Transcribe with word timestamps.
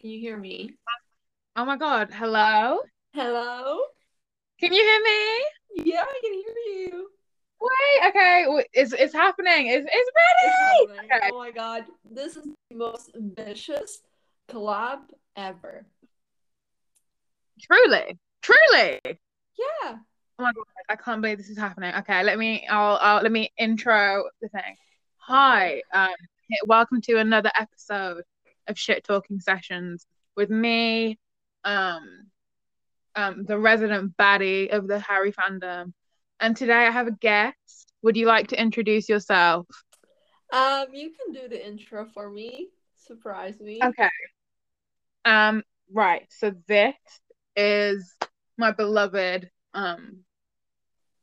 Can 0.00 0.10
you 0.10 0.18
hear 0.18 0.36
me? 0.38 0.70
Oh 1.56 1.64
my 1.66 1.76
God. 1.76 2.08
Hello? 2.10 2.78
Hello? 3.12 3.80
Can 4.58 4.72
you 4.72 4.82
hear 4.82 5.02
me? 5.02 5.90
Yeah, 5.92 6.02
I 6.02 6.20
can 6.22 6.32
hear 6.32 6.88
you. 6.88 7.10
Wait, 7.60 8.08
okay. 8.08 8.64
It's 8.72 8.94
it's 8.94 9.12
happening. 9.12 9.66
It's 9.66 9.86
it's 9.86 9.94
It's 9.94 10.10
ready. 10.16 10.98
happening. 10.98 11.10
Okay. 11.16 11.30
Oh 11.34 11.38
my 11.38 11.50
god. 11.50 11.84
This 12.10 12.36
is 12.36 12.44
the 12.70 12.76
most 12.76 13.10
ambitious 13.14 14.00
collab 14.48 15.00
ever. 15.36 15.84
Truly. 17.60 18.18
Truly. 18.40 19.00
Yeah. 19.04 19.96
Oh 20.38 20.42
my 20.42 20.52
God. 20.52 20.64
I 20.88 20.96
can't 20.96 21.20
believe 21.20 21.36
this 21.36 21.50
is 21.50 21.58
happening. 21.58 21.94
Okay, 21.96 22.22
let 22.24 22.38
me 22.38 22.66
I'll, 22.70 22.96
I'll 23.02 23.22
let 23.22 23.32
me 23.32 23.52
intro 23.58 24.24
the 24.40 24.48
thing. 24.48 24.76
Hi. 25.18 25.82
Um 25.92 26.14
welcome 26.66 27.02
to 27.02 27.18
another 27.18 27.50
episode 27.60 28.22
of 28.70 28.78
Shit 28.78 29.04
Talking 29.04 29.40
Sessions 29.40 30.06
with 30.36 30.48
me, 30.48 31.18
um 31.64 32.30
um 33.14 33.44
the 33.44 33.58
resident 33.58 34.16
baddie 34.16 34.70
of 34.70 34.88
the 34.88 34.98
Harry 34.98 35.32
fandom. 35.32 35.92
And 36.38 36.56
today 36.56 36.86
I 36.86 36.90
have 36.90 37.06
a 37.06 37.12
guest. 37.12 37.92
Would 38.02 38.16
you 38.16 38.26
like 38.26 38.48
to 38.48 38.60
introduce 38.60 39.08
yourself? 39.10 39.66
Um, 40.52 40.86
you 40.92 41.10
can 41.10 41.34
do 41.34 41.48
the 41.48 41.64
intro 41.64 42.06
for 42.14 42.30
me. 42.30 42.68
Surprise 42.96 43.60
me. 43.60 43.80
Okay. 43.84 44.08
Um, 45.24 45.62
right. 45.92 46.26
So 46.30 46.52
this 46.66 46.94
is 47.56 48.16
my 48.56 48.72
beloved, 48.72 49.50
um, 49.74 50.20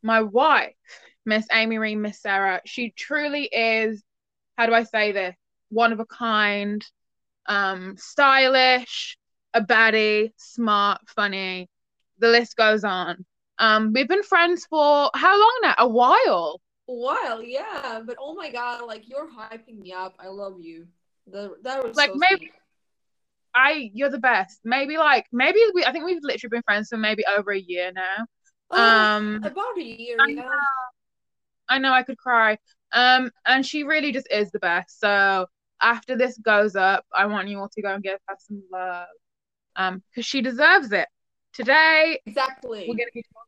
my 0.03 0.21
wife, 0.21 0.75
Miss 1.25 1.47
Amy 1.51 1.77
Ree, 1.79 1.95
Miss 1.95 2.21
Sara. 2.21 2.61
She 2.65 2.91
truly 2.91 3.45
is, 3.45 4.03
how 4.57 4.67
do 4.67 4.73
I 4.73 4.83
say 4.83 5.11
this? 5.11 5.35
One 5.69 5.91
of 5.91 5.99
a 5.99 6.05
kind, 6.05 6.85
um, 7.47 7.95
stylish, 7.97 9.17
a 9.53 9.61
baddie, 9.61 10.31
smart, 10.37 11.01
funny. 11.07 11.69
The 12.19 12.27
list 12.29 12.55
goes 12.55 12.83
on. 12.83 13.25
Um, 13.59 13.91
we've 13.93 14.07
been 14.07 14.23
friends 14.23 14.65
for 14.65 15.09
how 15.13 15.39
long 15.39 15.59
now? 15.63 15.75
A 15.77 15.87
while. 15.87 16.61
A 16.89 16.93
while, 16.93 17.41
yeah, 17.41 18.01
but 18.05 18.15
oh 18.19 18.33
my 18.33 18.49
god, 18.51 18.85
like 18.85 19.09
you're 19.09 19.27
hyping 19.29 19.79
me 19.79 19.91
up. 19.93 20.15
I 20.19 20.27
love 20.27 20.59
you. 20.59 20.87
The, 21.29 21.55
that 21.63 21.83
was 21.83 21.95
Like, 21.97 22.11
so 22.11 22.15
maybe- 22.29 22.45
sweet. 22.45 22.51
I, 23.55 23.89
you're 23.93 24.09
the 24.09 24.19
best. 24.19 24.59
Maybe 24.63 24.97
like, 24.97 25.25
maybe 25.31 25.59
we, 25.73 25.83
I 25.83 25.91
think 25.91 26.05
we've 26.05 26.21
literally 26.21 26.49
been 26.51 26.61
friends 26.63 26.89
for 26.89 26.97
maybe 26.97 27.23
over 27.35 27.51
a 27.51 27.59
year 27.59 27.91
now. 27.91 28.25
Oh, 28.69 28.79
Um, 28.81 29.41
about 29.43 29.77
a 29.77 29.83
year, 29.83 30.17
I 30.19 30.27
yeah. 30.27 30.49
I 31.67 31.79
know 31.79 31.91
I 31.91 32.03
could 32.03 32.17
cry. 32.17 32.57
Um, 32.93 33.31
and 33.45 33.65
she 33.65 33.83
really 33.83 34.11
just 34.11 34.27
is 34.31 34.51
the 34.51 34.59
best. 34.59 34.99
So 34.99 35.47
after 35.81 36.17
this 36.17 36.37
goes 36.37 36.75
up, 36.75 37.05
I 37.13 37.25
want 37.25 37.47
you 37.47 37.59
all 37.59 37.69
to 37.69 37.81
go 37.81 37.93
and 37.93 38.03
give 38.03 38.19
her 38.27 38.35
some 38.39 38.63
love. 38.71 39.07
Um, 39.75 40.01
because 40.09 40.25
she 40.25 40.41
deserves 40.41 40.91
it. 40.91 41.07
Today 41.53 42.19
Exactly. 42.25 42.85
we're 42.87 42.95
gonna 42.95 43.11
be 43.13 43.23
talking 43.23 43.47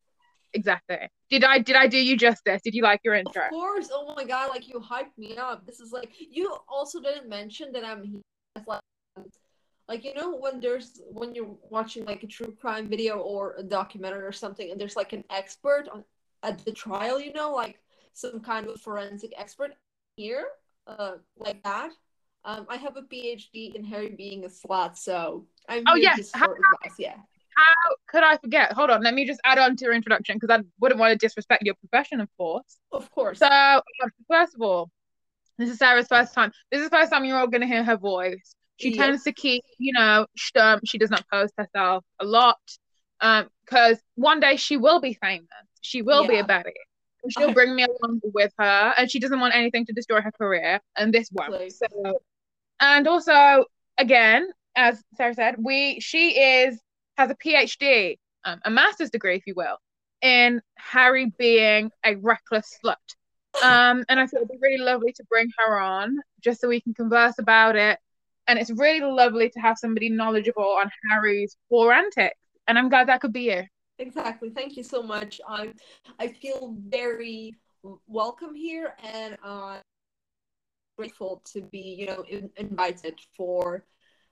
exactly. 0.53 0.97
Did 1.29 1.43
I 1.43 1.59
did 1.59 1.75
I 1.75 1.87
do 1.87 1.97
you 1.97 2.17
justice? 2.17 2.61
Did 2.63 2.73
you 2.73 2.83
like 2.83 3.01
your 3.03 3.13
intro? 3.13 3.43
Of 3.43 3.49
course. 3.51 3.89
Oh 3.91 4.13
my 4.15 4.23
god, 4.23 4.49
like 4.49 4.67
you 4.67 4.79
hyped 4.79 5.17
me 5.17 5.37
up. 5.37 5.65
This 5.65 5.79
is 5.79 5.91
like 5.91 6.11
you 6.19 6.55
also 6.67 7.01
didn't 7.01 7.29
mention 7.29 7.71
that 7.73 7.85
I'm 7.85 8.03
here 8.03 8.21
like 8.67 8.79
like 9.87 10.03
you 10.03 10.13
know 10.13 10.35
when 10.35 10.59
there's 10.59 11.01
when 11.11 11.33
you're 11.35 11.55
watching 11.69 12.05
like 12.05 12.23
a 12.23 12.27
true 12.27 12.55
crime 12.59 12.87
video 12.87 13.17
or 13.17 13.55
a 13.57 13.63
documentary 13.63 14.23
or 14.23 14.31
something 14.31 14.71
and 14.71 14.79
there's 14.79 14.95
like 14.95 15.13
an 15.13 15.23
expert 15.29 15.87
on 15.91 16.03
at 16.41 16.63
the 16.63 16.71
trial, 16.71 17.19
you 17.19 17.33
know, 17.33 17.51
like 17.53 17.79
some 18.13 18.39
kind 18.39 18.67
of 18.67 18.79
forensic 18.81 19.33
expert 19.37 19.73
here, 20.15 20.45
uh 20.87 21.13
like 21.37 21.61
that. 21.63 21.91
Um 22.45 22.65
I 22.69 22.77
have 22.77 22.95
a 22.97 23.01
PhD 23.01 23.75
in 23.75 23.83
Harry 23.83 24.13
being 24.17 24.45
a 24.45 24.47
slut, 24.47 24.97
so 24.97 25.45
I'm 25.67 25.83
Oh, 25.87 25.95
yes. 25.95 26.31
How- 26.33 26.45
advice, 26.51 26.95
yeah. 26.97 27.15
How 27.57 27.95
could 28.07 28.23
I 28.23 28.37
forget? 28.37 28.71
Hold 28.71 28.89
on, 28.89 29.03
let 29.03 29.13
me 29.13 29.25
just 29.25 29.41
add 29.43 29.57
on 29.57 29.75
to 29.75 29.83
your 29.85 29.93
introduction 29.93 30.37
because 30.39 30.57
I 30.57 30.63
wouldn't 30.79 30.99
want 30.99 31.11
to 31.11 31.17
disrespect 31.17 31.63
your 31.65 31.75
profession, 31.75 32.21
of 32.21 32.29
course. 32.37 32.77
Of 32.93 33.11
course. 33.11 33.39
So, 33.39 33.47
um, 33.47 33.81
first 34.29 34.55
of 34.55 34.61
all, 34.61 34.89
this 35.57 35.69
is 35.69 35.77
Sara's 35.77 36.07
first 36.07 36.33
time. 36.33 36.53
This 36.71 36.79
is 36.81 36.89
the 36.89 36.95
first 36.95 37.11
time 37.11 37.25
you're 37.25 37.37
all 37.37 37.47
going 37.47 37.59
to 37.61 37.67
hear 37.67 37.83
her 37.83 37.97
voice. 37.97 38.55
She 38.77 38.95
tends 38.95 39.23
to 39.23 39.33
keep, 39.33 39.65
you 39.77 39.91
know, 39.91 40.25
stum. 40.37 40.79
She 40.85 40.97
does 40.97 41.09
not 41.09 41.25
post 41.29 41.53
herself 41.57 42.05
a 42.21 42.23
lot. 42.23 42.59
Um, 43.19 43.49
because 43.65 43.99
one 44.15 44.39
day 44.39 44.55
she 44.55 44.77
will 44.77 45.01
be 45.01 45.17
famous. 45.21 45.49
She 45.81 46.01
will 46.01 46.25
be 46.25 46.35
Yeah. 46.35 46.45
a 46.45 46.47
baddie. 46.47 46.71
And 47.23 47.33
she'll 47.37 47.53
bring 47.53 47.75
me 47.75 47.83
along 47.83 48.21
with 48.23 48.53
her, 48.57 48.93
and 48.97 49.11
she 49.11 49.19
doesn't 49.19 49.41
want 49.41 49.53
anything 49.53 49.85
to 49.87 49.91
destroy 49.91 50.21
her 50.21 50.31
career, 50.31 50.79
and 50.95 51.13
this 51.13 51.27
won't. 51.33 51.69
So, 51.73 52.21
and 52.79 53.07
also, 53.07 53.65
again, 53.97 54.49
as 54.75 55.01
Sara 55.15 55.33
said, 55.33 55.55
we 55.57 55.99
she 55.99 56.39
is 56.39 56.79
has 57.17 57.29
a 57.29 57.35
PhD, 57.35 58.17
um, 58.45 58.59
a 58.63 58.69
master's 58.69 59.09
degree, 59.09 59.35
if 59.35 59.43
you 59.45 59.53
will, 59.55 59.77
in 60.21 60.61
Harry 60.75 61.31
being 61.37 61.91
a 62.05 62.15
reckless 62.15 62.77
slut. 62.83 62.95
Um, 63.63 64.05
and 64.07 64.19
I 64.19 64.25
thought 64.25 64.37
it'd 64.37 64.49
be 64.49 64.57
really 64.61 64.83
lovely 64.83 65.11
to 65.13 65.23
bring 65.25 65.49
her 65.57 65.79
on 65.79 66.17
just 66.41 66.61
so 66.61 66.69
we 66.69 66.81
can 66.81 66.93
converse 66.93 67.39
about 67.39 67.75
it. 67.75 67.99
And 68.47 68.57
it's 68.57 68.71
really 68.71 69.01
lovely 69.01 69.49
to 69.49 69.59
have 69.59 69.77
somebody 69.77 70.09
knowledgeable 70.09 70.63
on 70.63 70.89
Harry's 71.09 71.57
poor 71.69 71.91
antics. 71.91 72.39
And 72.67 72.77
I'm 72.77 72.89
glad 72.89 73.07
that 73.07 73.21
could 73.21 73.33
be 73.33 73.51
you. 73.51 73.63
Exactly. 73.97 74.49
Thank 74.49 74.77
you 74.77 74.83
so 74.83 75.03
much. 75.03 75.41
I 75.47 75.73
I 76.19 76.29
feel 76.29 76.75
very 76.87 77.55
welcome 78.07 78.55
here, 78.55 78.95
and 79.03 79.37
I'm 79.43 79.81
grateful 80.99 81.41
to 81.45 81.61
be, 81.61 81.79
you 81.79 82.07
know, 82.07 82.25
in, 82.27 82.49
invited 82.57 83.17
for 83.37 83.85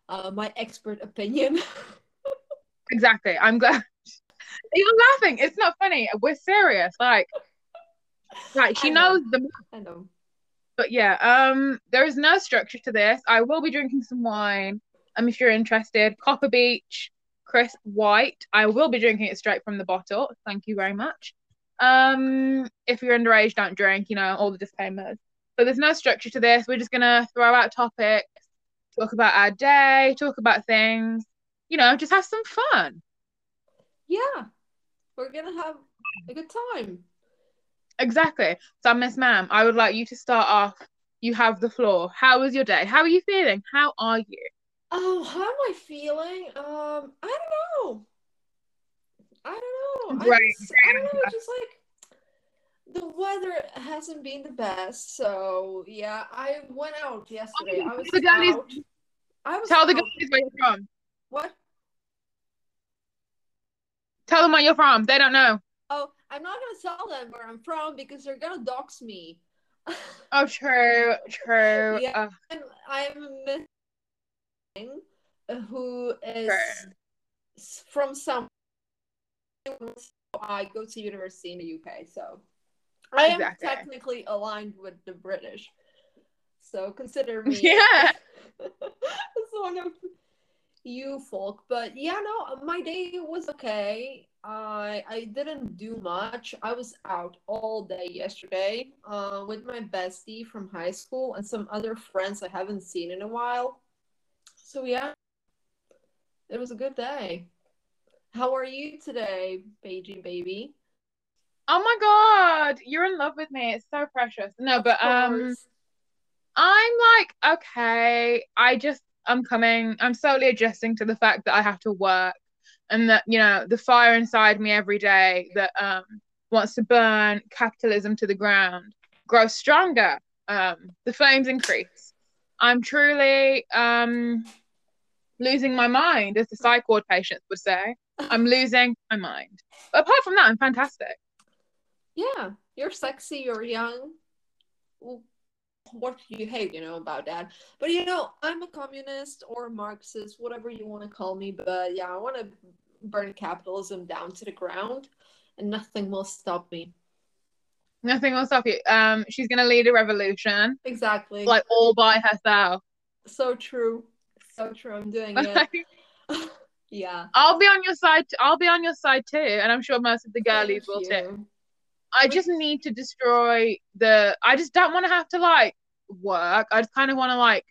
uh, 0.09 0.29
my 0.33 0.51
expert 0.57 1.01
opinion. 1.01 1.59
Exactly. 2.89 3.37
I'm 3.37 3.57
glad. 3.57 3.83
You're 4.73 4.97
laughing. 5.19 5.39
It's 5.39 5.57
not 5.57 5.75
funny. 5.77 6.07
We're 6.21 6.35
serious. 6.35 6.95
Like, 6.97 7.27
like 8.55 8.77
she 8.77 8.89
know. 8.89 9.15
knows 9.15 9.23
the 9.29 9.45
I 9.73 9.79
know. 9.79 10.07
But 10.77 10.93
yeah, 10.93 11.15
um, 11.15 11.81
there 11.91 12.05
is 12.05 12.15
no 12.15 12.37
structure 12.37 12.77
to 12.85 12.93
this. 12.93 13.21
I 13.27 13.41
will 13.41 13.61
be 13.61 13.71
drinking 13.71 14.03
some 14.03 14.23
wine. 14.23 14.79
Um, 15.17 15.27
if 15.27 15.41
you're 15.41 15.51
interested, 15.51 16.15
Copper 16.17 16.47
Beach, 16.47 17.11
crisp 17.45 17.77
white. 17.83 18.45
I 18.53 18.67
will 18.67 18.87
be 18.87 18.99
drinking 18.99 19.25
it 19.25 19.37
straight 19.37 19.65
from 19.65 19.77
the 19.77 19.83
bottle. 19.83 20.31
Thank 20.45 20.65
you 20.65 20.75
very 20.75 20.93
much. 20.93 21.33
Um, 21.81 22.69
if 22.85 23.01
you're 23.01 23.19
underage, 23.19 23.53
don't 23.53 23.75
drink. 23.75 24.05
You 24.09 24.15
know 24.15 24.33
all 24.37 24.51
the 24.51 24.57
disclaimers. 24.57 25.17
But 25.57 25.65
there's 25.65 25.77
no 25.77 25.93
structure 25.93 26.29
to 26.29 26.39
this. 26.39 26.67
We're 26.67 26.77
just 26.77 26.91
gonna 26.91 27.27
throw 27.33 27.53
out 27.53 27.71
topics, 27.71 28.29
talk 28.97 29.13
about 29.13 29.33
our 29.33 29.51
day, 29.51 30.15
talk 30.19 30.37
about 30.37 30.65
things. 30.65 31.25
You 31.67 31.77
know, 31.77 31.97
just 31.97 32.13
have 32.13 32.23
some 32.23 32.43
fun. 32.45 33.01
Yeah, 34.07 34.45
we're 35.17 35.31
gonna 35.31 35.61
have 35.63 35.75
a 36.29 36.33
good 36.33 36.49
time. 36.75 36.99
Exactly. 37.99 38.57
So, 38.83 38.93
Miss 38.93 39.17
Ma'am, 39.17 39.47
I 39.49 39.63
would 39.63 39.75
like 39.75 39.95
you 39.95 40.05
to 40.05 40.15
start 40.15 40.47
off. 40.47 40.75
You 41.19 41.33
have 41.33 41.59
the 41.59 41.69
floor. 41.69 42.11
How 42.15 42.39
was 42.39 42.53
your 42.53 42.63
day? 42.63 42.85
How 42.85 42.99
are 42.99 43.07
you 43.07 43.21
feeling? 43.21 43.63
How 43.73 43.93
are 43.97 44.19
you? 44.19 44.47
Oh, 44.91 45.23
how 45.23 45.41
am 45.41 45.55
I 45.67 45.73
feeling? 45.73 46.45
Um, 46.55 47.13
I 47.23 47.27
don't 47.27 47.95
know. 47.95 48.05
I 49.43 49.49
don't 49.49 50.19
know. 50.19 50.25
I 50.25 50.39
just, 50.39 50.73
I 50.87 50.93
don't 50.93 51.03
know. 51.03 51.21
Just 51.31 51.49
like 51.49 51.76
the 52.93 53.05
weather 53.07 53.53
hasn't 53.73 54.23
been 54.23 54.43
the 54.43 54.51
best. 54.51 55.15
So 55.15 55.83
yeah, 55.87 56.23
I 56.31 56.61
went 56.69 56.95
out 57.03 57.29
yesterday. 57.29 57.81
I 57.81 57.95
was 57.95 58.07
The 58.11 58.21
girlies- 58.21 58.55
out. 58.55 58.71
I 59.45 59.59
was 59.59 59.69
Tell 59.69 59.85
the 59.87 59.93
guys 59.93 60.03
where 60.29 60.39
you're 60.41 60.49
from. 60.57 60.87
What? 61.29 61.53
Tell 64.27 64.41
them 64.41 64.51
where 64.51 64.61
you're 64.61 64.75
from. 64.75 65.05
They 65.05 65.17
don't 65.17 65.31
know. 65.31 65.59
Oh, 65.89 66.11
I'm 66.29 66.43
not 66.43 66.57
gonna 66.59 66.97
tell 66.97 67.07
them 67.07 67.31
where 67.31 67.47
I'm 67.47 67.59
from 67.59 67.95
because 67.95 68.23
they're 68.25 68.37
gonna 68.37 68.63
dox 68.63 69.01
me. 69.01 69.39
Oh, 70.33 70.45
true, 70.45 71.13
true. 71.29 71.99
Yeah. 72.01 72.27
Uh, 72.27 72.29
I'm 72.51 72.59
I'm 72.89 73.27
missing 74.75 75.01
who 75.69 76.13
is 76.21 76.51
s- 77.57 77.85
from 77.89 78.13
some. 78.13 78.49
I 80.41 80.65
go 80.65 80.83
to 80.85 80.99
university 81.01 81.53
in 81.53 81.59
the 81.59 81.75
UK, 81.75 82.05
so 82.05 82.41
I 83.13 83.25
am 83.27 83.41
Exactly. 83.41 83.67
technically 83.67 84.23
aligned 84.27 84.73
with 84.77 84.93
the 85.05 85.13
British. 85.13 85.69
So 86.61 86.91
consider 86.91 87.43
me 87.43 87.59
yeah. 87.61 88.11
as 88.61 89.49
one 89.51 89.77
of 89.77 89.93
you 90.83 91.19
folk. 91.19 91.63
But 91.69 91.95
yeah, 91.95 92.19
no, 92.23 92.63
my 92.63 92.81
day 92.81 93.11
was 93.15 93.49
okay. 93.49 94.27
I 94.43 95.03
I 95.09 95.25
didn't 95.25 95.77
do 95.77 95.97
much. 96.01 96.55
I 96.61 96.73
was 96.73 96.93
out 97.05 97.37
all 97.47 97.83
day 97.83 98.07
yesterday 98.11 98.91
uh, 99.05 99.43
with 99.47 99.65
my 99.65 99.81
bestie 99.81 100.45
from 100.45 100.69
high 100.69 100.91
school 100.91 101.35
and 101.35 101.45
some 101.45 101.67
other 101.71 101.95
friends 101.95 102.41
I 102.43 102.47
haven't 102.49 102.83
seen 102.83 103.11
in 103.11 103.21
a 103.21 103.27
while. 103.27 103.81
So 104.55 104.85
yeah, 104.85 105.11
it 106.49 106.59
was 106.59 106.71
a 106.71 106.75
good 106.75 106.95
day. 106.95 107.45
How 108.33 108.53
are 108.55 108.65
you 108.65 108.99
today, 108.99 109.63
Beijing 109.83 110.23
baby? 110.23 110.73
Oh 111.67 111.79
my 111.83 111.97
God, 111.99 112.79
you're 112.85 113.05
in 113.05 113.17
love 113.17 113.33
with 113.35 113.51
me. 113.51 113.73
It's 113.73 113.85
so 113.93 114.05
precious. 114.13 114.53
No, 114.59 114.81
but 114.81 115.03
um. 115.03 115.55
I'm 116.59 116.91
like 117.17 117.59
okay. 117.59 118.43
I 118.55 118.77
just 118.77 119.01
I'm 119.25 119.43
coming. 119.43 119.95
I'm 119.99 120.13
slowly 120.13 120.49
adjusting 120.49 120.95
to 120.97 121.05
the 121.05 121.15
fact 121.15 121.45
that 121.45 121.55
I 121.55 121.61
have 121.61 121.79
to 121.81 121.91
work 121.91 122.35
and 122.89 123.09
that, 123.09 123.23
you 123.27 123.37
know, 123.37 123.65
the 123.67 123.77
fire 123.77 124.15
inside 124.15 124.59
me 124.59 124.71
every 124.71 124.97
day 124.97 125.51
that 125.55 125.71
um 125.79 126.03
wants 126.51 126.73
to 126.75 126.83
burn 126.83 127.41
capitalism 127.51 128.15
to 128.15 128.27
the 128.27 128.33
ground 128.33 128.93
grows 129.27 129.53
stronger. 129.53 130.17
Um, 130.47 130.91
the 131.05 131.13
flames 131.13 131.47
increase. 131.47 132.13
I'm 132.59 132.81
truly 132.81 133.65
um 133.73 134.45
losing 135.39 135.75
my 135.75 135.87
mind, 135.87 136.37
as 136.37 136.47
the 136.47 136.55
psych 136.55 136.87
ward 136.89 137.03
patients 137.09 137.45
would 137.49 137.59
say. 137.59 137.95
I'm 138.19 138.45
losing 138.45 138.95
my 139.11 139.17
mind. 139.17 139.59
But 139.91 140.01
apart 140.01 140.23
from 140.23 140.35
that, 140.35 140.47
I'm 140.47 140.57
fantastic. 140.57 141.15
Yeah, 142.17 142.49
you're 142.75 142.89
sexy, 142.89 143.43
you're 143.45 143.61
young. 143.61 144.13
What 145.91 146.17
do 146.17 146.35
you 146.35 146.47
hate, 146.47 146.73
you 146.73 146.81
know, 146.81 146.95
about 146.95 147.27
that? 147.27 147.51
But 147.79 147.91
you 147.91 148.05
know, 148.05 148.31
I'm 148.41 148.63
a 148.63 148.67
communist 148.67 149.43
or 149.47 149.67
a 149.67 149.69
Marxist, 149.69 150.37
whatever 150.39 150.71
you 150.71 150.87
want 150.87 151.03
to 151.03 151.09
call 151.09 151.35
me. 151.35 151.51
But 151.51 151.95
yeah, 151.95 152.11
I 152.11 152.17
want 152.17 152.35
to 152.37 152.47
burn 153.03 153.33
capitalism 153.33 154.05
down 154.05 154.31
to 154.31 154.45
the 154.45 154.51
ground, 154.51 155.09
and 155.59 155.69
nothing 155.69 156.09
will 156.09 156.23
stop 156.23 156.71
me. 156.71 156.91
Nothing 158.01 158.33
will 158.33 158.47
stop 158.47 158.65
you. 158.65 158.79
Um, 158.87 159.23
she's 159.29 159.47
gonna 159.47 159.65
lead 159.65 159.85
a 159.85 159.93
revolution. 159.93 160.79
Exactly. 160.85 161.45
Like 161.45 161.65
all 161.69 161.93
by 161.93 162.19
herself. 162.19 162.81
So 163.27 163.53
true. 163.53 164.05
So 164.55 164.73
true. 164.73 164.95
I'm 164.95 165.11
doing 165.11 165.37
it. 165.37 165.69
yeah. 166.89 167.27
I'll 167.35 167.59
be 167.59 167.67
on 167.67 167.83
your 167.83 167.93
side. 167.93 168.25
I'll 168.39 168.57
be 168.57 168.67
on 168.67 168.83
your 168.83 168.95
side 168.95 169.23
too, 169.29 169.37
and 169.37 169.71
I'm 169.71 169.83
sure 169.83 169.99
most 169.99 170.25
of 170.25 170.33
the 170.33 170.41
girlies 170.41 170.85
Thank 170.87 170.87
will 170.87 171.03
you. 171.03 171.27
too. 171.27 171.47
I 172.13 172.27
just 172.27 172.47
need 172.47 172.83
to 172.83 172.91
destroy 172.91 173.77
the. 173.95 174.37
I 174.43 174.55
just 174.55 174.73
don't 174.73 174.93
want 174.93 175.05
to 175.05 175.11
have 175.11 175.27
to 175.29 175.39
like 175.39 175.75
work. 176.09 176.67
I 176.71 176.81
just 176.81 176.93
kind 176.93 177.11
of 177.11 177.17
want 177.17 177.31
to 177.31 177.37
like. 177.37 177.65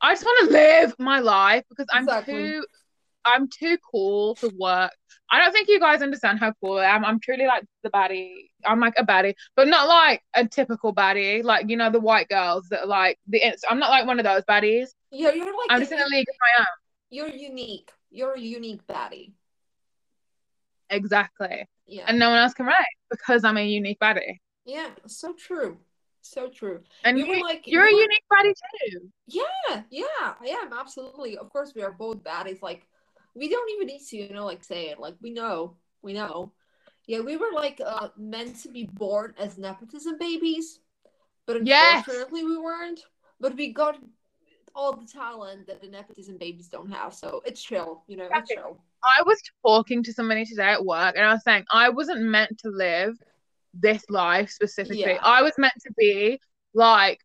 I 0.00 0.12
just 0.12 0.24
want 0.24 0.48
to 0.48 0.52
live 0.52 0.94
my 0.98 1.20
life 1.20 1.64
because 1.68 1.86
I'm 1.92 2.04
exactly. 2.04 2.34
too. 2.34 2.66
I'm 3.24 3.48
too 3.48 3.76
cool 3.90 4.34
to 4.36 4.50
work. 4.58 4.92
I 5.30 5.40
don't 5.40 5.52
think 5.52 5.68
you 5.68 5.78
guys 5.78 6.02
understand 6.02 6.40
how 6.40 6.52
cool 6.62 6.78
I 6.78 6.86
am. 6.86 7.04
I'm 7.04 7.20
truly 7.20 7.46
like 7.46 7.64
the 7.82 7.90
baddie. 7.90 8.48
I'm 8.64 8.80
like 8.80 8.94
a 8.96 9.04
baddie, 9.04 9.34
but 9.56 9.68
not 9.68 9.86
like 9.86 10.22
a 10.34 10.46
typical 10.46 10.94
baddie. 10.94 11.44
Like 11.44 11.68
you 11.68 11.76
know 11.76 11.90
the 11.90 12.00
white 12.00 12.28
girls 12.28 12.66
that 12.70 12.80
are 12.80 12.86
like 12.86 13.18
the. 13.28 13.42
I'm 13.68 13.78
not 13.78 13.90
like 13.90 14.06
one 14.06 14.18
of 14.18 14.24
those 14.24 14.42
baddies. 14.44 14.88
Yeah, 15.10 15.32
you're 15.32 15.46
like. 15.46 15.68
I'm 15.68 15.80
just 15.80 15.92
in 15.92 16.00
a 16.00 16.06
league 16.06 16.26
of 16.28 16.36
my 16.40 16.60
own. 16.60 16.66
You're 17.10 17.28
unique. 17.28 17.90
You're 18.10 18.34
a 18.34 18.40
unique 18.40 18.86
baddie. 18.86 19.32
Exactly. 20.90 21.66
Yeah. 21.86 22.04
And 22.06 22.18
no 22.18 22.30
one 22.30 22.38
else 22.38 22.54
can 22.54 22.66
write 22.66 22.76
because 23.10 23.44
I'm 23.44 23.56
a 23.56 23.66
unique 23.66 23.98
body. 23.98 24.40
Yeah, 24.64 24.90
so 25.06 25.34
true. 25.34 25.78
So 26.22 26.50
true. 26.50 26.80
And 27.04 27.18
you, 27.18 27.26
you 27.26 27.42
like 27.42 27.66
you're 27.66 27.88
you 27.88 27.96
a 27.96 28.00
unique 28.00 28.24
body 28.28 28.52
too. 28.90 29.10
Yeah, 29.26 29.82
yeah, 29.90 30.04
I 30.40 30.58
am 30.62 30.72
absolutely. 30.72 31.38
Of 31.38 31.50
course, 31.50 31.72
we 31.74 31.82
are 31.82 31.92
both 31.92 32.22
baddies. 32.22 32.62
Like, 32.62 32.86
we 33.34 33.48
don't 33.48 33.70
even 33.70 33.86
need 33.86 34.02
to, 34.08 34.16
you 34.16 34.34
know, 34.34 34.44
like 34.44 34.62
say 34.62 34.88
it. 34.90 35.00
Like, 35.00 35.14
we 35.22 35.30
know, 35.30 35.76
we 36.02 36.12
know. 36.12 36.52
Yeah, 37.06 37.20
we 37.20 37.36
were 37.36 37.52
like 37.52 37.80
uh, 37.84 38.08
meant 38.16 38.60
to 38.62 38.68
be 38.68 38.84
born 38.84 39.34
as 39.38 39.58
nepotism 39.58 40.18
babies, 40.18 40.80
but 41.46 41.56
unfortunately, 41.56 42.40
yes. 42.40 42.48
we 42.48 42.58
weren't. 42.58 43.00
But 43.40 43.56
we 43.56 43.72
got 43.72 43.98
all 44.74 44.94
the 44.94 45.06
talent 45.06 45.66
that 45.66 45.80
the 45.80 45.88
nepotism 45.88 46.36
babies 46.36 46.68
don't 46.68 46.90
have, 46.90 47.14
so 47.14 47.42
it's 47.44 47.62
chill. 47.62 48.02
You 48.06 48.16
know, 48.16 48.28
it's 48.32 48.50
chill. 48.50 48.78
I 49.02 49.22
was 49.22 49.40
talking 49.64 50.02
to 50.02 50.12
somebody 50.12 50.44
today 50.44 50.72
at 50.72 50.84
work 50.84 51.16
and 51.16 51.24
I 51.24 51.32
was 51.32 51.42
saying 51.42 51.64
I 51.70 51.88
wasn't 51.88 52.22
meant 52.22 52.58
to 52.58 52.68
live 52.68 53.16
this 53.74 54.04
life 54.08 54.50
specifically. 54.50 55.00
Yeah. 55.00 55.18
I 55.22 55.42
was 55.42 55.52
meant 55.56 55.74
to 55.86 55.92
be 55.96 56.40
like 56.74 57.20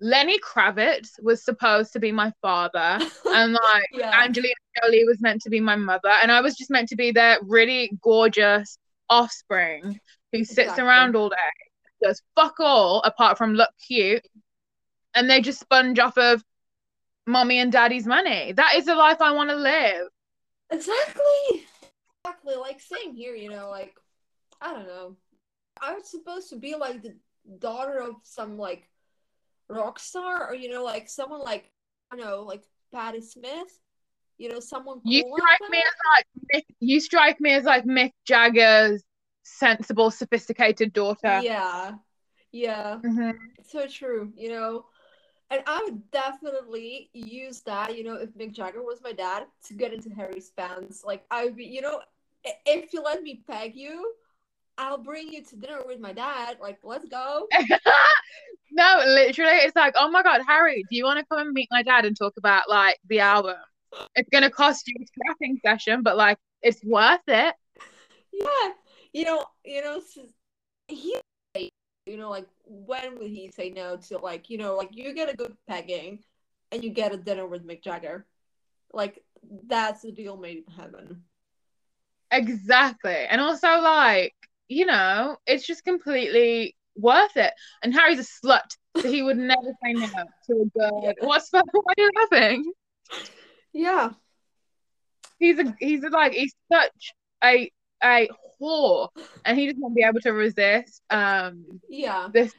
Lenny 0.00 0.38
Kravitz 0.40 1.10
was 1.22 1.44
supposed 1.44 1.92
to 1.92 2.00
be 2.00 2.12
my 2.12 2.32
father, 2.42 2.98
and 3.26 3.52
like 3.52 3.88
yeah. 3.92 4.22
Angelina 4.22 4.54
Jolie 4.82 5.04
was 5.04 5.20
meant 5.20 5.40
to 5.42 5.50
be 5.50 5.60
my 5.60 5.76
mother, 5.76 6.10
and 6.22 6.30
I 6.30 6.40
was 6.40 6.56
just 6.56 6.70
meant 6.70 6.88
to 6.90 6.96
be 6.96 7.10
their 7.10 7.38
really 7.42 7.96
gorgeous 8.02 8.78
offspring 9.08 9.98
who 10.32 10.44
sits 10.44 10.58
exactly. 10.58 10.84
around 10.84 11.16
all 11.16 11.28
day, 11.28 11.36
does 12.02 12.20
fuck 12.34 12.56
all 12.58 13.00
apart 13.02 13.38
from 13.38 13.54
look 13.54 13.70
cute, 13.86 14.26
and 15.14 15.30
they 15.30 15.40
just 15.40 15.60
sponge 15.60 15.98
off 15.98 16.18
of 16.18 16.42
mommy 17.26 17.58
and 17.58 17.72
daddy's 17.72 18.06
money. 18.06 18.52
That 18.52 18.74
is 18.76 18.86
the 18.86 18.94
life 18.94 19.20
I 19.20 19.32
want 19.32 19.50
to 19.50 19.56
live. 19.56 20.08
Exactly. 20.70 21.66
Exactly. 22.24 22.56
Like 22.56 22.80
same 22.80 23.14
here, 23.14 23.34
you 23.34 23.50
know, 23.50 23.70
like 23.70 23.94
I 24.60 24.72
don't 24.72 24.86
know. 24.86 25.16
I 25.80 25.94
was 25.94 26.08
supposed 26.08 26.50
to 26.50 26.56
be 26.56 26.74
like 26.74 27.02
the 27.02 27.16
daughter 27.58 28.00
of 28.00 28.16
some 28.22 28.56
like 28.58 28.88
rock 29.68 29.98
star 29.98 30.48
or 30.48 30.54
you 30.54 30.70
know, 30.70 30.84
like 30.84 31.08
someone 31.08 31.40
like 31.40 31.70
I 32.10 32.16
don't 32.16 32.24
know, 32.24 32.42
like 32.42 32.62
Patti 32.92 33.20
Smith. 33.20 33.80
You 34.36 34.48
know, 34.48 34.60
someone 34.60 35.00
cool 35.00 35.12
You 35.12 35.22
strike 35.36 35.60
like 35.60 35.70
me 35.70 35.78
as 35.78 35.94
like 36.16 36.26
Mick, 36.54 36.74
you 36.80 37.00
strike 37.00 37.40
me 37.40 37.52
as 37.52 37.64
like 37.64 37.84
Mick 37.84 38.10
Jagger's 38.26 39.04
sensible, 39.44 40.10
sophisticated 40.10 40.92
daughter. 40.92 41.40
Yeah. 41.42 41.92
Yeah. 42.50 42.98
Mm-hmm. 43.04 43.30
So 43.64 43.86
true, 43.86 44.32
you 44.36 44.48
know 44.48 44.86
and 45.50 45.62
I 45.66 45.82
would 45.84 46.10
definitely 46.10 47.10
use 47.12 47.60
that, 47.62 47.96
you 47.96 48.04
know, 48.04 48.14
if 48.14 48.30
Mick 48.30 48.52
Jagger 48.52 48.82
was 48.82 49.00
my 49.02 49.12
dad, 49.12 49.44
to 49.66 49.74
get 49.74 49.92
into 49.92 50.10
Harry's 50.10 50.50
fans. 50.56 51.02
Like, 51.04 51.24
I 51.30 51.44
would 51.44 51.56
be, 51.56 51.64
you 51.64 51.80
know, 51.80 52.00
if 52.66 52.92
you 52.92 53.02
let 53.02 53.22
me 53.22 53.42
peg 53.46 53.74
you, 53.76 54.14
I'll 54.76 54.98
bring 54.98 55.32
you 55.32 55.44
to 55.44 55.56
dinner 55.56 55.80
with 55.86 56.00
my 56.00 56.12
dad. 56.12 56.58
Like, 56.60 56.78
let's 56.82 57.06
go. 57.08 57.46
no, 58.72 59.02
literally, 59.06 59.58
it's 59.58 59.76
like, 59.76 59.94
oh 59.96 60.10
my 60.10 60.22
god, 60.22 60.42
Harry, 60.46 60.84
do 60.90 60.96
you 60.96 61.04
want 61.04 61.18
to 61.18 61.26
come 61.26 61.38
and 61.38 61.52
meet 61.52 61.68
my 61.70 61.82
dad 61.82 62.04
and 62.04 62.16
talk 62.16 62.34
about 62.36 62.68
like 62.68 62.98
the 63.08 63.20
album? 63.20 63.56
It's 64.16 64.28
gonna 64.30 64.50
cost 64.50 64.88
you 64.88 64.94
a 65.00 65.06
scrapping 65.06 65.60
session, 65.64 66.02
but 66.02 66.16
like, 66.16 66.38
it's 66.62 66.82
worth 66.84 67.20
it. 67.28 67.54
Yeah, 68.32 68.70
you 69.12 69.24
know, 69.24 69.44
you 69.64 69.82
know, 69.82 70.00
he 70.88 71.16
you 72.06 72.16
know, 72.16 72.30
like 72.30 72.46
when 72.64 73.18
would 73.18 73.30
he 73.30 73.50
say 73.50 73.70
no 73.70 73.96
to 73.96 74.18
like, 74.18 74.50
you 74.50 74.58
know, 74.58 74.76
like 74.76 74.90
you 74.92 75.14
get 75.14 75.32
a 75.32 75.36
good 75.36 75.56
pegging 75.68 76.20
and 76.72 76.82
you 76.82 76.90
get 76.90 77.14
a 77.14 77.16
dinner 77.16 77.46
with 77.46 77.66
Mick 77.66 77.82
Jagger. 77.82 78.26
Like 78.92 79.22
that's 79.66 80.02
the 80.02 80.12
deal 80.12 80.36
made 80.36 80.64
in 80.66 80.74
heaven. 80.74 81.22
Exactly. 82.30 83.26
And 83.28 83.40
also 83.40 83.80
like, 83.80 84.34
you 84.68 84.86
know, 84.86 85.36
it's 85.46 85.66
just 85.66 85.84
completely 85.84 86.76
worth 86.96 87.36
it. 87.36 87.52
And 87.82 87.94
Harry's 87.94 88.18
a 88.20 88.46
slut, 88.46 88.76
so 89.00 89.10
he 89.10 89.22
would 89.22 89.36
never 89.36 89.72
say 89.82 89.92
no 89.92 90.06
to 90.06 90.62
a 90.62 90.78
girl. 90.78 91.00
Yeah. 91.04 91.12
What's 91.20 91.50
the 91.50 91.62
why 91.72 91.92
are 91.98 92.02
you 92.02 92.10
laughing? 92.16 92.72
Yeah. 93.72 94.10
He's 95.38 95.58
a 95.58 95.74
he's 95.78 96.02
a, 96.04 96.08
like 96.08 96.32
he's 96.32 96.54
such 96.72 97.14
a 97.42 97.70
a 98.04 98.28
whore 98.60 99.08
and 99.44 99.58
he 99.58 99.66
just 99.66 99.80
won't 99.80 99.96
be 99.96 100.02
able 100.02 100.20
to 100.20 100.30
resist 100.30 101.02
um 101.10 101.64
yeah 101.88 102.28
this 102.32 102.54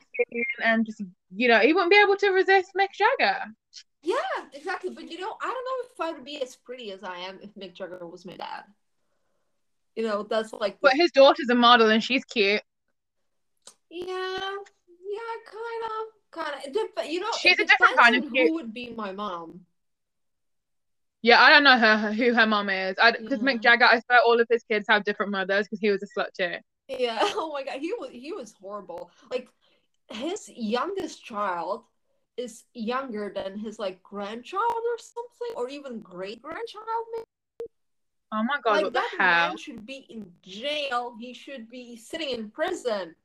and 0.63 0.85
just 0.85 1.01
you 1.35 1.47
know 1.47 1.59
he 1.59 1.73
won't 1.73 1.89
be 1.89 2.01
able 2.01 2.15
to 2.17 2.29
resist 2.29 2.71
Mick 2.77 2.91
Jagger. 2.91 3.45
Yeah, 4.05 4.15
exactly. 4.53 4.91
But 4.91 5.11
you 5.11 5.19
know, 5.19 5.35
I 5.41 5.45
don't 5.45 5.53
know 5.53 5.89
if 5.91 5.99
I 5.99 6.11
would 6.15 6.23
be 6.23 6.41
as 6.41 6.55
pretty 6.55 6.91
as 6.91 7.03
I 7.03 7.17
am 7.17 7.39
if 7.41 7.55
Mick 7.55 7.73
Jagger 7.73 8.05
was 8.05 8.23
my 8.23 8.35
dad. 8.35 8.63
You 9.95 10.03
know, 10.03 10.23
that's 10.23 10.53
like 10.53 10.77
But 10.79 10.93
his 10.93 11.11
daughter's 11.11 11.49
a 11.49 11.55
model 11.55 11.89
and 11.89 12.03
she's 12.03 12.23
cute. 12.23 12.61
Yeah, 13.89 14.05
yeah, 14.05 15.35
kind 15.49 15.83
of, 15.85 16.31
kind 16.31 16.75
of. 16.75 16.87
But 16.95 17.11
you 17.11 17.19
know, 17.19 17.31
she's 17.39 17.59
a 17.59 17.65
different 17.65 17.97
kind 17.97 18.15
of 18.15 18.31
cute. 18.31 18.49
Who 18.49 18.53
would 18.55 18.73
be 18.73 18.93
my 18.95 19.11
mom? 19.11 19.61
Yeah, 21.25 21.41
I 21.41 21.49
don't 21.49 21.63
know 21.63 21.79
her 21.79 22.13
who 22.13 22.35
her 22.35 22.45
mom 22.45 22.69
is. 22.69 22.95
Because 22.97 23.39
yeah. 23.41 23.53
Mick 23.53 23.59
Jagger, 23.59 23.85
I 23.85 23.99
swear 23.99 24.19
all 24.23 24.39
of 24.39 24.45
his 24.47 24.63
kids 24.63 24.85
have 24.87 25.03
different 25.03 25.31
mothers 25.31 25.65
because 25.65 25.79
he 25.79 25.89
was 25.89 26.03
a 26.03 26.19
slut 26.19 26.27
too. 26.39 26.57
Yeah. 26.87 27.17
Oh 27.33 27.51
my 27.51 27.63
god, 27.63 27.79
he 27.79 27.93
was 27.93 28.11
he 28.11 28.31
was 28.31 28.53
horrible. 28.61 29.09
Like 29.31 29.49
his 30.11 30.47
youngest 30.55 31.25
child 31.25 31.85
is 32.37 32.65
younger 32.75 33.31
than 33.33 33.57
his 33.57 33.79
like 33.79 34.03
grandchild 34.03 34.61
or 34.69 34.99
something, 34.99 35.55
or 35.57 35.67
even 35.67 35.99
great 35.99 36.43
grandchild. 36.43 36.85
Maybe. 37.11 37.71
Oh 38.31 38.43
my 38.43 38.59
god, 38.63 38.83
like, 38.83 38.93
that 38.93 39.09
hell? 39.17 39.47
man 39.47 39.57
should 39.57 39.83
be 39.83 40.05
in 40.09 40.31
jail. 40.43 41.15
He 41.19 41.33
should 41.33 41.71
be 41.71 41.97
sitting 41.97 42.29
in 42.29 42.51
prison. 42.51 43.15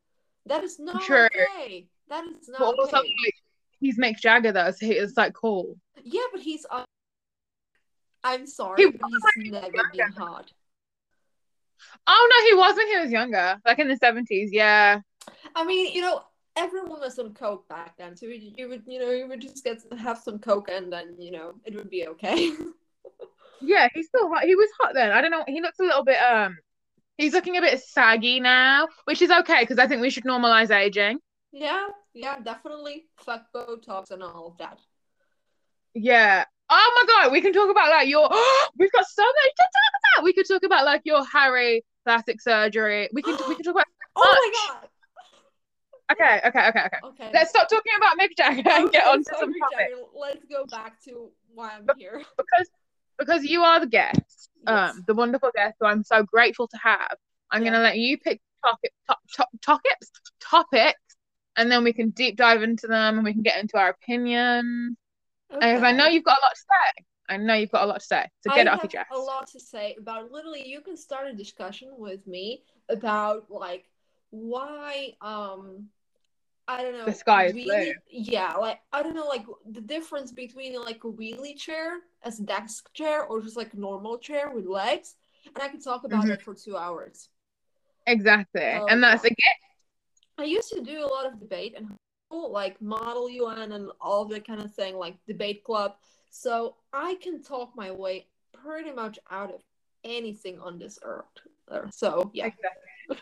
That 0.47 0.65
is 0.65 0.79
not 0.81 1.03
True. 1.03 1.27
okay. 1.27 1.87
That 2.09 2.25
is 2.25 2.49
not 2.49 2.61
but 2.61 2.79
also, 2.79 2.97
okay. 2.97 3.15
Like, 3.27 3.35
he's 3.79 3.99
Mick 3.99 4.17
Jagger 4.17 4.53
though, 4.53 4.71
so 4.71 4.87
it's 4.87 5.19
like 5.19 5.35
cool. 5.35 5.77
Yeah, 6.03 6.23
but 6.33 6.41
he's. 6.41 6.65
I'm 8.23 8.47
sorry, 8.47 8.85
he's 8.85 9.51
never 9.51 9.71
been 9.71 10.13
hard. 10.13 10.53
Oh 12.07 12.29
no, 12.31 12.47
he 12.47 12.55
was 12.55 12.77
when 12.77 12.89
he 12.89 12.99
was 12.99 13.11
younger, 13.11 13.59
like 13.65 13.79
in 13.79 13.89
the 13.89 13.97
seventies. 13.97 14.51
Yeah. 14.53 15.01
I 15.55 15.65
mean, 15.65 15.93
you 15.93 16.03
know, 16.03 16.23
everyone 16.57 17.01
was 17.01 17.19
on 17.19 17.35
coke 17.35 17.69
back 17.69 17.97
then, 17.97 18.17
so 18.17 18.27
you 18.27 18.69
would, 18.69 18.83
you 18.87 18.99
know, 18.99 19.11
you 19.11 19.27
would 19.27 19.41
just 19.41 19.65
get 19.65 19.81
have 19.99 20.19
some 20.19 20.39
coke 20.39 20.69
and 20.71 20.93
then, 20.93 21.17
you 21.19 21.31
know, 21.31 21.55
it 21.65 21.75
would 21.75 21.91
be 21.91 22.07
okay. 22.09 22.53
yeah, 23.61 23.89
he's 23.95 24.07
still 24.07 24.29
hot. 24.29 24.45
He 24.45 24.55
was 24.55 24.69
hot 24.81 24.95
then. 24.95 25.11
I 25.11 25.21
don't 25.21 25.31
know. 25.31 25.45
He 25.47 25.61
looks 25.61 25.79
a 25.79 25.85
little 25.85 26.05
bit 26.05 26.19
um. 26.19 26.59
He's 27.17 27.35
looking 27.35 27.59
a 27.59 27.61
bit 27.61 27.83
saggy 27.83 28.41
now, 28.41 28.89
which 29.05 29.21
is 29.21 29.31
okay 29.31 29.61
because 29.61 29.79
I 29.79 29.87
think 29.87 30.01
we 30.01 30.09
should 30.09 30.25
normalize 30.25 30.71
aging. 30.71 31.19
Yeah, 31.53 31.89
yeah, 32.15 32.39
definitely. 32.41 33.07
Fuck 33.19 33.47
Botox 33.55 34.11
and 34.11 34.23
all 34.23 34.47
of 34.47 34.59
that. 34.59 34.79
Yeah. 35.95 36.45
Oh 36.73 37.05
my 37.07 37.13
god, 37.25 37.33
we 37.33 37.41
can 37.41 37.53
talk 37.53 37.71
about 37.71 37.91
like 37.91 38.09
your 38.09 38.29
we've 38.79 38.93
got 38.93 39.07
so 39.07 39.23
much 39.25 39.35
to 39.57 39.63
talk 39.63 39.93
about. 40.19 40.25
We 40.25 40.33
could 40.33 40.47
talk 40.47 40.63
about 40.63 40.85
like 40.85 41.03
your 41.05 41.25
Harry 41.27 41.85
plastic 42.05 42.41
surgery. 42.41 43.09
We 43.13 43.23
can 43.23 43.37
we 43.49 43.55
can 43.57 43.65
talk 43.65 43.75
about 43.75 43.87
oh 44.17 44.23
my 44.69 44.79
god. 44.79 44.89
Okay, 46.13 46.41
okay, 46.49 46.69
okay, 46.69 46.81
okay. 46.87 46.99
Okay. 47.05 47.31
Let's 47.33 47.51
stop 47.51 47.69
talking 47.69 47.93
about 47.97 48.19
Mick 48.19 48.37
Jagger 48.37 48.69
and 48.69 48.91
get 48.91 49.07
on 49.07 49.19
to 49.23 49.31
some. 49.39 49.53
Jagger, 49.53 49.95
Let's 50.13 50.45
go 50.51 50.67
back 50.67 51.01
to 51.05 51.31
why 51.55 51.71
I'm 51.77 51.87
here. 51.97 52.23
Because 52.37 52.69
because 53.19 53.45
you 53.45 53.63
are 53.63 53.81
the 53.81 53.87
guest, 53.87 54.51
Yes. 54.67 54.91
um, 54.93 55.05
the 55.07 55.15
wonderful 55.15 55.51
guest 55.55 55.77
who 55.81 55.87
I'm 55.87 56.03
so 56.03 56.23
grateful 56.25 56.67
to 56.69 56.79
have. 56.83 57.17
I'm 57.51 57.63
Yeah. 57.63 57.71
gonna 57.73 57.83
let 57.85 57.97
you 57.99 58.19
pick 58.19 58.41
topic 58.65 58.93
top, 59.07 59.19
top, 59.37 59.49
topics 59.63 60.11
topics 60.41 61.01
and 61.57 61.71
then 61.71 61.83
we 61.85 61.93
can 61.93 62.11
deep 62.11 62.37
dive 62.37 62.63
into 62.63 62.87
them 62.87 63.17
and 63.17 63.25
we 63.25 63.33
can 63.33 63.43
get 63.43 63.61
into 63.61 63.77
our 63.79 63.91
opinions. 63.91 64.97
And 65.51 65.85
I 65.85 65.93
know 65.93 66.07
you've 66.07 66.25
got 66.25 66.39
a 66.39 66.45
lot 66.45 66.55
to 66.55 66.61
say. 66.61 67.05
I 67.29 67.37
know 67.37 67.55
you've 67.55 67.71
got 67.71 67.85
a 67.85 67.87
lot 67.87 68.01
to 68.01 68.07
say. 68.07 68.27
So 68.41 68.51
get 68.51 68.59
I 68.59 68.61
it 68.63 68.69
off 68.69 68.77
your 68.83 68.83
have 68.83 68.91
chest. 68.91 69.07
a 69.13 69.19
lot 69.19 69.47
to 69.51 69.61
say 69.61 69.97
about 69.99 70.31
literally 70.33 70.67
you 70.67 70.81
can 70.81 70.97
start 70.97 71.29
a 71.29 71.33
discussion 71.33 71.91
with 71.97 72.27
me 72.27 72.63
about 72.89 73.51
like 73.51 73.89
why 74.31 75.13
um 75.21 75.87
I 76.69 76.83
don't 76.83 76.97
know 76.97 77.05
The 77.05 77.13
sky 77.13 77.47
is 77.47 77.53
wheelie- 77.55 77.65
blue. 77.65 77.93
yeah 78.11 78.55
like 78.55 78.81
I 78.93 79.03
don't 79.03 79.15
know 79.15 79.27
like 79.27 79.45
the 79.71 79.81
difference 79.81 80.31
between 80.33 80.75
like 80.81 81.03
a 81.05 81.09
wheelie 81.09 81.57
chair 81.57 81.99
as 82.23 82.39
a 82.41 82.45
desk 82.45 82.93
chair 82.95 83.25
or 83.25 83.41
just 83.41 83.57
like 83.57 83.75
a 83.75 83.79
normal 83.79 84.19
chair 84.19 84.51
with 84.51 84.67
legs 84.67 85.17
and 85.55 85.63
I 85.63 85.69
could 85.69 85.83
talk 85.83 86.05
about 86.05 86.25
Mhm. 86.27 86.33
it 86.35 86.43
for 86.43 86.55
two 86.55 86.77
hours. 86.77 87.29
Exactly. 88.07 88.63
And 88.63 89.03
that's 89.03 89.25
yeah. 89.25 89.29
again 89.33 89.59
I 90.39 90.45
used 90.45 90.71
to 90.71 90.81
do 90.81 91.05
a 91.05 91.07
lot 91.07 91.27
of 91.27 91.39
debate 91.39 91.75
and 91.77 91.89
like 92.31 92.81
Model 92.81 93.29
UN 93.29 93.73
and 93.73 93.91
all 94.01 94.25
that 94.27 94.47
kind 94.47 94.61
of 94.61 94.73
thing, 94.75 94.97
like 94.97 95.17
debate 95.27 95.65
club. 95.65 95.95
So 96.31 96.77
I 96.93 97.17
can 97.23 97.43
talk 97.43 97.73
my 97.75 97.91
way 97.91 98.27
pretty 98.53 98.93
much 98.93 99.19
out 99.31 99.53
of 99.53 99.63
anything 100.05 100.59
on 100.61 100.79
this 100.79 100.99
earth. 101.03 101.25
So 101.91 102.31
yeah, 102.33 102.47
exactly. 102.47 103.17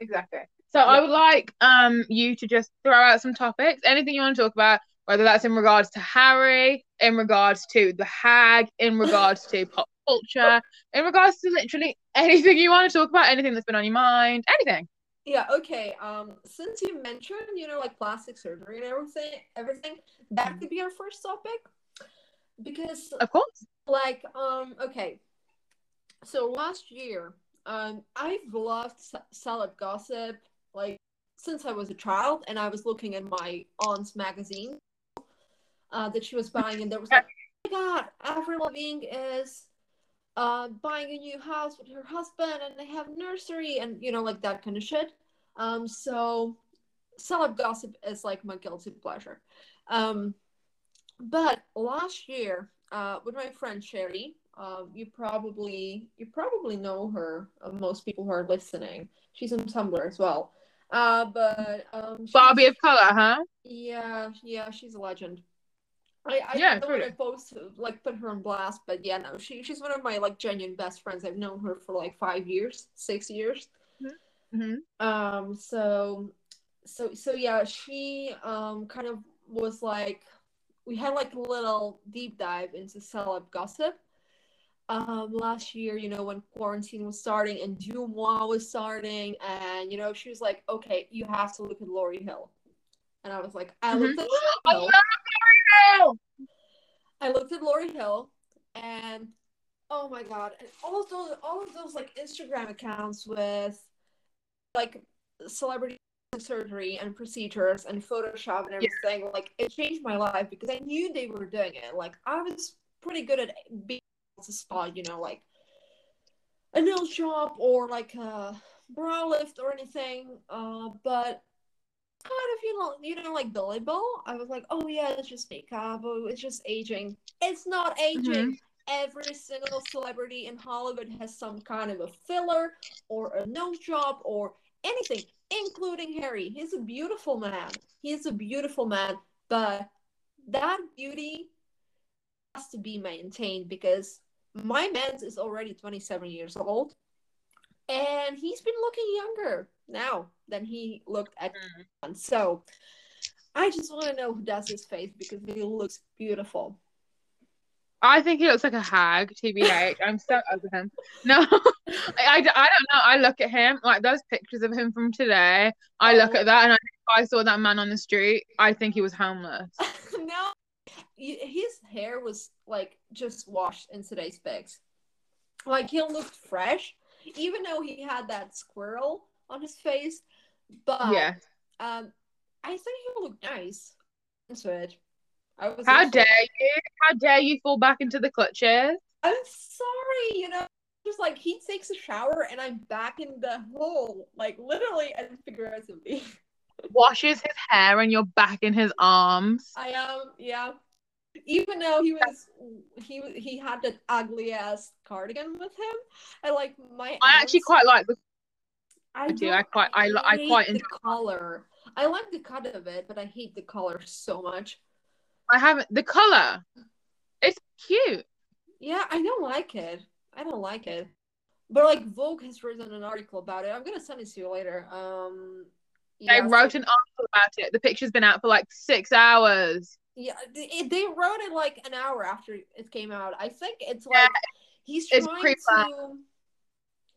Exactly. 0.00 0.40
So 0.72 0.80
I 0.80 1.00
would 1.00 1.10
like 1.10 1.52
um 1.60 2.04
you 2.08 2.34
to 2.36 2.46
just 2.46 2.70
throw 2.82 2.94
out 2.94 3.20
some 3.20 3.34
topics, 3.34 3.82
anything 3.84 4.14
you 4.14 4.22
want 4.22 4.36
to 4.36 4.42
talk 4.42 4.54
about, 4.54 4.80
whether 5.04 5.22
that's 5.22 5.44
in 5.44 5.54
regards 5.54 5.90
to 5.90 6.00
Harry, 6.00 6.84
in 7.00 7.16
regards 7.16 7.66
to 7.72 7.92
the 7.92 8.04
hag, 8.04 8.68
in 8.78 8.98
regards 8.98 9.46
to 9.48 9.66
pop 9.66 9.88
culture, 10.08 10.60
in 10.92 11.04
regards 11.04 11.38
to 11.40 11.50
literally 11.50 11.96
anything 12.14 12.56
you 12.56 12.70
want 12.70 12.90
to 12.90 12.98
talk 12.98 13.10
about, 13.10 13.28
anything 13.28 13.54
that's 13.54 13.66
been 13.66 13.74
on 13.74 13.84
your 13.84 13.94
mind, 13.94 14.44
anything. 14.60 14.88
Yeah. 15.24 15.46
Okay. 15.52 15.94
Um, 16.00 16.32
since 16.44 16.82
you 16.82 17.00
mentioned, 17.02 17.40
you 17.56 17.68
know, 17.68 17.78
like 17.78 17.96
plastic 17.96 18.38
surgery 18.38 18.76
and 18.78 18.84
everything, 18.86 19.40
everything 19.56 19.96
that 20.30 20.58
could 20.58 20.70
be 20.70 20.80
our 20.80 20.90
first 20.90 21.22
topic 21.22 21.60
because 22.62 23.12
Of 23.20 23.30
course. 23.30 23.66
like 23.86 24.22
um 24.34 24.74
okay 24.80 25.18
so 26.24 26.50
last 26.50 26.90
year 26.90 27.32
um 27.66 28.02
i've 28.16 28.52
loved 28.52 29.00
salad 29.32 29.70
gossip 29.78 30.36
like 30.74 30.96
since 31.36 31.64
i 31.64 31.72
was 31.72 31.90
a 31.90 31.94
child 31.94 32.44
and 32.46 32.58
i 32.58 32.68
was 32.68 32.84
looking 32.86 33.14
at 33.14 33.24
my 33.24 33.64
aunt's 33.80 34.14
magazine 34.14 34.78
uh 35.92 36.08
that 36.10 36.24
she 36.24 36.36
was 36.36 36.50
buying 36.50 36.82
and 36.82 36.92
there 36.92 37.00
was 37.00 37.10
like 37.10 37.26
oh 37.66 37.70
my 37.70 37.80
god 37.80 38.04
avril 38.22 38.64
lavigne 38.66 39.06
is 39.06 39.64
uh 40.36 40.68
buying 40.82 41.10
a 41.10 41.18
new 41.18 41.38
house 41.38 41.78
with 41.78 41.88
her 41.88 42.02
husband 42.02 42.60
and 42.64 42.78
they 42.78 42.86
have 42.86 43.06
nursery 43.16 43.78
and 43.78 44.02
you 44.02 44.10
know 44.12 44.22
like 44.22 44.40
that 44.40 44.64
kind 44.64 44.76
of 44.76 44.82
shit 44.82 45.12
um 45.56 45.86
so 45.86 46.56
celeb 47.20 47.56
gossip 47.56 47.94
is 48.06 48.24
like 48.24 48.44
my 48.44 48.56
guilty 48.56 48.90
pleasure 48.90 49.40
um 49.88 50.34
but 51.22 51.60
last 51.76 52.28
year, 52.28 52.70
uh, 52.90 53.18
with 53.24 53.34
my 53.34 53.48
friend 53.50 53.82
Sherry, 53.82 54.34
um, 54.58 54.90
you 54.92 55.06
probably 55.06 56.06
you 56.18 56.26
probably 56.26 56.76
know 56.76 57.10
her. 57.10 57.48
Uh, 57.62 57.70
most 57.70 58.04
people 58.04 58.24
who 58.24 58.30
are 58.30 58.46
listening, 58.48 59.08
she's 59.32 59.52
on 59.52 59.60
Tumblr 59.60 60.06
as 60.06 60.18
well. 60.18 60.52
Uh, 60.90 61.24
but 61.26 61.86
um, 61.92 62.26
Barbie 62.32 62.66
of 62.66 62.76
color, 62.78 62.98
huh? 63.00 63.44
yeah, 63.64 64.30
yeah, 64.42 64.70
she's 64.70 64.94
a 64.94 65.00
legend. 65.00 65.40
I, 66.24 66.40
I 66.48 66.58
Yeah, 66.58 66.80
don't 66.80 66.90
want 66.92 67.04
to 67.04 67.12
post 67.16 67.54
like 67.76 68.02
put 68.04 68.16
her 68.16 68.30
on 68.30 68.42
blast, 68.42 68.82
but 68.86 69.04
yeah, 69.04 69.18
no, 69.18 69.38
she 69.38 69.62
she's 69.62 69.80
one 69.80 69.92
of 69.92 70.02
my 70.04 70.18
like 70.18 70.38
genuine 70.38 70.76
best 70.76 71.02
friends. 71.02 71.24
I've 71.24 71.36
known 71.36 71.60
her 71.60 71.76
for 71.76 71.94
like 71.96 72.18
five 72.18 72.46
years, 72.46 72.88
six 72.94 73.28
years. 73.30 73.68
hmm 74.52 74.84
Um, 75.00 75.54
so, 75.54 76.32
so, 76.84 77.14
so 77.14 77.32
yeah, 77.32 77.64
she 77.64 78.34
um 78.44 78.86
kind 78.86 79.06
of 79.08 79.18
was 79.48 79.82
like, 79.82 80.22
we 80.86 80.96
had 80.96 81.10
like 81.14 81.34
a 81.34 81.38
little 81.40 82.00
deep 82.10 82.38
dive 82.38 82.74
into 82.74 82.98
celeb 82.98 83.50
gossip. 83.50 83.98
Um, 84.88 85.32
last 85.32 85.74
year, 85.74 85.96
you 85.96 86.08
know, 86.10 86.24
when 86.24 86.42
quarantine 86.54 87.06
was 87.06 87.20
starting 87.20 87.62
and 87.62 87.78
Dumois 87.78 88.46
was 88.48 88.68
starting, 88.68 89.36
and 89.46 89.92
you 89.92 89.98
know, 89.98 90.12
she 90.12 90.30
was 90.30 90.40
like, 90.40 90.62
okay, 90.68 91.08
you 91.10 91.24
have 91.26 91.56
to 91.56 91.62
look 91.62 91.82
at 91.82 91.88
Laurie 91.88 92.22
Hill, 92.22 92.50
and 93.24 93.32
I 93.32 93.40
was 93.40 93.54
like, 93.54 93.74
I 93.82 93.96
looked 93.96 94.18
at 94.18 94.28
I 94.66 94.74
Laurie 94.74 94.94
Hill. 95.96 96.18
I 97.20 97.30
looked 97.30 97.52
at 97.52 97.62
Laurie 97.62 97.92
Hill, 97.92 98.30
and 98.74 99.28
oh 99.90 100.08
my 100.08 100.22
god, 100.22 100.52
and 100.58 100.68
all 100.82 101.00
of 101.00 101.08
those, 101.08 101.30
all 101.42 101.62
of 101.62 101.72
those 101.74 101.94
like 101.94 102.10
Instagram 102.16 102.70
accounts 102.70 103.26
with 103.26 103.80
like 104.74 105.02
celebrity 105.46 105.98
surgery 106.38 106.98
and 106.98 107.14
procedures 107.14 107.84
and 107.84 108.02
Photoshop 108.02 108.66
and 108.66 108.74
everything, 108.74 109.30
like 109.32 109.50
it 109.58 109.70
changed 109.70 110.02
my 110.02 110.16
life 110.16 110.48
because 110.50 110.70
I 110.70 110.78
knew 110.78 111.12
they 111.12 111.26
were 111.26 111.46
doing 111.46 111.74
it. 111.74 111.94
Like 111.94 112.16
I 112.26 112.42
was 112.42 112.76
pretty 113.02 113.22
good 113.22 113.38
at 113.38 113.54
being 113.86 114.00
able 114.36 114.44
to 114.44 114.52
spot, 114.52 114.96
you 114.96 115.02
know, 115.08 115.20
like 115.20 115.42
a 116.74 116.80
nail 116.80 117.06
shop 117.06 117.56
or 117.58 117.88
like 117.88 118.14
a 118.14 118.60
brow 118.90 119.28
lift 119.28 119.58
or 119.62 119.72
anything. 119.72 120.38
Uh, 120.48 120.90
but 121.04 121.42
kind 122.22 122.56
of 122.56 122.62
you 122.62 122.78
know 122.78 122.94
you 123.02 123.22
know 123.22 123.32
like 123.32 123.52
Billy 123.52 123.80
Ball. 123.80 124.22
I 124.26 124.34
was 124.34 124.48
like, 124.48 124.64
oh 124.70 124.86
yeah, 124.88 125.10
it's 125.10 125.28
just 125.28 125.50
makeup. 125.50 126.02
Oh, 126.04 126.26
it's 126.26 126.40
just 126.40 126.62
aging. 126.66 127.16
It's 127.40 127.66
not 127.66 127.98
aging. 128.00 128.32
Mm-hmm. 128.32 128.52
Every 128.88 129.34
single 129.34 129.80
celebrity 129.90 130.46
in 130.46 130.56
Hollywood 130.56 131.08
has 131.20 131.38
some 131.38 131.60
kind 131.60 131.90
of 131.90 132.00
a 132.00 132.08
filler 132.26 132.72
or 133.08 133.36
a 133.36 133.46
nose 133.46 133.78
job 133.78 134.16
or 134.24 134.54
anything, 134.82 135.22
including 135.50 136.20
Harry. 136.20 136.48
He's 136.48 136.72
a 136.72 136.80
beautiful 136.80 137.38
man. 137.38 137.70
He's 138.00 138.26
a 138.26 138.32
beautiful 138.32 138.86
man, 138.86 139.14
but 139.48 139.88
that 140.48 140.78
beauty 140.96 141.48
has 142.54 142.68
to 142.70 142.78
be 142.78 142.98
maintained 142.98 143.68
because 143.68 144.20
my 144.54 144.88
man's 144.88 145.22
is 145.22 145.38
already 145.38 145.74
27 145.74 146.28
years 146.28 146.56
old 146.56 146.94
and 147.88 148.36
he's 148.36 148.60
been 148.60 148.74
looking 148.80 149.04
younger 149.16 149.68
now 149.88 150.26
than 150.52 150.64
he 150.64 151.02
looked 151.06 151.34
at 151.40 151.52
Mm. 152.04 152.16
so 152.16 152.62
I 153.54 153.70
just 153.70 153.92
want 153.92 154.06
to 154.06 154.14
know 154.14 154.32
who 154.34 154.42
does 154.42 154.68
his 154.68 154.84
face 154.84 155.10
because 155.18 155.40
he 155.46 155.62
looks 155.62 156.00
beautiful. 156.18 156.78
I 158.04 158.20
think 158.20 158.40
he 158.40 158.46
looks 158.48 158.64
like 158.64 158.72
a 158.72 158.80
hag, 158.80 159.32
TBH. 159.42 159.96
I'm 160.04 160.18
so 160.18 160.40
over 160.52 160.68
him. 160.72 160.90
No, 161.24 161.36
I, 161.40 161.44
I, 162.18 162.36
I 162.38 162.68
don't 162.72 162.88
know. 162.92 163.00
I 163.04 163.16
look 163.18 163.40
at 163.40 163.50
him, 163.50 163.78
like 163.84 164.02
those 164.02 164.20
pictures 164.28 164.62
of 164.62 164.72
him 164.72 164.90
from 164.92 165.12
today. 165.12 165.70
I 166.00 166.14
look 166.16 166.32
Oh. 166.34 166.38
at 166.40 166.46
that 166.46 166.64
and 166.64 166.72
I, 166.72 166.76
if 166.76 167.08
I 167.08 167.24
saw 167.24 167.42
that 167.44 167.60
man 167.60 167.78
on 167.78 167.90
the 167.90 167.98
street, 167.98 168.44
I 168.58 168.72
think 168.72 168.94
he 168.94 169.00
was 169.02 169.12
homeless. 169.12 169.70
no, 170.18 170.52
his 171.16 171.78
hair 171.92 172.18
was 172.20 172.50
like 172.66 172.98
just 173.12 173.48
washed 173.48 173.88
in 173.92 174.02
today's 174.02 174.38
pics. 174.40 174.80
Like 175.64 175.88
he 175.90 176.00
looked 176.02 176.34
fresh, 176.48 176.96
even 177.36 177.62
though 177.62 177.82
he 177.82 178.02
had 178.02 178.28
that 178.28 178.56
squirrel 178.56 179.28
on 179.48 179.60
his 179.62 179.76
face. 179.76 180.22
But 180.84 181.12
yeah. 181.12 181.34
um, 181.80 182.12
I 182.64 182.70
think 182.70 182.82
he 182.82 183.22
looked 183.22 183.42
nice. 183.44 183.94
Into 184.48 184.70
it. 184.70 184.96
I 185.58 185.68
was. 185.68 185.86
How 185.86 186.08
dare 186.08 186.26
you? 186.60 186.70
How 187.02 187.14
dare 187.14 187.40
you 187.40 187.58
fall 187.62 187.78
back 187.78 187.98
into 188.00 188.18
the 188.18 188.30
clutches? 188.30 188.96
I'm 189.22 189.34
sorry, 189.44 190.40
you 190.40 190.48
know. 190.48 190.66
Just 191.04 191.18
like 191.18 191.36
he 191.36 191.60
takes 191.68 191.90
a 191.90 191.94
shower 191.94 192.46
and 192.50 192.60
I'm 192.60 192.78
back 192.88 193.18
in 193.18 193.40
the 193.40 193.64
hole, 193.74 194.28
like 194.36 194.56
literally 194.58 195.14
and 195.16 195.28
figuratively. 195.44 196.22
Washes 196.90 197.40
his 197.40 197.52
hair 197.68 198.00
and 198.00 198.10
you're 198.10 198.24
back 198.24 198.58
in 198.62 198.72
his 198.72 198.92
arms. 198.98 199.72
I 199.76 199.88
am, 199.88 200.32
yeah. 200.38 200.72
Even 201.46 201.78
though 201.78 202.02
he 202.02 202.12
was, 202.12 202.46
he 202.96 203.22
he 203.36 203.58
had 203.58 203.82
that 203.82 203.98
ugly 204.08 204.52
ass 204.52 204.92
cardigan 205.04 205.52
with 205.58 205.74
him, 205.76 205.94
I 206.44 206.50
like 206.50 206.76
my. 206.96 207.18
I 207.22 207.40
actually 207.40 207.62
quite 207.62 207.86
like 207.86 208.06
the 208.06 208.16
I 209.14 209.28
do, 209.28 209.46
don't- 209.46 209.54
I 209.54 209.62
quite- 209.62 209.90
I 209.94 210.10
I 210.24 210.36
hate 210.36 210.48
quite 210.48 210.66
the 210.72 210.80
color. 211.04 211.64
I 211.96 212.06
like 212.06 212.30
the 212.30 212.38
cut 212.38 212.66
of 212.66 212.86
it, 212.86 213.06
but 213.08 213.18
I 213.18 213.24
hate 213.26 213.54
the 213.54 213.62
color 213.62 214.00
so 214.04 214.40
much. 214.40 214.80
I 215.50 215.58
haven't 215.58 215.92
the 215.92 216.02
color. 216.02 216.64
It's 217.42 217.58
cute. 217.86 218.24
Yeah, 218.80 219.04
I 219.10 219.20
don't 219.22 219.42
like 219.42 219.74
it. 219.74 220.00
I 220.34 220.44
don't 220.44 220.60
like 220.60 220.86
it. 220.86 221.08
But 221.68 221.84
like 221.84 222.04
Vogue 222.06 222.42
has 222.42 222.62
written 222.64 222.92
an 222.92 223.02
article 223.02 223.38
about 223.38 223.64
it. 223.64 223.68
I'm 223.68 223.84
gonna 223.84 224.00
send 224.00 224.20
it 224.20 224.28
to 224.32 224.40
you 224.40 224.48
later. 224.50 224.86
Um, 224.90 225.66
They 226.20 226.26
yeah, 226.26 226.38
so- 226.42 226.48
wrote 226.48 226.74
an 226.74 226.84
article 226.84 227.26
about 227.34 227.50
it. 227.58 227.72
The 227.72 227.80
picture's 227.80 228.10
been 228.10 228.24
out 228.24 228.40
for 228.40 228.48
like 228.48 228.66
six 228.70 229.12
hours. 229.12 229.98
Yeah, 230.14 230.34
they, 230.54 230.82
they 230.88 231.04
wrote 231.06 231.40
it 231.40 231.52
like 231.52 231.80
an 231.86 231.94
hour 231.94 232.24
after 232.24 232.54
it 232.54 232.90
came 232.90 233.10
out. 233.10 233.34
I 233.38 233.48
think 233.48 233.78
it's 233.80 234.06
Yeah, 234.10 234.20
like 234.22 234.30
he's 234.84 235.08
it's 235.10 235.26
trying 235.26 235.40
pre-planned. 235.40 235.88
to 235.94 236.18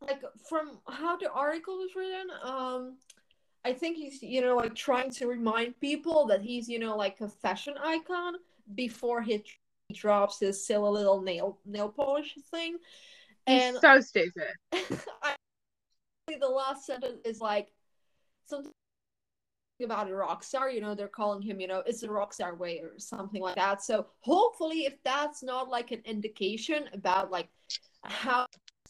like 0.02 0.22
from 0.48 0.80
how 0.88 1.18
the 1.18 1.32
article 1.32 1.78
was 1.78 1.96
written. 1.96 2.28
Um, 2.44 2.98
I 3.64 3.74
think 3.74 3.98
he's 3.98 4.22
you 4.22 4.42
know 4.42 4.56
like 4.56 4.76
trying 4.76 5.12
to 5.12 5.28
remind 5.28 5.80
people 5.80 6.28
that 6.28 6.42
he's 6.42 6.70
you 6.70 6.80
know 6.80 6.96
like 6.96 7.22
a 7.22 7.28
fashion 7.28 7.76
icon 7.82 8.36
before 8.76 9.22
he 9.22 9.44
drops 9.94 10.40
his 10.40 10.66
silly 10.66 10.92
little 10.92 11.22
nail 11.22 11.60
nail 11.66 11.90
polish 11.90 12.36
thing. 12.52 12.78
He's 13.48 13.62
And 13.62 13.78
so 13.78 14.00
stupid. 14.02 14.54
I 15.24 15.36
the 16.40 16.48
last 16.48 16.86
sentence 16.86 17.20
is 17.24 17.40
like 17.40 17.72
something 18.48 18.72
about 19.84 20.10
a 20.10 20.16
rock 20.16 20.44
star. 20.44 20.70
You 20.70 20.82
know, 20.82 20.96
they're 20.96 21.08
calling 21.08 21.42
him, 21.42 21.60
you 21.60 21.68
know, 21.68 21.84
it's 21.86 22.04
a 22.04 22.10
rock 22.10 22.34
star 22.34 22.56
way 22.56 22.80
or 22.80 22.94
something 22.98 23.42
like 23.42 23.56
that. 23.56 23.84
So 23.84 24.08
hopefully, 24.20 24.86
if 24.86 24.96
that's 25.04 25.44
not 25.44 25.70
like 25.70 25.92
an 25.92 26.02
indication 26.06 26.90
about 26.94 27.32
like 27.32 27.50
how 28.04 28.46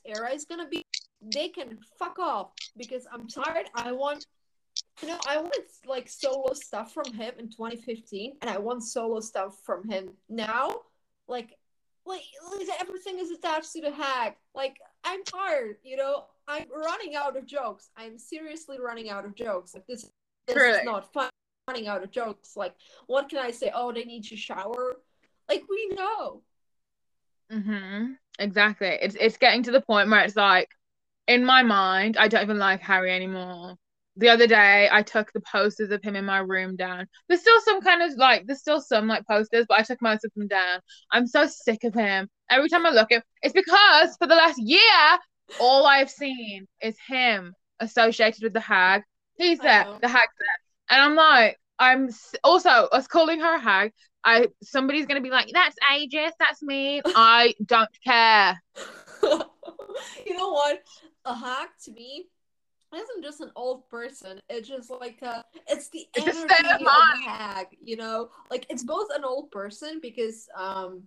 era 0.06 0.32
is 0.32 0.46
gonna 0.46 0.68
be, 0.68 0.84
they 1.22 1.50
can 1.50 1.78
fuck 1.98 2.20
off 2.20 2.52
because 2.78 3.08
I'm 3.12 3.28
tired. 3.28 3.68
I 3.74 3.92
want. 3.92 4.26
You 5.02 5.10
know, 5.10 5.18
I 5.28 5.38
want 5.38 5.56
like 5.86 6.08
solo 6.08 6.54
stuff 6.54 6.94
from 6.94 7.14
him 7.14 7.34
in 7.38 7.50
2015, 7.50 8.38
and 8.42 8.50
I 8.50 8.58
want 8.58 8.84
solo 8.84 9.20
stuff 9.20 9.58
from 9.66 9.88
him 9.90 10.12
now. 10.30 10.74
Like, 11.28 11.58
like, 12.06 12.22
like 12.58 12.68
everything 12.80 13.20
is 13.20 13.32
attached 13.32 13.74
to 13.74 13.82
the 13.82 13.92
hack. 13.92 14.38
Like, 14.54 14.78
I'm 15.04 15.24
tired. 15.24 15.78
You 15.84 15.98
know, 15.98 16.26
I'm 16.48 16.66
running 16.74 17.16
out 17.16 17.36
of 17.38 17.46
jokes. 17.46 17.90
I'm 17.98 18.18
seriously 18.18 18.78
running 18.80 19.10
out 19.10 19.26
of 19.26 19.36
jokes. 19.36 19.74
Like 19.74 19.86
this, 19.88 20.10
this 20.48 20.56
Really? 20.56 20.80
is 20.80 20.86
not 20.86 21.12
fun. 21.12 21.30
Running 21.68 21.88
out 21.88 22.04
of 22.04 22.12
jokes. 22.12 22.56
Like, 22.56 22.76
what 23.08 23.28
can 23.28 23.40
I 23.40 23.52
say? 23.52 23.72
Oh, 23.74 23.92
they 23.92 24.04
need 24.06 24.24
to 24.26 24.38
shower. 24.38 24.98
Like 25.50 25.64
we 25.70 25.90
know. 25.90 26.42
Hmm 27.50 28.14
Exactly. 28.38 28.88
It's 29.02 29.16
it's 29.18 29.38
getting 29.38 29.64
to 29.64 29.72
the 29.72 29.80
point 29.82 30.10
where 30.10 30.20
it's 30.26 30.36
like, 30.36 30.68
in 31.28 31.46
my 31.46 31.64
mind, 31.64 32.18
I 32.18 32.28
don't 32.28 32.44
even 32.44 32.60
like 32.60 32.82
Harry 32.82 33.14
anymore. 33.14 33.76
The 34.18 34.30
other 34.30 34.48
day, 34.48 34.90
I 34.92 35.04
took 35.04 35.32
the 35.34 35.42
posters 35.42 35.92
of 35.92 36.04
him 36.04 36.16
in 36.18 36.26
my 36.26 36.40
room 36.40 36.76
down. 36.78 37.08
There's 37.30 37.42
still 37.42 37.62
some 37.62 37.82
kind 37.82 38.02
of 38.04 38.18
like, 38.18 38.46
there's 38.48 38.60
still 38.62 38.82
some 38.82 39.08
like 39.08 39.28
posters, 39.28 39.66
but 39.70 39.80
I 39.80 39.84
took 39.84 40.02
most 40.02 40.26
of 40.26 40.32
them 40.36 40.48
down. 40.48 40.82
I'm 41.12 41.28
so 41.28 41.48
sick 41.48 41.84
of 41.86 41.94
him. 41.94 42.30
Every 42.50 42.70
time 42.70 42.86
I 42.86 42.92
look 42.92 43.12
at 43.12 43.24
it's 43.44 43.54
because 43.54 44.16
for 44.18 44.28
the 44.28 44.36
last 44.36 44.60
year, 44.60 45.20
all 45.58 45.86
I've 45.86 46.10
seen 46.10 46.68
is 46.82 46.98
him 47.08 47.54
associated 47.80 48.44
with 48.44 48.54
the 48.54 48.60
hag. 48.60 49.04
He's 49.38 49.62
there, 49.62 49.88
the 50.02 50.08
hag's 50.08 50.34
there, 50.40 50.98
and 50.98 51.02
I'm 51.04 51.16
like, 51.16 51.58
I'm 51.80 52.10
also 52.44 52.70
us 52.70 53.08
calling 53.08 53.40
her 53.42 53.56
a 53.56 53.60
hag. 53.60 53.92
I 54.26 54.48
somebody's 54.64 55.06
gonna 55.06 55.22
be 55.22 55.30
like, 55.30 55.50
that's 55.54 55.76
ageist, 55.92 56.34
that's 56.40 56.62
me. 56.64 57.02
I 57.16 57.54
don't 57.66 57.90
care. 58.04 58.62
you 60.26 60.36
know 60.36 60.50
what? 60.50 60.82
A 61.26 61.34
hack 61.36 61.70
to 61.86 61.92
me 61.92 62.26
isn't 62.94 63.24
just 63.24 63.42
an 63.42 63.52
old 63.56 63.88
person. 63.90 64.40
It's 64.50 64.68
just 64.68 64.90
like 64.90 65.20
uh 65.22 65.44
it's 65.68 65.90
the 65.90 66.06
It's 66.16 66.38
energy 66.38 66.86
of 66.86 66.92
a 67.26 67.30
hag, 67.30 67.68
you 67.82 67.98
know? 67.98 68.30
Like 68.50 68.66
it's 68.70 68.84
both 68.84 69.08
an 69.16 69.24
old 69.24 69.52
person 69.52 70.00
because 70.02 70.48
um 70.56 71.04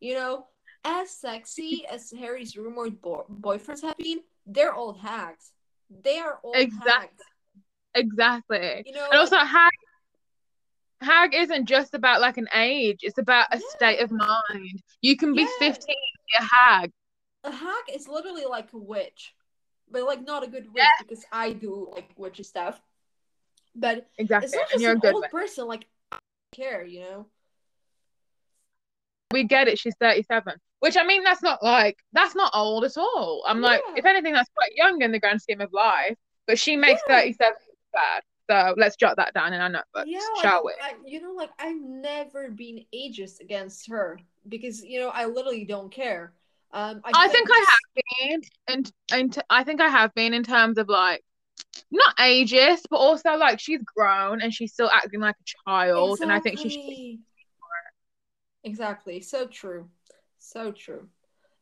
you 0.00 0.14
know, 0.14 0.46
as 0.84 1.10
sexy 1.10 1.84
as 1.90 2.12
Harry's 2.12 2.56
rumored 2.56 3.00
bo- 3.00 3.26
boyfriends 3.40 3.82
have 3.82 3.96
been, 3.96 4.20
they're 4.46 4.74
old 4.74 5.00
hags. 5.00 5.52
They 5.90 6.18
are 6.18 6.38
old 6.44 6.56
Exactly. 6.56 6.92
hags. 6.92 7.22
Exactly. 7.94 8.84
You 8.86 8.92
know, 8.92 9.08
And 9.10 9.18
also 9.20 9.36
like, 9.36 9.48
hag 11.00 11.34
isn't 11.34 11.66
just 11.66 11.94
about 11.94 12.20
like 12.20 12.36
an 12.36 12.48
age, 12.54 13.00
it's 13.02 13.18
about 13.18 13.46
a 13.52 13.58
Yeah. 13.58 13.68
state 13.70 14.00
of 14.00 14.10
mind. 14.10 14.82
You 15.00 15.16
can 15.16 15.34
be 15.34 15.42
Yeah. 15.42 15.58
15 15.58 15.96
and 15.96 16.26
be 16.26 16.34
a 16.38 16.42
hag. 16.44 16.92
a 17.44 17.52
hag 17.52 17.84
is 17.92 18.08
literally 18.08 18.44
like 18.44 18.72
a 18.72 18.78
witch. 18.78 19.34
But 19.90 20.02
like 20.02 20.20
not 20.22 20.42
a 20.42 20.48
good 20.48 20.66
witch 20.66 20.82
Yeah. 20.82 20.90
because 21.00 21.24
I 21.32 21.52
do 21.52 21.88
like 21.92 22.10
witchy 22.16 22.42
stuff. 22.42 22.80
But 23.74 24.10
Exactly. 24.18 24.46
it's 24.46 24.54
not 24.56 24.70
And 24.72 24.80
just 24.80 24.84
an 24.92 24.98
good 24.98 25.14
old 25.14 25.24
person 25.30 25.66
like 25.66 25.86
I 26.12 26.18
care 26.52 26.84
you 26.84 27.00
know 27.00 27.26
We 29.32 29.44
get 29.44 29.68
it, 29.68 29.78
she's 29.78 29.94
37. 29.96 30.54
Which 30.80 30.96
I 30.96 31.04
mean 31.04 31.22
that's 31.22 31.42
not 31.42 31.62
like 31.62 31.98
that's 32.12 32.34
not 32.34 32.50
old 32.54 32.84
at 32.84 32.96
all. 32.96 33.44
I'm 33.46 33.60
like, 33.60 33.82
if 33.96 34.04
anything, 34.04 34.32
that's 34.32 34.48
quite 34.54 34.74
young 34.74 35.02
in 35.02 35.12
the 35.12 35.18
grand 35.18 35.40
scheme 35.42 35.60
of 35.60 35.72
life. 35.72 36.16
But 36.46 36.58
she 36.58 36.76
makes 36.76 37.02
Yeah. 37.08 37.16
37 37.16 37.56
bad. 37.92 38.22
So 38.48 38.74
let's 38.78 38.96
jot 38.96 39.16
that 39.16 39.34
down 39.34 39.52
in 39.52 39.60
our 39.60 39.68
notebooks, 39.68 40.06
yeah 40.06 40.20
shall 40.40 40.64
we? 40.64 40.72
I, 40.82 40.94
you 41.04 41.20
know 41.20 41.32
like 41.32 41.50
i've 41.58 41.80
never 41.80 42.50
been 42.50 42.84
ageist 42.94 43.40
against 43.40 43.88
her 43.88 44.18
because 44.48 44.82
you 44.82 45.00
know 45.00 45.08
i 45.08 45.26
literally 45.26 45.64
don't 45.64 45.90
care 45.90 46.32
um 46.72 47.00
i, 47.04 47.24
I 47.24 47.28
think 47.28 47.48
I 47.50 47.64
have 47.68 48.04
been, 48.20 48.42
and 48.68 48.92
and 49.12 49.42
I 49.50 49.64
think 49.64 49.80
I 49.80 49.88
have 49.88 50.14
been 50.14 50.34
in 50.34 50.42
terms 50.42 50.78
of 50.78 50.88
like 50.88 51.22
not 51.90 52.16
ageist, 52.16 52.82
but 52.90 52.96
also 52.96 53.36
like 53.36 53.60
she's 53.60 53.82
grown 53.82 54.40
and 54.40 54.52
she's 54.52 54.72
still 54.72 54.90
acting 54.92 55.20
like 55.20 55.36
a 55.40 55.68
child, 55.68 56.20
and 56.20 56.32
I 56.32 56.40
think 56.40 56.58
she. 56.58 56.66
Exactly. 56.68 57.20
exactly 58.64 59.20
so 59.20 59.46
true 59.46 59.88
so 60.38 60.72
true 60.72 61.08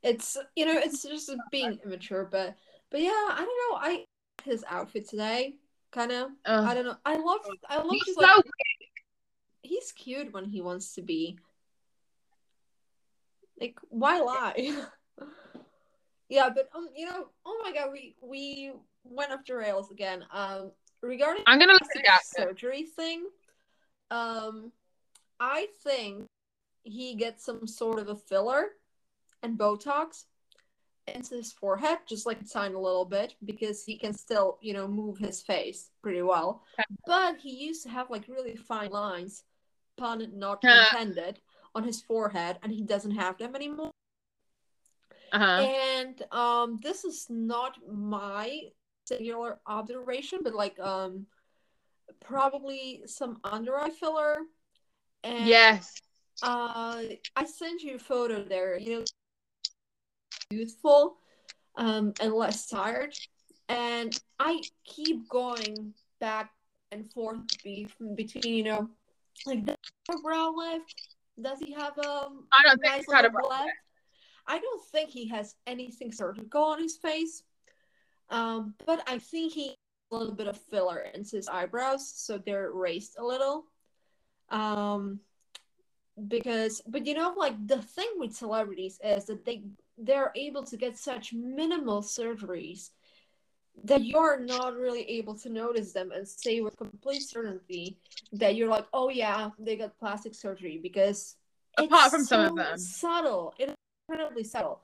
it's 0.02 0.36
you 0.56 0.64
know 0.64 0.76
it's 0.76 1.02
just 1.02 1.30
being 1.52 1.78
immature 1.84 2.26
but 2.30 2.56
but 2.90 3.00
yeah 3.00 3.10
i 3.10 3.36
don't 3.36 3.46
know 3.46 3.78
i 3.78 4.04
his 4.44 4.64
outfit 4.68 5.08
today 5.08 5.56
kind 5.92 6.12
of 6.12 6.30
i 6.44 6.74
don't 6.74 6.84
know 6.84 6.96
i 7.04 7.16
love 7.16 7.40
i 7.68 7.76
love 7.76 7.86
He's 7.90 8.06
his 8.06 8.16
so 8.16 8.22
like 8.22 8.44
he's 9.66 9.92
cute 9.92 10.32
when 10.32 10.44
he 10.44 10.60
wants 10.60 10.94
to 10.94 11.02
be. 11.02 11.38
Like, 13.60 13.78
why 13.88 14.20
lie? 14.20 14.74
yeah, 16.28 16.48
but 16.54 16.68
um, 16.74 16.88
you 16.94 17.06
know, 17.06 17.28
oh 17.44 17.60
my 17.62 17.72
god, 17.72 17.90
we 17.92 18.14
we 18.20 18.72
went 19.04 19.32
off 19.32 19.44
the 19.46 19.54
rails 19.54 19.90
again. 19.90 20.24
Um, 20.32 20.72
regarding 21.02 21.44
I'm 21.46 21.58
gonna 21.58 21.72
look 21.72 21.82
it 21.94 22.06
surgery 22.24 22.84
thing, 22.84 23.26
um, 24.10 24.72
I 25.40 25.68
think 25.82 26.26
he 26.82 27.14
gets 27.14 27.44
some 27.44 27.66
sort 27.66 27.98
of 27.98 28.08
a 28.08 28.16
filler 28.16 28.68
and 29.42 29.58
Botox 29.58 30.24
into 31.06 31.36
his 31.36 31.52
forehead, 31.52 31.98
just 32.06 32.26
like 32.26 32.46
sign 32.46 32.74
a 32.74 32.80
little 32.80 33.04
bit, 33.04 33.36
because 33.44 33.84
he 33.84 33.96
can 33.96 34.12
still, 34.12 34.58
you 34.60 34.72
know, 34.72 34.88
move 34.88 35.18
his 35.18 35.40
face 35.40 35.90
pretty 36.02 36.22
well. 36.22 36.64
But 37.06 37.38
he 37.38 37.50
used 37.50 37.82
to 37.84 37.88
have 37.90 38.10
like 38.10 38.28
really 38.28 38.56
fine 38.56 38.90
lines, 38.90 39.44
pun 39.96 40.28
not 40.34 40.64
intended, 40.64 41.40
on 41.74 41.84
his 41.84 42.00
forehead, 42.00 42.58
and 42.62 42.72
he 42.72 42.82
doesn't 42.82 43.12
have 43.12 43.38
them 43.38 43.54
anymore. 43.54 43.90
Uh-huh. 45.32 45.66
And 45.66 46.22
um, 46.32 46.78
this 46.82 47.04
is 47.04 47.26
not 47.28 47.76
my 47.90 48.62
singular 49.06 49.60
observation, 49.66 50.40
but 50.42 50.54
like 50.54 50.78
um, 50.80 51.26
probably 52.20 53.02
some 53.06 53.38
under 53.44 53.78
eye 53.78 53.90
filler. 53.90 54.38
And 55.22 55.46
Yes. 55.46 55.94
uh, 56.42 57.02
I 57.36 57.44
sent 57.44 57.82
you 57.82 57.96
a 57.96 57.98
photo 57.98 58.42
there. 58.42 58.78
You 58.78 59.00
know, 59.00 59.04
youthful, 60.50 61.16
um, 61.76 62.12
and 62.20 62.32
less 62.32 62.66
tired. 62.68 63.14
And 63.68 64.18
I 64.38 64.62
keep 64.84 65.28
going 65.28 65.94
back 66.20 66.50
and 66.92 67.10
forth 67.12 67.40
between, 68.14 68.54
you 68.54 68.64
know, 68.64 68.90
like 69.44 69.64
does 69.64 69.76
he 69.82 70.12
have 70.12 70.18
a 70.18 70.22
brow 70.22 70.54
lift? 70.56 70.94
Does 71.40 71.58
he 71.58 71.72
have 71.72 71.98
um, 71.98 72.46
I 72.52 72.62
a 72.64 72.68
don't 72.68 72.80
think 72.80 72.94
he's 72.94 73.12
had 73.12 73.24
a 73.24 73.30
brow 73.30 73.48
lift? 73.48 73.74
I 74.46 74.58
don't 74.58 74.84
think 74.86 75.10
he 75.10 75.28
has 75.28 75.54
anything 75.66 76.12
surgical 76.12 76.62
on 76.62 76.80
his 76.80 76.96
face. 76.96 77.42
Um, 78.30 78.74
but 78.84 79.02
I 79.06 79.18
think 79.18 79.52
he 79.52 79.68
has 79.68 79.76
a 80.12 80.16
little 80.16 80.34
bit 80.34 80.46
of 80.46 80.56
filler 80.56 81.06
in 81.14 81.24
his 81.24 81.48
eyebrows, 81.48 82.10
so 82.14 82.38
they're 82.38 82.70
raised 82.72 83.16
a 83.18 83.24
little. 83.24 83.64
Um, 84.50 85.20
because, 86.28 86.80
but 86.86 87.06
you 87.06 87.14
know, 87.14 87.34
like 87.36 87.54
the 87.66 87.82
thing 87.82 88.08
with 88.16 88.34
celebrities 88.34 88.98
is 89.04 89.26
that 89.26 89.44
they 89.44 89.62
they're 89.98 90.32
able 90.36 90.62
to 90.64 90.76
get 90.76 90.96
such 90.96 91.32
minimal 91.32 92.02
surgeries 92.02 92.90
that 93.84 94.04
you're 94.04 94.38
not 94.40 94.74
really 94.74 95.02
able 95.02 95.34
to 95.34 95.48
notice 95.50 95.92
them 95.92 96.10
and 96.10 96.26
say 96.26 96.60
with 96.60 96.76
complete 96.76 97.22
certainty 97.22 97.98
that 98.32 98.56
you're 98.56 98.68
like, 98.68 98.86
oh 98.92 99.10
yeah, 99.10 99.50
they 99.58 99.76
got 99.76 99.98
plastic 99.98 100.34
surgery 100.34 100.78
because 100.82 101.36
Apart 101.78 102.10
from 102.10 102.24
some 102.24 102.40
of 102.40 102.48
so 102.50 102.54
them. 102.56 102.78
subtle. 102.78 103.54
It's 103.58 103.74
incredibly 104.08 104.44
subtle. 104.44 104.80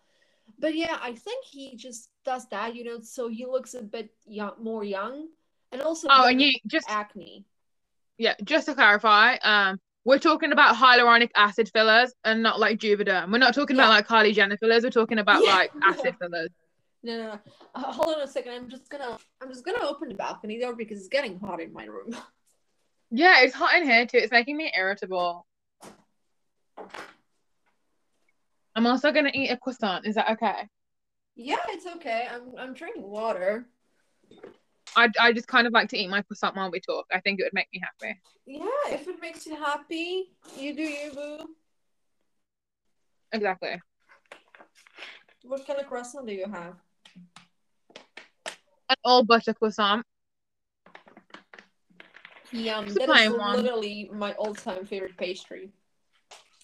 But 0.59 0.75
yeah, 0.75 0.99
I 1.01 1.15
think 1.15 1.45
he 1.47 1.75
just 1.75 2.11
does 2.25 2.47
that, 2.49 2.75
you 2.77 2.85
know, 2.85 3.01
so 3.01 3.29
he 3.29 3.47
looks 3.47 3.75
a 3.75 3.83
bit 3.83 4.11
young, 4.27 4.53
more 4.61 4.85
young, 4.85 5.29
and 5.73 5.81
also 5.81 6.09
Oh, 6.11 6.27
and 6.29 6.41
you 6.41 6.53
just 6.67 6.89
acne. 6.91 7.47
yeah, 8.19 8.35
just 8.45 8.67
to 8.67 8.75
clarify, 8.75 9.37
um, 9.37 9.81
we're 10.05 10.19
talking 10.19 10.53
about 10.53 10.75
hyaluronic 10.77 11.31
acid 11.35 11.71
fillers 11.73 12.13
and 12.25 12.43
not 12.43 12.59
like 12.59 12.79
Juvederm. 12.79 13.31
We're 13.31 13.39
not 13.39 13.55
talking 13.55 13.77
Yeah. 13.77 13.85
about 13.85 13.91
like 13.91 14.09
Kylie 14.09 14.35
Jenner 14.35 14.57
fillers. 14.57 14.83
We're 14.83 14.91
talking 14.91 15.19
about 15.19 15.43
Yeah. 15.45 15.55
like 15.55 15.73
acid 15.83 16.17
fillers. 16.21 16.49
No, 17.05 17.17
no, 17.17 17.23
no. 17.33 17.39
Uh, 17.75 17.93
hold 17.93 18.15
on 18.17 18.23
a 18.23 18.27
second. 18.27 18.53
I'm 18.53 18.69
just 18.69 18.89
gonna, 18.89 19.19
I'm 19.41 19.49
just 19.49 19.65
gonna 19.65 19.85
open 19.85 20.09
the 20.09 20.15
balcony 20.15 20.61
door 20.61 20.75
because 20.75 20.99
it's 20.99 21.09
getting 21.09 21.39
hot 21.41 21.61
in 21.61 21.73
my 21.73 21.85
room. 21.85 22.17
Yeah, 23.15 23.43
it's 23.43 23.55
hot 23.55 23.75
in 23.77 23.85
here 23.85 24.07
too. 24.07 24.17
It's 24.17 24.33
making 24.33 24.57
me 24.57 24.73
irritable. 24.75 25.45
I'm 28.75 28.87
also 28.87 29.13
gonna 29.13 29.31
eat 29.35 29.51
a 29.51 29.57
croissant. 29.59 30.07
Is 30.07 30.15
that 30.15 30.31
okay? 30.31 30.67
Yeah, 31.37 31.59
it's 31.69 31.85
okay. 31.97 32.27
I'm 32.33 32.55
I'm 32.59 32.73
drinking 32.73 33.03
water. 33.03 33.67
I, 34.95 35.09
I 35.21 35.33
just 35.33 35.49
kind 35.49 35.67
of 35.67 35.73
like 35.73 35.89
to 35.91 35.97
eat 35.97 36.09
my 36.09 36.23
croissant 36.23 36.57
while 36.57 36.71
we 36.71 36.81
talk. 36.81 37.07
I 37.13 37.21
think 37.21 37.41
it 37.41 37.45
would 37.45 37.55
make 37.55 37.69
me 37.73 37.81
happy. 37.83 38.21
Yeah, 38.47 38.95
if 38.95 39.09
it 39.09 39.21
makes 39.21 39.47
you 39.47 39.57
happy, 39.57 40.33
you 40.59 40.75
do 40.75 40.83
you, 40.83 41.13
boo. 41.13 41.39
Exactly. 43.33 43.81
What 45.45 45.67
kind 45.67 45.81
of 45.81 45.87
croissant 45.87 46.27
do 46.27 46.33
you 46.35 46.47
have? 46.47 46.75
An 48.89 48.97
all 49.05 49.25
butter 49.25 49.55
croissant. 49.55 50.05
Yum. 52.53 52.85
It's 52.85 52.95
That 52.97 53.09
is 53.09 53.33
one. 53.33 53.57
literally 53.57 54.11
my 54.13 54.33
all-time 54.35 54.85
favorite 54.85 55.17
pastry. 55.17 55.71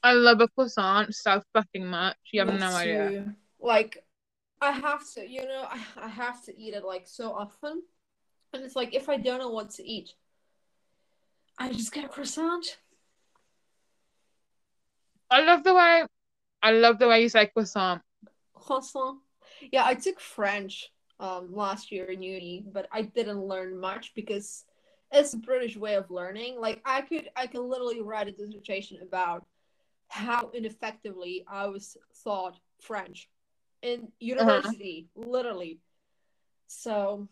I 0.03 0.13
love 0.13 0.41
a 0.43 0.49
croissant 0.49 1.15
so 1.15 1.43
fucking 1.55 1.87
much. 1.87 2.17
You 2.33 2.41
have 2.41 2.53
Me 2.53 2.59
no 2.59 2.67
idea. 2.67 3.35
Like, 3.59 4.05
I 4.61 4.73
have 4.73 5.03
to, 5.15 5.29
you 5.29 5.45
know, 5.47 5.67
I, 5.69 5.81
I 5.97 6.09
have 6.09 6.45
to 6.45 6.57
eat 6.57 6.75
it 6.75 6.85
like 6.85 7.07
so 7.07 7.33
often. 7.33 7.83
And 8.53 8.65
it's 8.65 8.77
like, 8.77 8.95
if 8.95 9.09
I 9.09 9.17
don't 9.17 9.39
know 9.39 9.51
what 9.51 9.71
to 9.73 9.87
eat, 9.87 10.15
I 11.59 11.73
just 11.73 11.93
get 11.93 12.05
a 12.05 12.09
croissant. 12.09 12.79
I 15.31 15.43
love 15.43 15.65
the 15.65 15.75
way 15.75 16.05
I 16.63 16.71
love 16.73 16.99
the 16.99 17.09
way 17.09 17.23
you 17.23 17.29
say 17.29 17.47
croissant. 17.47 18.03
Croissant. 18.55 19.19
Yeah, 19.73 19.85
I 19.85 19.95
took 19.95 20.21
French 20.21 20.91
um 21.21 21.55
last 21.55 21.91
year 21.91 22.07
in 22.07 22.23
uni, 22.23 22.65
but 22.73 22.89
I 22.93 23.03
didn't 23.03 23.43
learn 23.43 23.79
much 23.79 24.15
because 24.15 24.65
it's 25.11 25.35
a 25.35 25.39
British 25.39 25.77
way 25.77 25.95
of 25.95 26.11
learning. 26.11 26.61
Like 26.61 26.81
I 26.85 27.03
could 27.03 27.29
I 27.37 27.47
could 27.47 27.63
literally 27.63 28.01
write 28.01 28.29
a 28.29 28.33
dissertation 28.33 28.99
about 29.03 29.45
how 30.09 30.51
ineffectively 30.55 31.45
I 31.47 31.67
was 31.67 31.97
taught 32.25 32.59
French 32.81 33.29
in 33.83 34.09
university, 34.19 35.07
literally. 35.15 35.81
So 36.67 37.29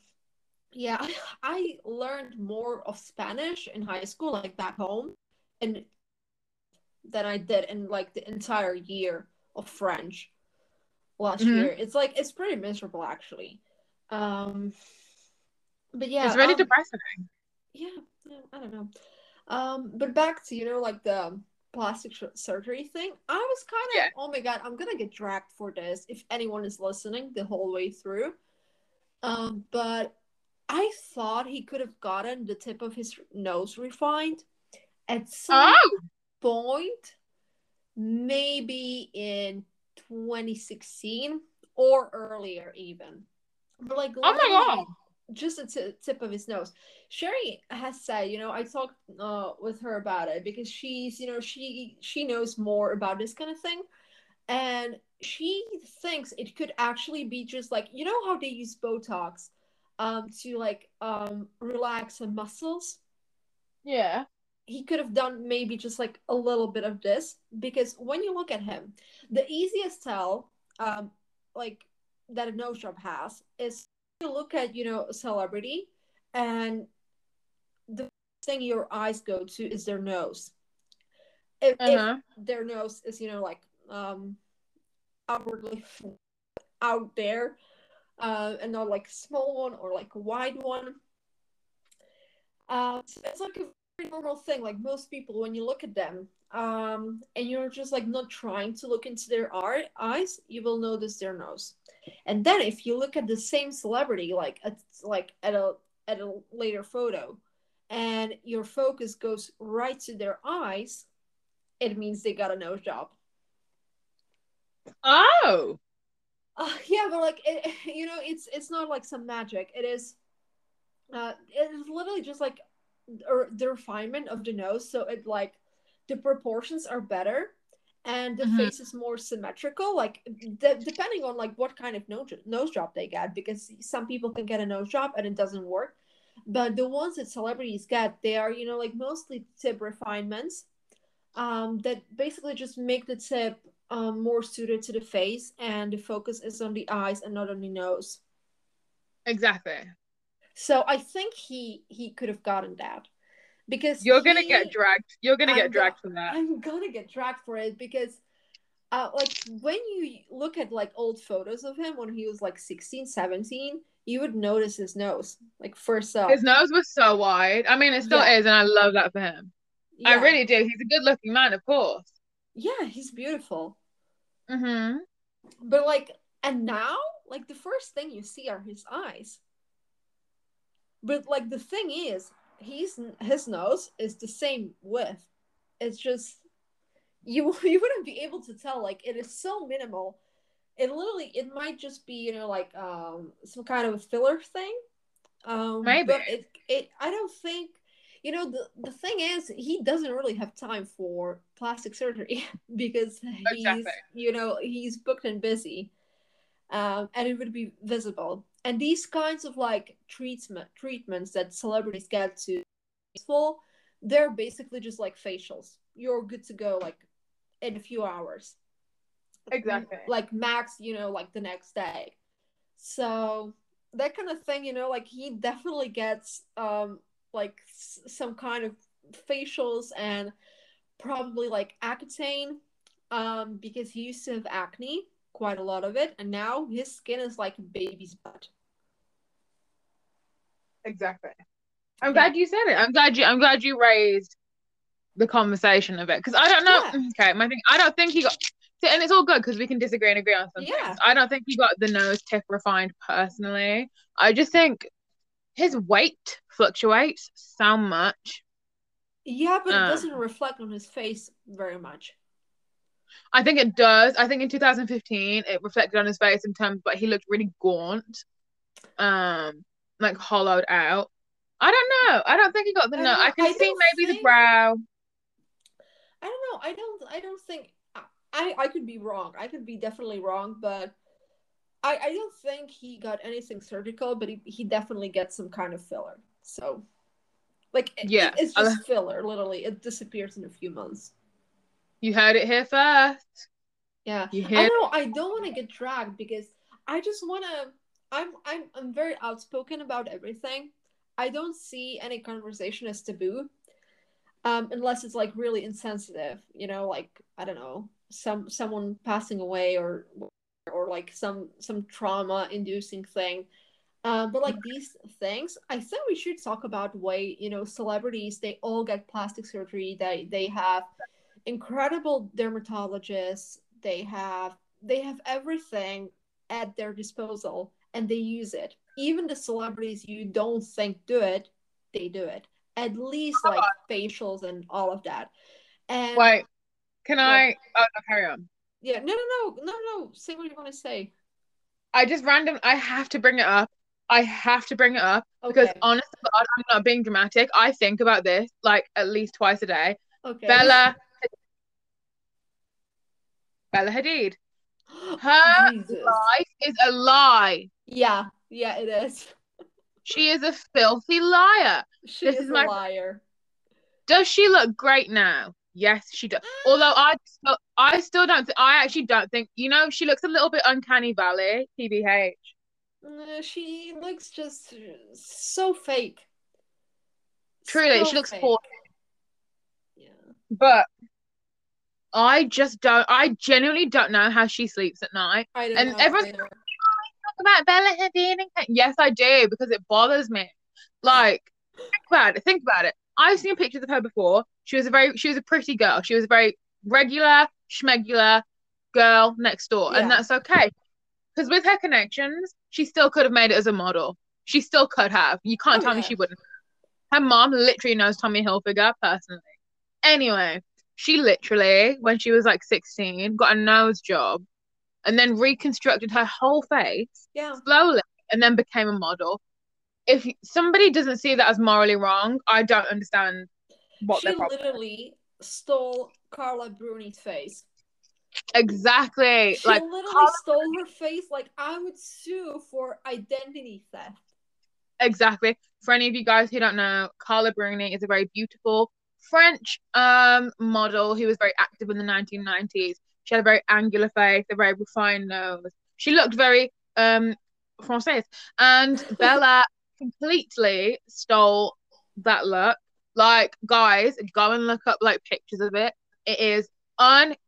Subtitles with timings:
[0.72, 1.06] yeah,
[1.42, 5.14] I learned more of Spanish in high school, like back home,
[5.60, 5.84] and
[7.08, 10.30] than I did in like the entire year of French
[11.18, 11.54] last Mhm.
[11.54, 11.68] year.
[11.78, 13.60] It's like it's pretty miserable actually.
[14.10, 14.72] Um
[15.94, 17.00] but yeah, it's really um, depressing.
[17.72, 17.88] yeah,
[18.28, 18.88] yeah, I don't know.
[19.48, 21.40] Um, but back to you know like the
[21.72, 23.12] plastic sh- surgery thing.
[23.28, 24.08] I was kind of Yeah.
[24.16, 27.72] oh my god, I'm gonna get dragged for this if anyone is listening the whole
[27.72, 28.34] way through.
[29.22, 30.14] Um, but
[30.68, 34.42] I thought he could have gotten the tip of his nose refined
[35.08, 35.98] at some Oh,
[36.40, 37.16] point,
[37.96, 39.64] maybe in
[40.08, 41.40] 2016
[41.76, 43.24] or earlier even.
[43.80, 44.86] But like oh my god.
[45.32, 46.72] just a t- tip of his nose.
[47.08, 51.26] Sherry has said, you know, I talked uh, with her about it because she's, you
[51.26, 53.82] know, she she knows more about this kind of thing,
[54.48, 55.64] and she
[56.02, 59.50] thinks it could actually be just like you know how they use Botox,
[59.98, 62.98] um, to like um relax the muscles.
[63.84, 64.24] Yeah.
[64.66, 68.34] He could have done maybe just like a little bit of this because when you
[68.34, 68.94] look at him,
[69.30, 71.10] the easiest tell, um,
[71.54, 71.84] like
[72.30, 73.86] that a nose job has is
[74.20, 75.88] to look at you know a celebrity
[76.34, 76.86] and
[77.88, 78.08] the
[78.44, 80.50] thing your eyes go to is their nose
[81.60, 82.16] if, if Uh-huh.
[82.36, 84.36] their nose is you know like um
[85.28, 85.84] outwardly
[86.82, 87.56] out there
[88.18, 90.94] uh, and not like a small one or like a wide one
[92.68, 93.66] uh, so it's like a
[93.98, 97.92] very normal thing like most people when you look at them um and you're just
[97.92, 101.74] like not trying to look into their eye- eyes you will notice their nose
[102.26, 105.72] and then if you look at the same celebrity like at like at a
[106.06, 107.36] at a later photo
[107.90, 111.06] and your focus goes right to their eyes
[111.80, 113.08] it means they got a nose job
[115.02, 115.78] Oh.
[116.56, 119.70] Uh, yeah but like it, you know it's it's not like some magic.
[119.74, 120.14] It is
[121.12, 122.60] uh it is literally just like
[123.28, 124.90] or the refinement of the nose.
[124.90, 125.54] So it like
[126.08, 127.52] the proportions are better
[128.04, 128.56] and the Mhm.
[128.56, 129.96] face is more symmetrical.
[129.96, 130.22] Like
[130.58, 134.30] de- depending on like what kind of nose, nose job they get because some people
[134.30, 135.96] can get a nose job and it doesn't work.
[136.46, 140.64] But the ones that celebrities get they are you know like mostly tip refinements
[141.34, 143.58] um, that basically just make the tip
[143.90, 147.50] um, more suited to the face and the focus is on the eyes and not
[147.50, 148.18] on the nose
[149.26, 149.78] Exactly.
[150.54, 153.06] so i think he he could have gotten that
[153.68, 155.16] because You're gonna get dragged.
[155.22, 156.34] You're gonna I'm get go- dragged for that.
[156.34, 158.20] I'm gonna get dragged for it because,
[158.92, 162.60] uh, like when you look at like old photos of him when he was like
[162.60, 166.30] 16, 17, you would notice his nose like first up.
[166.30, 167.66] His nose was so wide.
[167.66, 168.38] I mean, it still Yeah.
[168.38, 169.50] is, and I love that for him.
[170.04, 170.58] I really do.
[170.58, 172.06] He's a good-looking man, of course.
[172.56, 173.76] Yeah, he's beautiful.
[174.50, 174.98] Mm-hmm.
[175.62, 176.10] But like,
[176.42, 176.96] and now
[177.28, 179.38] like the first thing you see are his eyes.
[181.02, 185.24] But like the thing is, he's his nose is the same width.
[185.80, 186.38] It's just
[187.24, 188.82] you you wouldn't be able to tell.
[188.82, 190.18] Like it is so minimal.
[190.76, 194.72] It literally it might just be you know like um some kind of filler thing.
[195.44, 196.06] Um, Maybe.
[196.06, 197.70] but it it I don't think
[198.26, 202.44] you know the the thing is he doesn't really have time for plastic surgery
[202.76, 203.20] because
[203.54, 203.92] he's Exactly.
[204.14, 205.92] you know he's booked and busy
[206.70, 212.08] um, and it would be visible and these kinds of like treatment treatments that celebrities
[212.08, 212.64] get to
[213.28, 213.60] full
[214.02, 216.98] they're basically just like facials you're good to go like
[217.62, 218.56] in a few hours
[219.52, 219.98] Exactly.
[220.08, 222.12] like max you know like the next day
[222.76, 223.54] so
[223.94, 226.98] that kind of thing you know like he definitely gets um
[227.36, 228.72] like s- some kind of
[229.30, 230.32] facials and
[230.98, 232.56] probably like accutane
[233.12, 236.92] um, because he used to have acne, quite a lot of it, and now his
[236.96, 238.48] skin is like baby's butt.
[240.84, 241.30] Exactly.
[242.02, 242.22] I'm Yeah.
[242.22, 242.74] glad you said it.
[242.74, 243.24] I'm glad you.
[243.24, 244.34] I'm glad you raised
[245.16, 246.82] the conversation of it because I don't know.
[247.18, 247.60] Okay, my thing.
[247.70, 248.36] I don't think he got.
[248.88, 250.84] And it's all good because we can disagree and agree on some Yeah.
[250.84, 250.98] things.
[251.04, 253.90] I don't think he got the nose tip refined personally.
[254.18, 254.86] I just think
[255.54, 258.42] his weight fluctuates so much.
[259.24, 259.76] Yeah, but Uh.
[259.84, 262.14] it doesn't reflect on his face very much.
[263.32, 264.16] I think it does.
[264.16, 267.52] I think in 2015 it reflected on his face in terms, but he looked really
[267.60, 268.24] gaunt,
[268.98, 269.64] um,
[270.00, 271.10] like hollowed out.
[271.60, 272.22] I don't know.
[272.26, 273.16] I don't think he got the I nose.
[273.16, 273.26] don't.
[273.26, 274.76] I can I see maybe the brow.
[276.22, 276.68] I don't know.
[276.68, 277.02] I don't.
[277.10, 277.72] I don't think.
[278.32, 279.32] I I could be wrong.
[279.38, 280.94] I could be definitely wrong, but
[281.82, 284.14] I I don't think he got anything surgical.
[284.14, 286.18] But he he definitely gets some kind of filler.
[286.46, 286.82] So,
[287.72, 289.22] like, it- Yeah, it's just filler.
[289.22, 291.12] Literally, it disappears in a few months.
[292.00, 293.48] You heard it here first.
[294.04, 294.28] Yeah.
[294.32, 294.68] You I hear?
[294.68, 296.46] know I don't want to get dragged because
[296.86, 297.72] I just want to.
[298.12, 300.70] I'm I'm I'm very outspoken about everything.
[301.18, 303.48] I don't see any conversation as taboo,
[304.44, 306.40] um, unless it's like really insensitive.
[306.54, 310.06] You know, like I don't know, some someone passing away or
[310.72, 313.46] or like some some trauma inducing thing.
[314.06, 318.38] Um, but like these things, I think we should talk about why you know celebrities
[318.38, 319.96] they all get plastic surgery.
[319.98, 320.84] They they have
[321.44, 323.58] incredible dermatologists.
[323.82, 326.10] They have they have everything
[326.50, 328.76] at their disposal and they use it.
[328.96, 331.48] Even the celebrities you don't think do it,
[331.92, 332.46] they do it.
[332.76, 335.30] At least like facials and all of that.
[335.88, 336.44] And Wait,
[337.04, 337.24] can What?
[337.26, 337.56] I?
[337.76, 338.48] Oh no, carry on.
[338.82, 340.10] yeah, no, no, no, no, no.
[340.12, 341.10] Say what you want to say.
[341.92, 342.60] I just random.
[342.62, 343.68] I have to bring it up.
[344.08, 345.78] I have to bring it up because Okay.
[345.82, 347.48] honest to God, I'm not being dramatic.
[347.54, 349.96] I think about this like at least twice a day.
[350.24, 350.46] Okay.
[350.46, 350.96] Bella,
[353.72, 354.34] Bella Hadid.
[355.20, 355.96] Her Jesus.
[356.04, 357.68] life is a lie.
[357.86, 359.26] Yeah, yeah, it is.
[360.08, 361.82] She is a filthy liar.
[362.06, 363.20] She This is is a my- liar.
[364.06, 365.52] Does she look great now?
[365.74, 366.42] Yes, she does.
[366.44, 366.70] Ah.
[366.70, 368.44] Although I still, I still don't.
[368.46, 369.48] Th- I actually don't think.
[369.56, 371.68] You know, she looks a little bit uncanny valley.
[371.76, 372.34] TBH.
[373.06, 374.74] Uh, she looks just
[375.14, 376.18] so fake.
[377.66, 378.40] Truly, So she looks fake.
[378.40, 378.58] poor.
[379.96, 380.08] Yeah.
[380.50, 380.86] But
[382.12, 383.06] I just don't.
[383.08, 385.48] I genuinely don't know how she sleeps at night.
[385.54, 385.96] I don't And know.
[385.98, 386.38] everyone's- either.
[386.48, 388.36] Talk about Bella Hadid.
[388.40, 390.50] and- Yes, I do because it bothers me.
[391.02, 391.42] Like,
[391.76, 392.44] think about it.
[392.44, 392.94] Think about it.
[393.18, 394.44] I've seen pictures of her before.
[394.64, 396.02] She was a very, she was a pretty girl.
[396.02, 398.42] She was a very regular, schmegular
[398.94, 400.00] girl next door, Yeah.
[400.00, 400.70] and that's okay.
[401.34, 404.18] Because with her connections, she still could have made it as a model.
[404.44, 405.40] She still could have.
[405.42, 406.38] You can't Oh, tell me she wouldn't.
[407.10, 409.40] Her mom literally knows Tommy Hilfiger personally.
[410.02, 410.60] Anyway,
[410.94, 414.42] she literally, when she was like 16, got a nose job
[415.06, 417.54] and then reconstructed her whole face Yeah.
[417.64, 419.40] slowly and then became a model.
[420.06, 423.46] If somebody doesn't see that as morally wrong, I don't understand
[424.00, 427.64] what she literally stole Carla Bruni's face.
[428.54, 429.58] Exactly.
[429.58, 431.30] She Like literally stole her face.
[431.30, 434.34] Like I would sue for identity theft.
[435.00, 435.56] exactly.
[435.82, 438.90] For any of you guys who don't know, Carla Bruni is a very beautiful
[439.30, 442.98] French um model who was very active in the 1990s.
[443.24, 445.64] She had a very angular face, a very refined nose.
[445.96, 447.34] She looked very um
[447.82, 448.24] française.
[448.58, 449.64] And Bella
[449.98, 451.76] completely stole
[452.18, 452.76] that look.
[453.14, 455.94] Like, guys, go and look up like pictures of it.
[456.26, 456.68] It is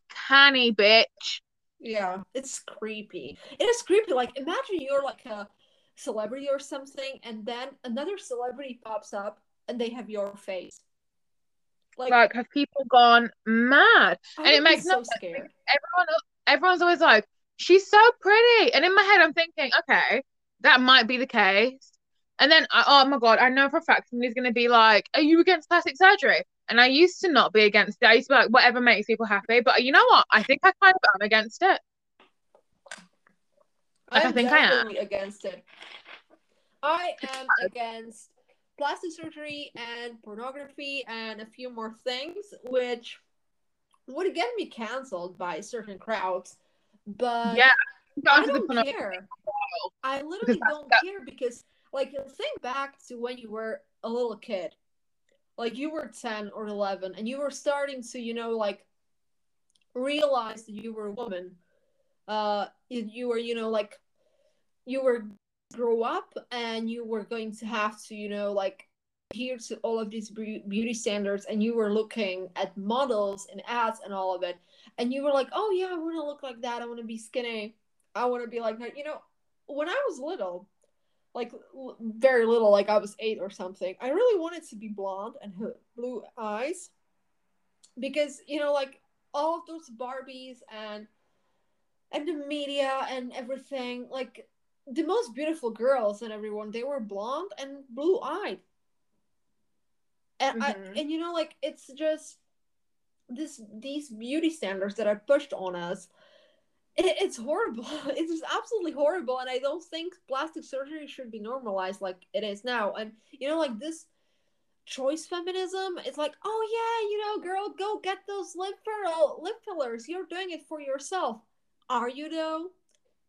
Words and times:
uncanny, 0.08 0.72
bitch. 0.72 1.40
Yeah, 1.80 2.22
it's 2.34 2.60
creepy. 2.60 3.38
It 3.58 3.64
is 3.64 3.82
creepy. 3.82 4.12
Like 4.12 4.36
imagine 4.36 4.80
you're 4.80 5.02
like 5.02 5.24
a 5.26 5.48
celebrity 5.96 6.48
or 6.50 6.58
something, 6.58 7.20
and 7.22 7.44
then 7.44 7.68
another 7.84 8.18
celebrity 8.18 8.80
pops 8.84 9.12
up 9.12 9.40
and 9.68 9.80
they 9.80 9.90
have 9.90 10.10
your 10.10 10.36
face. 10.36 10.80
Like, 11.96 12.10
Like, 12.10 12.34
have 12.34 12.50
people 12.50 12.84
gone 12.88 13.30
mad? 13.46 14.18
I 14.38 14.42
and 14.42 14.54
it 14.54 14.62
makes 14.62 14.84
no 14.84 15.02
so 15.02 15.02
scared. 15.16 15.50
everyone 15.68 16.06
everyone's 16.46 16.82
always 16.82 17.00
like, 17.00 17.24
she's 17.56 17.88
so 17.88 17.98
pretty. 18.20 18.72
And 18.72 18.84
in 18.84 18.94
my 18.94 19.02
head, 19.02 19.20
I'm 19.20 19.32
thinking, 19.32 19.70
okay, 19.80 20.22
that 20.60 20.80
might 20.80 21.06
be 21.06 21.16
the 21.18 21.26
case. 21.26 21.92
And 22.40 22.50
then, 22.50 22.66
oh 22.72 23.04
my 23.06 23.18
God, 23.18 23.40
I 23.40 23.48
know 23.48 23.68
for 23.68 23.78
a 23.78 23.82
fact 23.82 24.10
somebody's 24.10 24.34
going 24.34 24.46
to 24.46 24.52
be 24.52 24.68
like, 24.68 25.08
are 25.14 25.20
you 25.20 25.40
against 25.40 25.68
plastic 25.68 25.96
surgery? 25.96 26.44
And 26.68 26.80
I 26.80 26.86
used 26.86 27.20
to 27.20 27.30
not 27.30 27.52
be 27.52 27.64
against 27.64 27.98
it. 28.02 28.06
I 28.06 28.14
used 28.14 28.28
to 28.28 28.34
be 28.34 28.38
like, 28.40 28.50
whatever 28.50 28.80
makes 28.80 29.06
people 29.06 29.26
happy. 29.26 29.60
But 29.60 29.82
you 29.84 29.92
know 29.92 30.04
what? 30.08 30.26
I 30.30 30.42
think 30.42 30.60
I 30.62 30.72
kind 30.82 30.94
of 30.94 31.10
am 31.14 31.24
against 31.24 31.62
it. 31.62 31.80
Like, 34.10 34.24
I 34.24 34.28
I'm 34.28 34.34
think 34.34 34.50
I 34.50 34.58
am. 34.58 34.88
against 34.96 35.44
it. 35.44 35.64
I 36.82 37.12
am 37.34 37.46
against 37.64 38.30
plastic 38.78 39.12
surgery 39.12 39.72
and 39.74 40.22
pornography 40.22 41.04
and 41.08 41.40
a 41.40 41.46
few 41.46 41.68
more 41.70 41.94
things, 42.04 42.54
which 42.64 43.18
would 44.06 44.34
get 44.34 44.48
me 44.56 44.66
canceled 44.66 45.36
by 45.36 45.60
certain 45.60 45.98
crowds. 45.98 46.56
But 47.06 47.56
Yeah. 47.56 47.70
I 48.30 48.46
don't 48.46 48.68
care. 48.68 49.28
I 50.02 50.22
literally 50.22 50.60
don't 50.68 50.90
care 51.02 51.20
because, 51.24 51.64
like, 51.92 52.12
think 52.12 52.60
back 52.62 52.96
to 53.08 53.16
when 53.16 53.38
you 53.38 53.50
were 53.50 53.82
a 54.02 54.08
little 54.08 54.36
kid. 54.36 54.74
Like, 55.58 55.76
you 55.76 55.90
were 55.90 56.06
10 56.06 56.50
or 56.54 56.68
11, 56.68 57.14
and 57.16 57.28
you 57.28 57.40
were 57.40 57.50
starting 57.50 58.02
to, 58.12 58.18
you 58.18 58.32
know, 58.32 58.50
like, 58.56 58.86
realize 59.94 60.62
that 60.64 60.72
you 60.72 60.94
were 60.94 61.08
a 61.08 61.12
woman. 61.12 61.56
Uh, 62.26 62.66
you, 62.88 63.28
were, 63.28 63.38
you 63.38 63.54
know, 63.54 63.68
like, 63.68 63.98
you 64.86 65.02
were 65.02 65.26
grow 65.74 66.02
up 66.02 66.32
and 66.50 66.88
you 66.88 67.04
were 67.04 67.24
going 67.24 67.54
to 67.56 67.66
have 67.66 68.02
to, 68.04 68.14
you 68.14 68.28
know, 68.28 68.52
like, 68.52 68.88
adhere 69.30 69.58
to 69.58 69.76
all 69.78 69.98
of 69.98 70.10
these 70.10 70.30
beauty 70.30 70.94
standards, 70.94 71.44
and 71.44 71.62
you 71.62 71.74
were 71.74 71.92
looking 71.92 72.48
at 72.56 72.76
models 72.76 73.46
and 73.52 73.62
ads 73.66 74.00
and 74.04 74.14
all 74.14 74.34
of 74.34 74.42
it. 74.42 74.56
and 74.96 75.12
you 75.12 75.22
were 75.22 75.30
like, 75.30 75.48
"Oh 75.52 75.70
yeah, 75.70 75.88
I 75.90 75.98
want 75.98 76.14
to 76.16 76.24
look 76.24 76.42
like 76.42 76.60
that. 76.62 76.82
I 76.82 76.86
want 76.86 76.98
to 76.98 77.04
be 77.04 77.18
skinny. 77.18 77.76
I 78.14 78.24
want 78.26 78.42
to 78.42 78.48
be 78.48 78.58
like 78.60 78.78
that." 78.78 78.96
You 78.96 79.04
know, 79.04 79.20
when 79.66 79.88
I 79.88 80.02
was 80.08 80.18
little, 80.18 80.66
like 81.38 81.52
l- 81.74 81.96
very 82.00 82.44
little, 82.46 82.70
like 82.70 82.88
I 82.88 82.98
was 82.98 83.14
eight 83.20 83.38
or 83.40 83.50
something, 83.50 83.94
I 84.00 84.08
really 84.10 84.40
wanted 84.40 84.64
to 84.70 84.76
be 84.76 84.88
blonde 84.88 85.36
and 85.40 85.54
have 85.60 85.74
blue 85.96 86.22
eyes, 86.36 86.90
because 87.98 88.40
you 88.46 88.58
know, 88.60 88.72
like 88.72 89.00
all 89.32 89.58
of 89.58 89.66
those 89.66 89.88
Barbies 89.90 90.58
and 90.72 91.06
and 92.10 92.26
the 92.26 92.32
media 92.32 93.06
and 93.10 93.32
everything, 93.32 94.08
like 94.10 94.48
the 94.90 95.04
most 95.04 95.34
beautiful 95.34 95.70
girls 95.70 96.22
and 96.22 96.32
everyone, 96.32 96.70
they 96.70 96.82
were 96.82 97.00
blonde 97.00 97.52
and 97.58 97.84
blue 97.90 98.18
eyed. 98.20 98.60
And 100.40 100.56
I 100.60 100.72
Mhm. 100.72 100.98
and 100.98 101.10
you 101.10 101.18
know, 101.20 101.32
like 101.32 101.54
it's 101.62 101.86
just 101.94 102.38
this 103.28 103.60
these 103.72 104.10
beauty 104.10 104.50
standards 104.50 104.94
that 104.96 105.06
are 105.06 105.22
pushed 105.26 105.52
on 105.52 105.76
us. 105.76 106.08
It, 106.98 107.16
it's 107.20 107.36
horrible. 107.36 107.86
It's 108.08 108.30
just 108.32 108.44
absolutely 108.52 108.92
horrible, 108.92 109.38
and 109.38 109.48
I 109.48 109.58
don't 109.58 109.82
think 109.84 110.14
plastic 110.28 110.64
surgery 110.64 111.06
should 111.06 111.30
be 111.30 111.40
normalized 111.40 112.00
like 112.00 112.26
it 112.34 112.44
is 112.44 112.64
now. 112.64 112.94
And 112.94 113.12
you 113.30 113.48
know, 113.48 113.58
like 113.58 113.78
this 113.78 114.06
choice 114.86 115.26
feminism, 115.26 115.98
it's 116.04 116.18
like, 116.18 116.34
oh 116.44 116.60
yeah, 116.76 117.08
you 117.10 117.18
know, 117.22 117.42
girl, 117.42 117.68
go 117.78 118.00
get 118.02 118.18
those 118.26 118.54
lip 118.56 118.74
fill 118.84 119.40
lip 119.42 119.56
fillers. 119.64 120.08
You're 120.08 120.26
doing 120.26 120.50
it 120.50 120.62
for 120.68 120.80
yourself. 120.80 121.40
Are 121.88 122.08
you 122.08 122.28
though? 122.28 122.66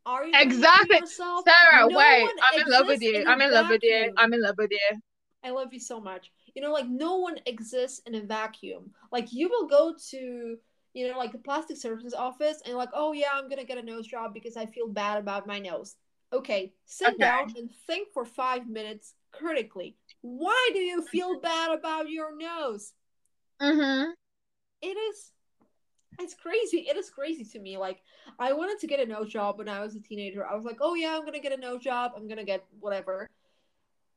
Are 0.05 0.25
you 0.25 0.31
doing 0.33 0.47
it 0.47 0.53
for 0.53 0.55
Exactly. 0.55 0.97
yourself? 1.01 1.45
Sara, 1.45 1.87
No 1.87 1.97
wait. 1.97 2.29
I'm 2.51 2.61
in 2.61 2.71
love 2.71 2.87
with 2.87 3.01
you. 3.01 3.23
I'm 3.27 3.41
in 3.41 3.51
love 3.53 3.69
with 3.69 3.83
you. 3.83 4.13
I'm 4.17 4.33
in 4.33 4.41
love 4.41 4.57
with 4.57 4.71
you. 4.71 5.01
I 5.43 5.51
love 5.51 5.73
you 5.73 5.79
so 5.79 6.01
much. 6.01 6.31
You 6.55 6.61
know, 6.61 6.73
like 6.73 6.87
no 6.87 7.17
one 7.17 7.37
exists 7.45 8.01
in 8.05 8.15
a 8.15 8.21
vacuum. 8.21 8.91
Like 9.11 9.31
you 9.31 9.49
will 9.49 9.67
go 9.67 9.95
to, 10.11 10.57
you 10.99 11.09
know, 11.09 11.17
like 11.17 11.31
the 11.31 11.37
plastic 11.37 11.77
surgeon's 11.77 12.13
office 12.13 12.61
and 12.65 12.75
like, 12.75 12.89
oh 12.93 13.13
yeah, 13.13 13.29
I'm 13.33 13.47
gonna 13.47 13.63
get 13.63 13.77
a 13.77 13.81
nose 13.81 14.05
job 14.05 14.33
because 14.33 14.57
I 14.57 14.65
feel 14.65 14.89
bad 14.89 15.17
about 15.17 15.47
my 15.47 15.57
nose. 15.57 15.95
Okay, 16.33 16.73
sit 16.85 17.13
Okay. 17.13 17.23
down 17.23 17.53
and 17.55 17.69
think 17.87 18.09
for 18.13 18.25
five 18.25 18.67
minutes 18.67 19.13
critically. 19.31 19.95
Why 20.19 20.71
do 20.73 20.79
you 20.79 21.01
feel 21.01 21.39
bad 21.39 21.71
about 21.71 22.09
your 22.09 22.35
nose? 22.35 22.91
Mm-hmm. 23.61 24.11
It 24.81 24.97
is 24.97 25.31
it's 26.19 26.33
crazy. 26.33 26.85
It 26.89 26.97
is 26.97 27.09
crazy 27.09 27.45
to 27.45 27.59
me. 27.59 27.77
Like 27.77 28.01
I 28.37 28.51
wanted 28.51 28.79
to 28.79 28.87
get 28.87 28.99
a 28.99 29.05
nose 29.05 29.31
job 29.31 29.57
when 29.57 29.69
I 29.69 29.79
was 29.79 29.95
a 29.95 30.01
teenager. 30.01 30.45
I 30.45 30.53
was 30.53 30.65
like, 30.65 30.79
oh 30.81 30.95
yeah, 30.95 31.15
I'm 31.15 31.23
gonna 31.23 31.39
get 31.39 31.53
a 31.53 31.57
nose 31.57 31.81
job. 31.81 32.11
I'm 32.17 32.27
gonna 32.27 32.43
get 32.43 32.65
whatever. 32.81 33.25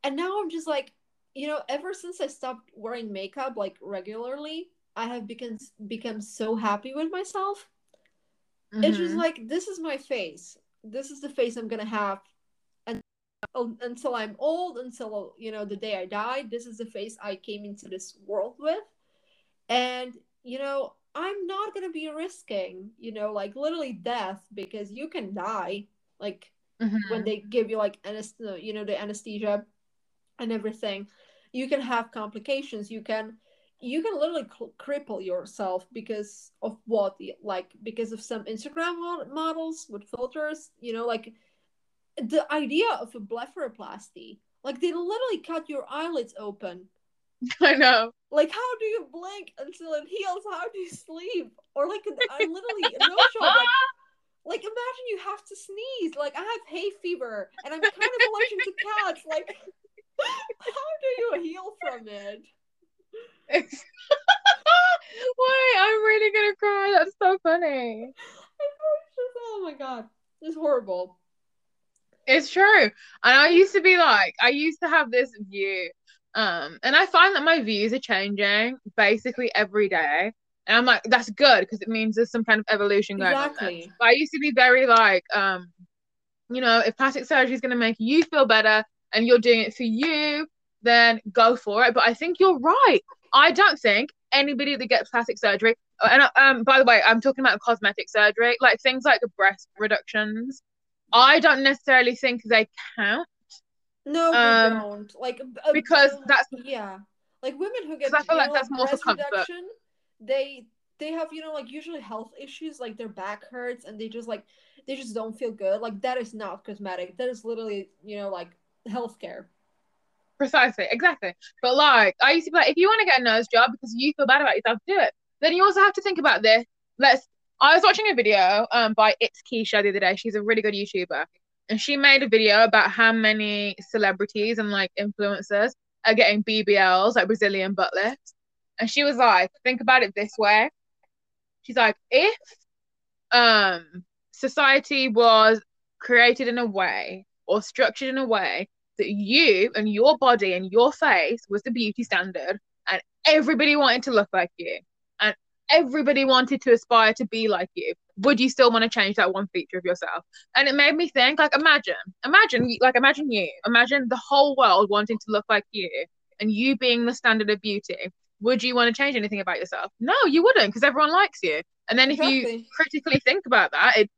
And 0.02 0.16
now 0.16 0.40
I'm 0.40 0.50
just 0.50 0.66
like, 0.66 0.92
you 1.32 1.46
know, 1.46 1.60
ever 1.68 1.94
since 1.94 2.20
I 2.20 2.26
stopped 2.26 2.70
wearing 2.74 3.12
makeup 3.12 3.54
like 3.56 3.76
regularly, 3.80 4.70
I 4.96 5.06
have 5.06 5.26
become 5.26 5.58
become 5.86 6.20
so 6.20 6.56
happy 6.56 6.94
with 6.94 7.10
myself. 7.10 7.68
It's 8.82 8.98
just 8.98 9.14
Mhm. 9.14 9.16
like 9.16 9.48
this 9.48 9.68
is 9.68 9.78
my 9.80 9.96
face. 9.96 10.56
This 10.82 11.10
is 11.10 11.20
the 11.20 11.28
face 11.28 11.56
I'm 11.56 11.68
gonna 11.68 11.84
have, 11.84 12.20
and 12.86 13.00
until 13.80 14.14
I'm 14.14 14.36
old, 14.38 14.78
until 14.78 15.34
you 15.38 15.52
know 15.52 15.64
the 15.64 15.76
day 15.76 15.96
I 15.96 16.06
die. 16.06 16.44
This 16.50 16.66
is 16.66 16.78
the 16.78 16.86
face 16.86 17.16
I 17.22 17.36
came 17.36 17.64
into 17.64 17.88
this 17.88 18.16
world 18.26 18.56
with, 18.58 18.84
and 19.68 20.14
you 20.42 20.58
know 20.58 20.94
I'm 21.14 21.46
not 21.46 21.74
gonna 21.74 21.90
be 21.90 22.08
risking, 22.08 22.90
you 22.98 23.12
know, 23.12 23.32
like 23.32 23.56
literally 23.56 23.92
death 23.92 24.42
because 24.54 24.92
you 24.92 25.08
can 25.08 25.34
die, 25.34 25.86
like 26.20 26.52
Mhm. 26.80 27.00
when 27.08 27.24
they 27.24 27.38
give 27.40 27.70
you 27.70 27.78
like 27.78 27.98
anesthesia, 28.04 28.58
you 28.62 28.72
know, 28.72 28.84
the 28.84 29.00
anesthesia 29.00 29.66
and 30.38 30.52
everything. 30.52 31.08
You 31.52 31.68
can 31.68 31.80
have 31.80 32.12
complications. 32.12 32.90
You 32.90 33.02
can 33.02 33.38
you 33.82 34.02
can 34.02 34.14
literally 34.18 34.46
cl- 34.56 34.72
cripple 34.78 35.24
yourself 35.24 35.86
because 35.92 36.52
of 36.62 36.76
what 36.86 37.16
like 37.42 37.70
because 37.82 38.12
of 38.12 38.20
some 38.20 38.44
instagram 38.44 38.98
mod- 39.00 39.28
models 39.32 39.86
with 39.90 40.04
filters 40.04 40.70
you 40.80 40.92
know 40.92 41.06
like 41.06 41.32
the 42.16 42.46
idea 42.52 42.86
of 43.00 43.14
a 43.14 43.20
blepharoplasty 43.20 44.38
like 44.64 44.80
they 44.80 44.92
literally 44.92 45.38
cut 45.46 45.68
your 45.68 45.84
eyelids 45.90 46.34
open. 46.38 46.86
I 47.60 47.74
know. 47.74 48.12
like 48.30 48.50
how 48.52 48.76
do 48.78 48.84
you 48.84 49.08
blink 49.12 49.52
until 49.58 49.94
it 49.94 50.04
heals? 50.06 50.44
How 50.48 50.68
do 50.68 50.78
you 50.78 50.90
sleep? 50.90 51.52
Or 51.74 51.88
like 51.88 52.02
i 52.30 52.38
literally 52.38 52.96
no 53.00 53.16
job 53.16 53.56
like 53.56 53.68
like 54.44 54.60
imagine 54.60 55.06
you 55.10 55.18
have 55.24 55.44
to 55.44 55.56
sneeze. 55.56 56.14
Like 56.16 56.36
i 56.36 56.40
have 56.40 56.60
hay 56.68 56.90
fever 57.02 57.50
and 57.64 57.74
i'm 57.74 57.80
kind 57.80 57.92
of 57.92 58.28
allergic 58.28 58.64
to 58.64 58.72
cats. 59.04 59.22
Like 59.28 59.56
how 60.60 60.90
do 61.00 61.40
you 61.40 61.50
heal 61.50 61.72
from 61.80 62.06
it 62.06 62.42
Wait, 63.50 63.64
I'm 65.78 66.02
really 66.02 66.32
gonna 66.32 66.56
cry. 66.56 66.94
That's 66.98 67.16
so 67.20 67.38
funny. 67.42 68.12
Just, 68.16 69.36
oh 69.38 69.60
my 69.64 69.72
god 69.72 70.08
it's 70.42 70.56
horrible 70.56 71.18
It's 72.26 72.50
true. 72.50 72.82
And 72.84 72.92
I 73.24 73.48
used 73.48 73.72
to 73.74 73.80
be 73.80 73.96
like, 73.96 74.34
I 74.40 74.50
used 74.50 74.80
to 74.82 74.88
have 74.88 75.10
this 75.10 75.30
view. 75.48 75.90
Um, 76.34 76.78
and 76.82 76.94
I 76.94 77.06
find 77.06 77.34
that 77.34 77.42
my 77.42 77.62
views 77.62 77.92
are 77.92 77.98
changing 77.98 78.76
basically 78.96 79.50
every 79.54 79.88
day. 79.88 80.32
And 80.66 80.78
I'm 80.78 80.84
like, 80.84 81.02
that's 81.04 81.30
good 81.30 81.60
because 81.60 81.80
it 81.80 81.88
means 81.88 82.14
there's 82.14 82.30
some 82.30 82.44
kind 82.44 82.60
of 82.60 82.66
evolution 82.68 83.18
going 83.18 83.34
on. 83.34 83.50
exactly 83.50 83.90
But 83.98 84.08
I 84.08 84.12
used 84.12 84.32
to 84.32 84.38
be 84.38 84.52
very 84.54 84.86
like, 84.86 85.24
um, 85.34 85.72
you 86.48 86.60
know, 86.60 86.78
if 86.78 86.96
plastic 86.96 87.24
surgery 87.24 87.54
is 87.54 87.60
going 87.60 87.70
to 87.70 87.76
make 87.76 87.96
you 87.98 88.22
feel 88.22 88.46
better 88.46 88.84
and 89.12 89.26
you're 89.26 89.38
doing 89.38 89.60
it 89.60 89.74
for 89.74 89.82
you, 89.82 90.46
then 90.82 91.20
go 91.32 91.56
for 91.56 91.84
it. 91.84 91.94
But 91.94 92.04
I 92.04 92.14
think 92.14 92.38
you're 92.38 92.58
right. 92.58 93.00
I 93.32 93.50
don't 93.52 93.78
think 93.78 94.10
anybody 94.32 94.76
that 94.76 94.86
gets 94.86 95.10
plastic 95.10 95.38
surgery, 95.38 95.76
and 96.02 96.22
um, 96.36 96.64
by 96.64 96.78
the 96.78 96.84
way, 96.84 97.02
I'm 97.06 97.20
talking 97.20 97.44
about 97.44 97.60
cosmetic 97.60 98.08
surgery, 98.10 98.56
like 98.60 98.80
things 98.80 99.04
like 99.04 99.20
breast 99.36 99.68
reductions. 99.78 100.62
I 101.12 101.40
don't 101.40 101.62
necessarily 101.62 102.14
think 102.14 102.42
they 102.44 102.68
count. 102.96 103.28
No 104.04 104.32
they 104.32 104.38
Um, 104.38 104.78
don't. 104.80 105.14
Like 105.18 105.40
uh, 105.64 105.72
because 105.72 106.10
that's 106.26 106.48
yeah. 106.64 106.98
Like 107.42 107.58
women 107.58 107.86
who 107.86 107.96
get 107.98 108.14
I 108.14 108.22
feel 108.22 108.36
like 108.36 108.52
that's 108.52 108.70
more 108.70 108.86
for 108.86 108.98
comfort. 108.98 109.24
reduction 109.30 109.68
they 110.20 110.66
they 110.98 111.10
have 111.12 111.32
you 111.32 111.40
know 111.40 111.52
like 111.52 111.70
usually 111.70 112.00
health 112.00 112.32
issues 112.40 112.78
like 112.78 112.96
their 112.96 113.08
back 113.08 113.44
hurts 113.50 113.84
and 113.84 114.00
they 114.00 114.08
just 114.08 114.28
like 114.28 114.44
they 114.86 114.96
just 114.96 115.14
don't 115.14 115.38
feel 115.38 115.50
good. 115.52 115.80
Like 115.80 116.00
that 116.02 116.18
is 116.18 116.34
not 116.34 116.64
cosmetic. 116.64 117.16
That 117.18 117.28
is 117.28 117.44
literally 117.44 117.90
you 118.04 118.16
know 118.16 118.28
like 118.30 118.50
healthcare 118.88 119.46
Precisely, 120.42 120.86
exactly. 120.90 121.34
But 121.62 121.76
like, 121.76 122.16
I 122.20 122.32
used 122.32 122.46
to 122.46 122.50
be 122.50 122.56
like, 122.58 122.68
if 122.68 122.76
you 122.76 122.88
want 122.88 122.98
to 123.00 123.06
get 123.06 123.20
a 123.20 123.22
nurse 123.22 123.46
job 123.46 123.70
because 123.70 123.94
you 123.96 124.12
feel 124.16 124.26
bad 124.26 124.40
about 124.40 124.56
yourself, 124.56 124.78
do 124.88 124.98
it. 124.98 125.12
Then 125.40 125.52
you 125.52 125.62
also 125.62 125.78
have 125.78 125.92
to 125.92 126.02
think 126.02 126.18
about 126.18 126.42
this. 126.42 126.64
Let's. 126.98 127.24
I 127.60 127.74
was 127.76 127.84
watching 127.84 128.08
a 128.10 128.14
video 128.16 128.66
um 128.72 128.92
by 128.94 129.14
It's 129.20 129.40
Keisha 129.42 129.82
the 129.84 129.90
other 129.90 130.00
day. 130.00 130.16
She's 130.16 130.34
a 130.34 130.42
really 130.42 130.60
good 130.62 130.74
YouTuber, 130.74 131.26
and 131.68 131.80
she 131.80 131.96
made 131.96 132.24
a 132.24 132.28
video 132.28 132.64
about 132.64 132.90
how 132.90 133.12
many 133.12 133.76
celebrities 133.90 134.58
and 134.58 134.70
like 134.70 134.90
influencers 134.98 135.70
are 136.04 136.14
getting 136.14 136.42
BBLs, 136.42 137.14
like 137.14 137.28
Brazilian 137.28 137.74
butt 137.74 137.94
lifts. 137.94 138.34
And 138.80 138.90
she 138.90 139.04
was 139.04 139.16
like, 139.16 139.52
think 139.62 139.80
about 139.80 140.02
it 140.02 140.12
this 140.16 140.32
way. 140.36 140.70
She's 141.62 141.76
like, 141.76 141.96
if 142.10 142.36
um 143.32 144.04
society 144.32 145.08
was 145.08 145.62
created 146.00 146.48
in 146.48 146.58
a 146.58 146.66
way 146.66 147.26
or 147.46 147.62
structured 147.62 148.08
in 148.08 148.18
a 148.18 148.26
way 148.26 148.68
that 148.98 149.10
you 149.10 149.70
and 149.74 149.88
your 149.88 150.18
body 150.18 150.52
and 150.54 150.70
your 150.70 150.92
face 150.92 151.44
was 151.48 151.62
the 151.62 151.70
beauty 151.70 152.02
standard 152.02 152.58
and 152.88 153.02
everybody 153.26 153.76
wanted 153.76 154.02
to 154.04 154.10
look 154.10 154.28
like 154.32 154.50
you 154.56 154.80
and 155.20 155.34
everybody 155.70 156.24
wanted 156.24 156.60
to 156.62 156.72
aspire 156.72 157.14
to 157.14 157.26
be 157.26 157.48
like 157.48 157.70
you. 157.74 157.94
Would 158.18 158.40
you 158.40 158.50
still 158.50 158.70
want 158.70 158.82
to 158.82 158.90
change 158.90 159.16
that 159.16 159.32
one 159.32 159.48
feature 159.48 159.78
of 159.78 159.84
yourself? 159.84 160.24
And 160.54 160.68
it 160.68 160.74
made 160.74 160.94
me 160.94 161.08
think 161.08 161.38
like 161.38 161.54
imagine 161.56 161.94
imagine 162.24 162.76
like 162.80 162.96
imagine 162.96 163.30
you. 163.30 163.48
Imagine 163.66 164.06
the 164.08 164.20
whole 164.28 164.54
world 164.56 164.90
wanting 164.90 165.18
to 165.18 165.24
look 165.28 165.44
like 165.48 165.64
you 165.72 165.90
and 166.40 166.50
you 166.52 166.76
being 166.76 167.06
the 167.06 167.14
standard 167.14 167.50
of 167.50 167.60
beauty. 167.60 167.96
Would 168.40 168.62
you 168.62 168.74
want 168.74 168.94
to 168.94 169.02
change 169.02 169.16
anything 169.16 169.40
about 169.40 169.58
yourself? 169.58 169.90
No 169.98 170.14
you 170.26 170.42
wouldn't 170.42 170.66
because 170.66 170.82
everyone 170.82 171.12
likes 171.12 171.38
you. 171.42 171.62
And 171.88 171.98
then 171.98 172.10
if 172.10 172.18
you 172.18 172.64
critically 172.76 173.20
think 173.24 173.46
about 173.46 173.72
that 173.72 173.96
it 173.96 174.10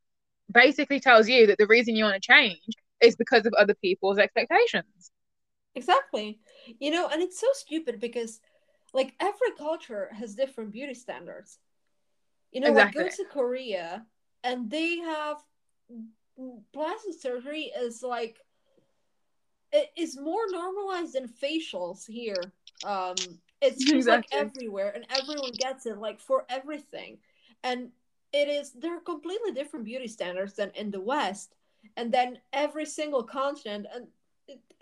basically 0.53 1.01
tells 1.01 1.29
you 1.29 1.47
that 1.47 1.59
the 1.59 1.67
reason 1.67 1.97
you 1.97 2.05
want 2.05 2.21
to 2.21 2.27
change 2.27 2.59
is 3.05 3.17
because 3.17 3.47
of 3.47 3.55
other 3.55 3.75
people's 3.75 4.19
expectations. 4.19 5.11
Exactly. 5.75 6.41
You 6.81 6.91
know, 6.91 7.09
and 7.09 7.23
it's 7.23 7.41
so 7.41 7.49
stupid 7.53 8.01
because 8.01 8.41
like 8.93 9.15
every 9.21 9.53
culture 9.59 10.11
has 10.15 10.35
different 10.35 10.73
beauty 10.73 10.95
standards. 10.95 11.59
You 12.53 12.61
know, 12.61 12.73
like 12.73 12.93
go 12.93 13.09
to 13.09 13.25
Korea 13.25 14.07
and 14.43 14.71
they 14.71 14.99
have 14.99 15.39
plastic 16.73 17.15
surgery 17.21 17.71
is 17.77 18.03
like 18.03 18.39
it 19.73 19.91
is 19.97 20.19
more 20.19 20.51
normalized 20.51 21.15
than 21.15 21.29
facials 21.29 22.07
here. 22.07 22.53
Um 22.83 23.39
it's 23.61 23.85
just 23.91 24.09
Exactly. 24.09 24.09
like 24.09 24.27
everywhere 24.33 24.91
and 24.95 25.07
everyone 25.11 25.57
gets 25.57 25.87
it 25.87 25.99
like 25.99 26.21
for 26.21 26.45
everything. 26.49 27.19
And 27.63 27.91
it 28.33 28.49
is 28.49 28.73
they're 28.73 29.01
completely 29.01 29.53
different 29.53 29.85
beauty 29.87 30.09
standards 30.09 30.55
than 30.55 30.71
in 30.75 30.91
the 30.91 31.01
West. 31.01 31.55
And 31.97 32.13
then 32.13 32.39
every 32.53 32.87
single 32.87 33.23
continent 33.23 33.87
and 33.95 34.07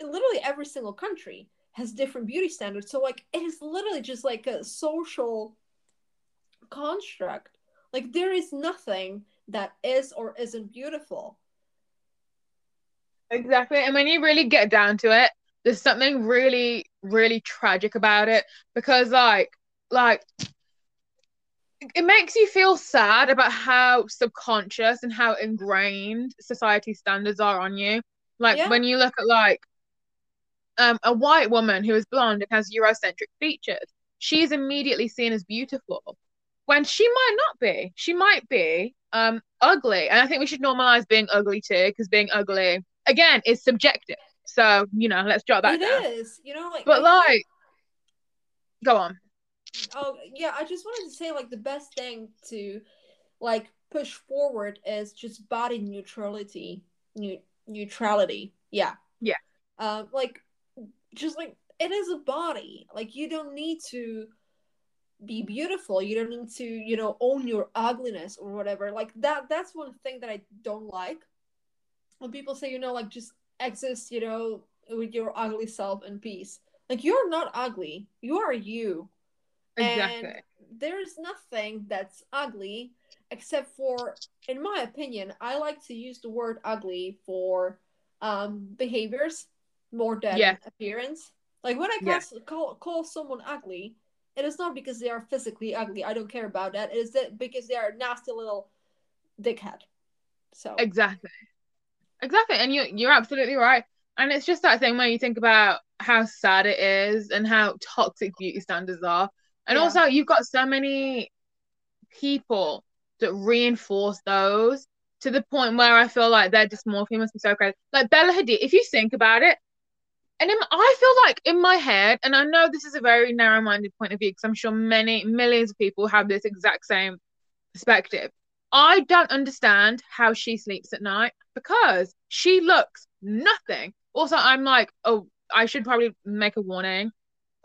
literally 0.01 0.39
every 0.43 0.65
single 0.65 0.93
country 0.93 1.47
has 1.73 1.91
different 1.91 2.27
beauty 2.27 2.49
standards. 2.49 2.89
So 2.89 2.99
like 2.99 3.25
it 3.33 3.41
is 3.41 3.57
literally 3.61 4.01
just 4.01 4.23
like 4.23 4.47
a 4.47 4.63
social 4.63 5.55
construct. 6.69 7.57
Like 7.91 8.11
there 8.13 8.33
is 8.33 8.51
nothing 8.51 9.23
that 9.47 9.73
is 9.83 10.11
or 10.11 10.35
isn't 10.37 10.71
beautiful. 10.71 11.37
Exactly. 13.29 13.79
And 13.79 13.93
when 13.93 14.07
you 14.07 14.21
really 14.21 14.47
get 14.47 14.69
down 14.69 14.97
to 14.99 15.23
it, 15.23 15.31
there's 15.63 15.81
something 15.81 16.25
really, 16.25 16.85
really 17.01 17.39
tragic 17.41 17.95
about 17.95 18.27
it 18.27 18.45
because 18.75 19.09
like 19.09 19.49
like 19.89 20.23
it 21.95 22.05
makes 22.05 22.35
you 22.35 22.47
feel 22.47 22.77
sad 22.77 23.29
about 23.29 23.51
how 23.51 24.07
subconscious 24.07 25.03
and 25.03 25.11
how 25.11 25.35
ingrained 25.35 26.33
society 26.39 26.93
standards 26.93 27.39
are 27.39 27.59
on 27.59 27.77
you. 27.77 28.01
Like 28.39 28.57
yeah. 28.57 28.69
when 28.69 28.83
you 28.83 28.97
look 28.97 29.13
at 29.19 29.25
like 29.27 29.61
um, 30.77 30.97
a 31.03 31.13
white 31.13 31.49
woman 31.49 31.83
who 31.83 31.95
is 31.95 32.05
blonde 32.05 32.43
and 32.43 32.55
has 32.55 32.69
Eurocentric 32.71 33.29
features, 33.39 33.87
she's 34.17 34.51
immediately 34.51 35.07
seen 35.07 35.33
as 35.33 35.43
beautiful 35.43 36.17
when 36.65 36.83
she 36.83 37.07
might 37.07 37.37
not 37.37 37.59
be. 37.59 37.93
She 37.95 38.13
might 38.13 38.47
be 38.49 38.95
um, 39.11 39.41
ugly. 39.61 40.09
And 40.09 40.19
I 40.19 40.27
think 40.27 40.39
we 40.39 40.45
should 40.45 40.61
normalize 40.61 41.07
being 41.07 41.27
ugly 41.31 41.61
too, 41.61 41.87
because 41.87 42.07
being 42.07 42.29
ugly, 42.33 42.83
again, 43.05 43.41
is 43.45 43.63
subjective. 43.63 44.15
So, 44.45 44.85
you 44.91 45.09
know, 45.09 45.23
let's 45.25 45.43
drop 45.43 45.63
that 45.63 45.75
It 45.75 45.81
down. 45.81 46.13
is, 46.13 46.39
you 46.43 46.53
know, 46.53 46.69
like. 46.73 46.85
But, 46.85 47.01
like, 47.01 47.43
go 48.83 48.97
on. 48.97 49.19
Oh, 49.95 50.17
yeah, 50.33 50.53
I 50.57 50.63
just 50.63 50.85
wanted 50.85 51.09
to 51.09 51.15
say, 51.15 51.31
like, 51.31 51.49
the 51.49 51.57
best 51.57 51.93
thing 51.95 52.29
to, 52.49 52.81
like, 53.39 53.71
push 53.91 54.13
forward 54.13 54.79
is 54.85 55.13
just 55.13 55.47
body 55.49 55.79
neutrality. 55.79 56.83
New- 57.15 57.41
neutrality. 57.67 58.53
Yeah. 58.71 58.93
Yeah. 59.21 59.35
Um, 59.79 60.07
like, 60.13 60.41
just 61.15 61.37
like 61.37 61.55
it 61.79 61.91
is 61.91 62.09
a 62.09 62.17
body. 62.17 62.87
Like 62.93 63.15
you 63.15 63.29
don't 63.29 63.53
need 63.53 63.79
to 63.89 64.27
be 65.25 65.41
beautiful. 65.41 66.01
You 66.01 66.15
don't 66.15 66.29
need 66.29 66.49
to, 66.55 66.63
you 66.63 66.97
know, 66.97 67.17
own 67.19 67.47
your 67.47 67.69
ugliness 67.75 68.37
or 68.37 68.53
whatever. 68.53 68.91
Like 68.91 69.11
that 69.15 69.49
that's 69.49 69.75
one 69.75 69.93
thing 70.03 70.19
that 70.21 70.29
I 70.29 70.41
don't 70.61 70.87
like. 70.87 71.19
When 72.19 72.31
people 72.31 72.55
say, 72.55 72.71
you 72.71 72.79
know, 72.79 72.93
like 72.93 73.09
just 73.09 73.33
exist, 73.59 74.11
you 74.11 74.21
know, 74.21 74.63
with 74.89 75.13
your 75.13 75.37
ugly 75.37 75.67
self 75.67 76.03
in 76.05 76.19
peace. 76.19 76.59
Like 76.89 77.03
you're 77.03 77.29
not 77.29 77.51
ugly. 77.53 78.07
You 78.21 78.39
are 78.39 78.53
you. 78.53 79.09
Exactly. 79.77 80.29
And 80.29 80.43
there's 80.79 81.17
nothing 81.17 81.85
that's 81.87 82.23
ugly 82.31 82.91
except 83.31 83.75
for 83.75 84.15
in 84.47 84.61
my 84.61 84.81
opinion, 84.83 85.33
I 85.41 85.57
like 85.57 85.83
to 85.87 85.93
use 85.93 86.19
the 86.19 86.29
word 86.29 86.59
ugly 86.63 87.17
for 87.25 87.79
um 88.21 88.67
behaviors 88.77 89.47
more 89.91 90.19
than 90.19 90.37
yeah. 90.37 90.55
appearance. 90.65 91.31
Like 91.63 91.79
when 91.79 91.91
I 91.91 91.99
call, 92.03 92.13
yeah. 92.13 92.39
call 92.45 92.75
call 92.75 93.03
someone 93.03 93.41
ugly, 93.45 93.95
it 94.35 94.45
is 94.45 94.59
not 94.59 94.75
because 94.75 94.99
they 94.99 95.09
are 95.09 95.21
physically 95.29 95.75
ugly. 95.75 96.03
I 96.03 96.13
don't 96.13 96.31
care 96.31 96.45
about 96.45 96.73
that. 96.73 96.91
It 96.91 96.97
is 96.97 97.11
that 97.11 97.37
because 97.37 97.67
they 97.67 97.75
are 97.75 97.89
a 97.89 97.97
nasty 97.97 98.31
little 98.31 98.69
dickhead. 99.41 99.81
So 100.53 100.75
exactly, 100.77 101.31
exactly, 102.21 102.57
and 102.57 102.73
you 102.73 102.83
you're 102.93 103.11
absolutely 103.11 103.55
right. 103.55 103.83
And 104.17 104.31
it's 104.31 104.45
just 104.45 104.61
that 104.61 104.79
thing 104.79 104.97
where 104.97 105.07
you 105.07 105.17
think 105.17 105.37
about 105.37 105.79
how 105.99 106.25
sad 106.25 106.67
it 106.67 106.79
is 106.79 107.29
and 107.31 107.47
how 107.47 107.77
toxic 107.81 108.33
beauty 108.37 108.59
standards 108.59 109.01
are, 109.01 109.29
and 109.67 109.77
yeah. 109.77 109.81
also 109.81 110.03
you've 110.03 110.27
got 110.27 110.45
so 110.45 110.65
many 110.65 111.31
people 112.19 112.83
that 113.19 113.33
reinforce 113.33 114.19
those 114.25 114.85
to 115.21 115.31
the 115.31 115.43
point 115.49 115.77
where 115.77 115.95
I 115.95 116.07
feel 116.07 116.29
like 116.29 116.51
their 116.51 116.67
dysmorphia 116.67 117.17
must 117.17 117.33
be 117.33 117.39
so 117.39 117.55
crazy. 117.55 117.75
Like 117.91 118.09
Bella 118.09 118.33
Hadid, 118.33 118.57
if 118.61 118.73
you 118.73 118.83
think 118.91 119.13
about 119.13 119.41
it, 119.41 119.57
and 120.39 120.51
in, 120.51 120.57
I 120.71 120.95
feel 120.99 121.15
like 121.25 121.41
in 121.45 121.61
my 121.61 121.75
head, 121.75 122.19
and 122.23 122.35
I 122.35 122.43
know 122.43 122.67
this 122.69 122.83
is 122.83 122.95
a 122.95 123.01
very 123.01 123.31
narrow-minded 123.31 123.93
point 123.97 124.11
of 124.11 124.19
view 124.19 124.31
because 124.31 124.43
I'm 124.43 124.53
sure 124.53 124.71
many 124.71 125.23
millions 125.23 125.71
of 125.71 125.77
people 125.77 126.07
have 126.07 126.27
this 126.27 126.43
exact 126.43 126.85
same 126.85 127.17
perspective. 127.73 128.29
I 128.71 129.01
don't 129.01 129.29
understand 129.29 130.03
how 130.09 130.33
she 130.33 130.57
sleeps 130.57 130.91
at 130.91 131.01
night 131.01 131.31
because 131.55 132.13
she 132.27 132.59
looks 132.59 133.07
nothing. 133.21 133.93
Also, 134.13 134.35
I'm 134.35 134.63
like, 134.63 134.91
oh, 135.05 135.27
I 135.53 135.67
should 135.67 135.85
probably 135.85 136.15
make 136.25 136.57
a 136.57 136.61
warning. 136.61 137.11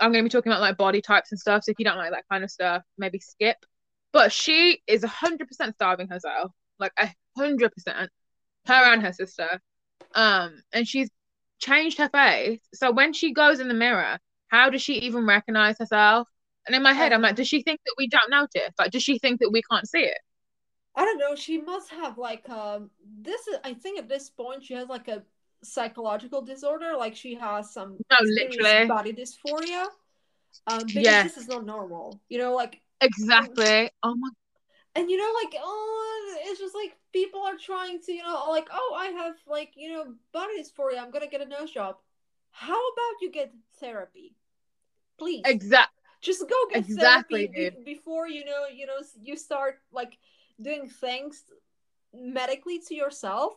I'm 0.01 0.13
going 0.13 0.25
to 0.25 0.29
be 0.29 0.33
talking 0.33 0.53
about 0.53 0.61
like 0.61 0.77
body 0.77 1.01
types 1.01 1.33
and 1.33 1.41
stuff. 1.41 1.65
So 1.65 1.73
if 1.73 1.79
you 1.79 1.85
don't 1.85 1.97
like 1.97 2.13
that 2.13 2.25
kind 2.31 2.45
of 2.45 2.51
stuff, 2.51 2.83
maybe 2.97 3.19
skip. 3.21 3.57
But 4.13 4.33
she 4.33 4.83
is 4.87 5.03
100% 5.03 5.75
starving 5.75 6.09
herself, 6.09 6.53
like 6.79 6.93
a 6.99 7.09
100%. 7.39 7.71
Her 8.67 8.75
and 8.93 9.03
her 9.03 9.13
sister. 9.13 9.61
Um, 10.15 10.63
and 10.73 10.87
she's 10.87 11.11
changed 11.59 11.99
her 11.99 12.09
face. 12.09 12.61
So 12.75 12.93
when 12.93 13.13
she 13.13 13.33
goes 13.33 13.61
in 13.61 13.69
the 13.69 13.75
mirror, 13.75 14.19
how 14.49 14.71
does 14.71 14.83
she 14.83 14.95
even 14.95 15.27
recognize 15.27 15.77
herself? 15.79 16.29
And 16.67 16.77
in 16.77 16.83
my 16.83 16.93
head, 16.93 17.13
I'm 17.13 17.23
like, 17.23 17.37
does 17.37 17.49
she 17.49 17.63
think 17.63 17.81
that 17.87 17.95
we 17.97 18.09
don't 18.09 18.31
notice? 18.31 18.75
Like, 18.79 18.91
does 18.91 19.03
she 19.03 19.19
think 19.19 19.41
that 19.41 19.51
we 19.51 19.63
can't 19.71 19.89
see 19.89 20.01
it? 20.01 20.19
I 20.95 21.05
don't 21.05 21.19
know. 21.19 21.35
She 21.37 21.59
must 21.59 21.91
have 21.91 22.19
like 22.19 22.49
um 22.51 22.91
this 23.21 23.47
is 23.47 23.57
I 23.65 23.73
think 23.75 24.01
at 24.01 24.09
this 24.09 24.31
point 24.31 24.65
she 24.65 24.75
has 24.75 24.89
like 24.89 25.07
a 25.07 25.23
psychological 25.63 26.43
disorder. 26.43 26.95
Like 26.97 27.17
she 27.17 27.35
has 27.35 27.73
some 27.73 27.99
no, 28.11 28.17
literally 28.21 28.87
body 28.87 29.13
dysphoria. 29.13 29.87
Um, 30.67 30.79
because 30.87 31.05
yeah. 31.05 31.23
this 31.23 31.37
is 31.37 31.49
not 31.49 31.65
normal. 31.65 32.21
You 32.29 32.39
know, 32.39 32.55
like 32.55 32.81
exactly. 33.01 33.91
Oh 34.03 34.15
my 34.15 34.29
and 34.99 35.11
you 35.11 35.17
know 35.17 35.33
like 35.43 35.55
oh 35.63 36.37
it's 36.45 36.59
just 36.59 36.75
like 36.75 36.97
people 37.13 37.41
are 37.41 37.57
trying 37.57 38.01
to 38.01 38.13
you 38.13 38.23
know 38.23 38.47
like 38.49 38.69
oh 38.73 38.97
i 38.99 39.07
have 39.07 39.35
like 39.47 39.73
you 39.77 39.91
know 39.93 40.15
body 40.33 40.55
dysphoria 40.61 40.99
i'm 40.99 41.11
gonna 41.11 41.29
get 41.29 41.41
a 41.41 41.47
nose 41.47 41.71
job 41.71 41.97
how 42.51 42.75
about 42.75 43.21
you 43.21 43.31
get 43.31 43.53
therapy 43.81 44.35
please 45.19 45.43
exactly 45.45 45.95
just 46.21 46.41
go 46.49 46.57
get 46.71 46.79
exactly, 46.79 47.47
therapy 47.47 47.77
be- 47.79 47.95
before 47.95 48.29
you 48.29 48.45
know 48.45 48.67
you 48.75 48.87
know 48.87 48.99
you 49.23 49.37
start 49.37 49.77
like 49.93 50.19
doing 50.61 50.89
things 50.89 51.45
medically 52.13 52.81
to 52.81 52.95
yourself 52.95 53.55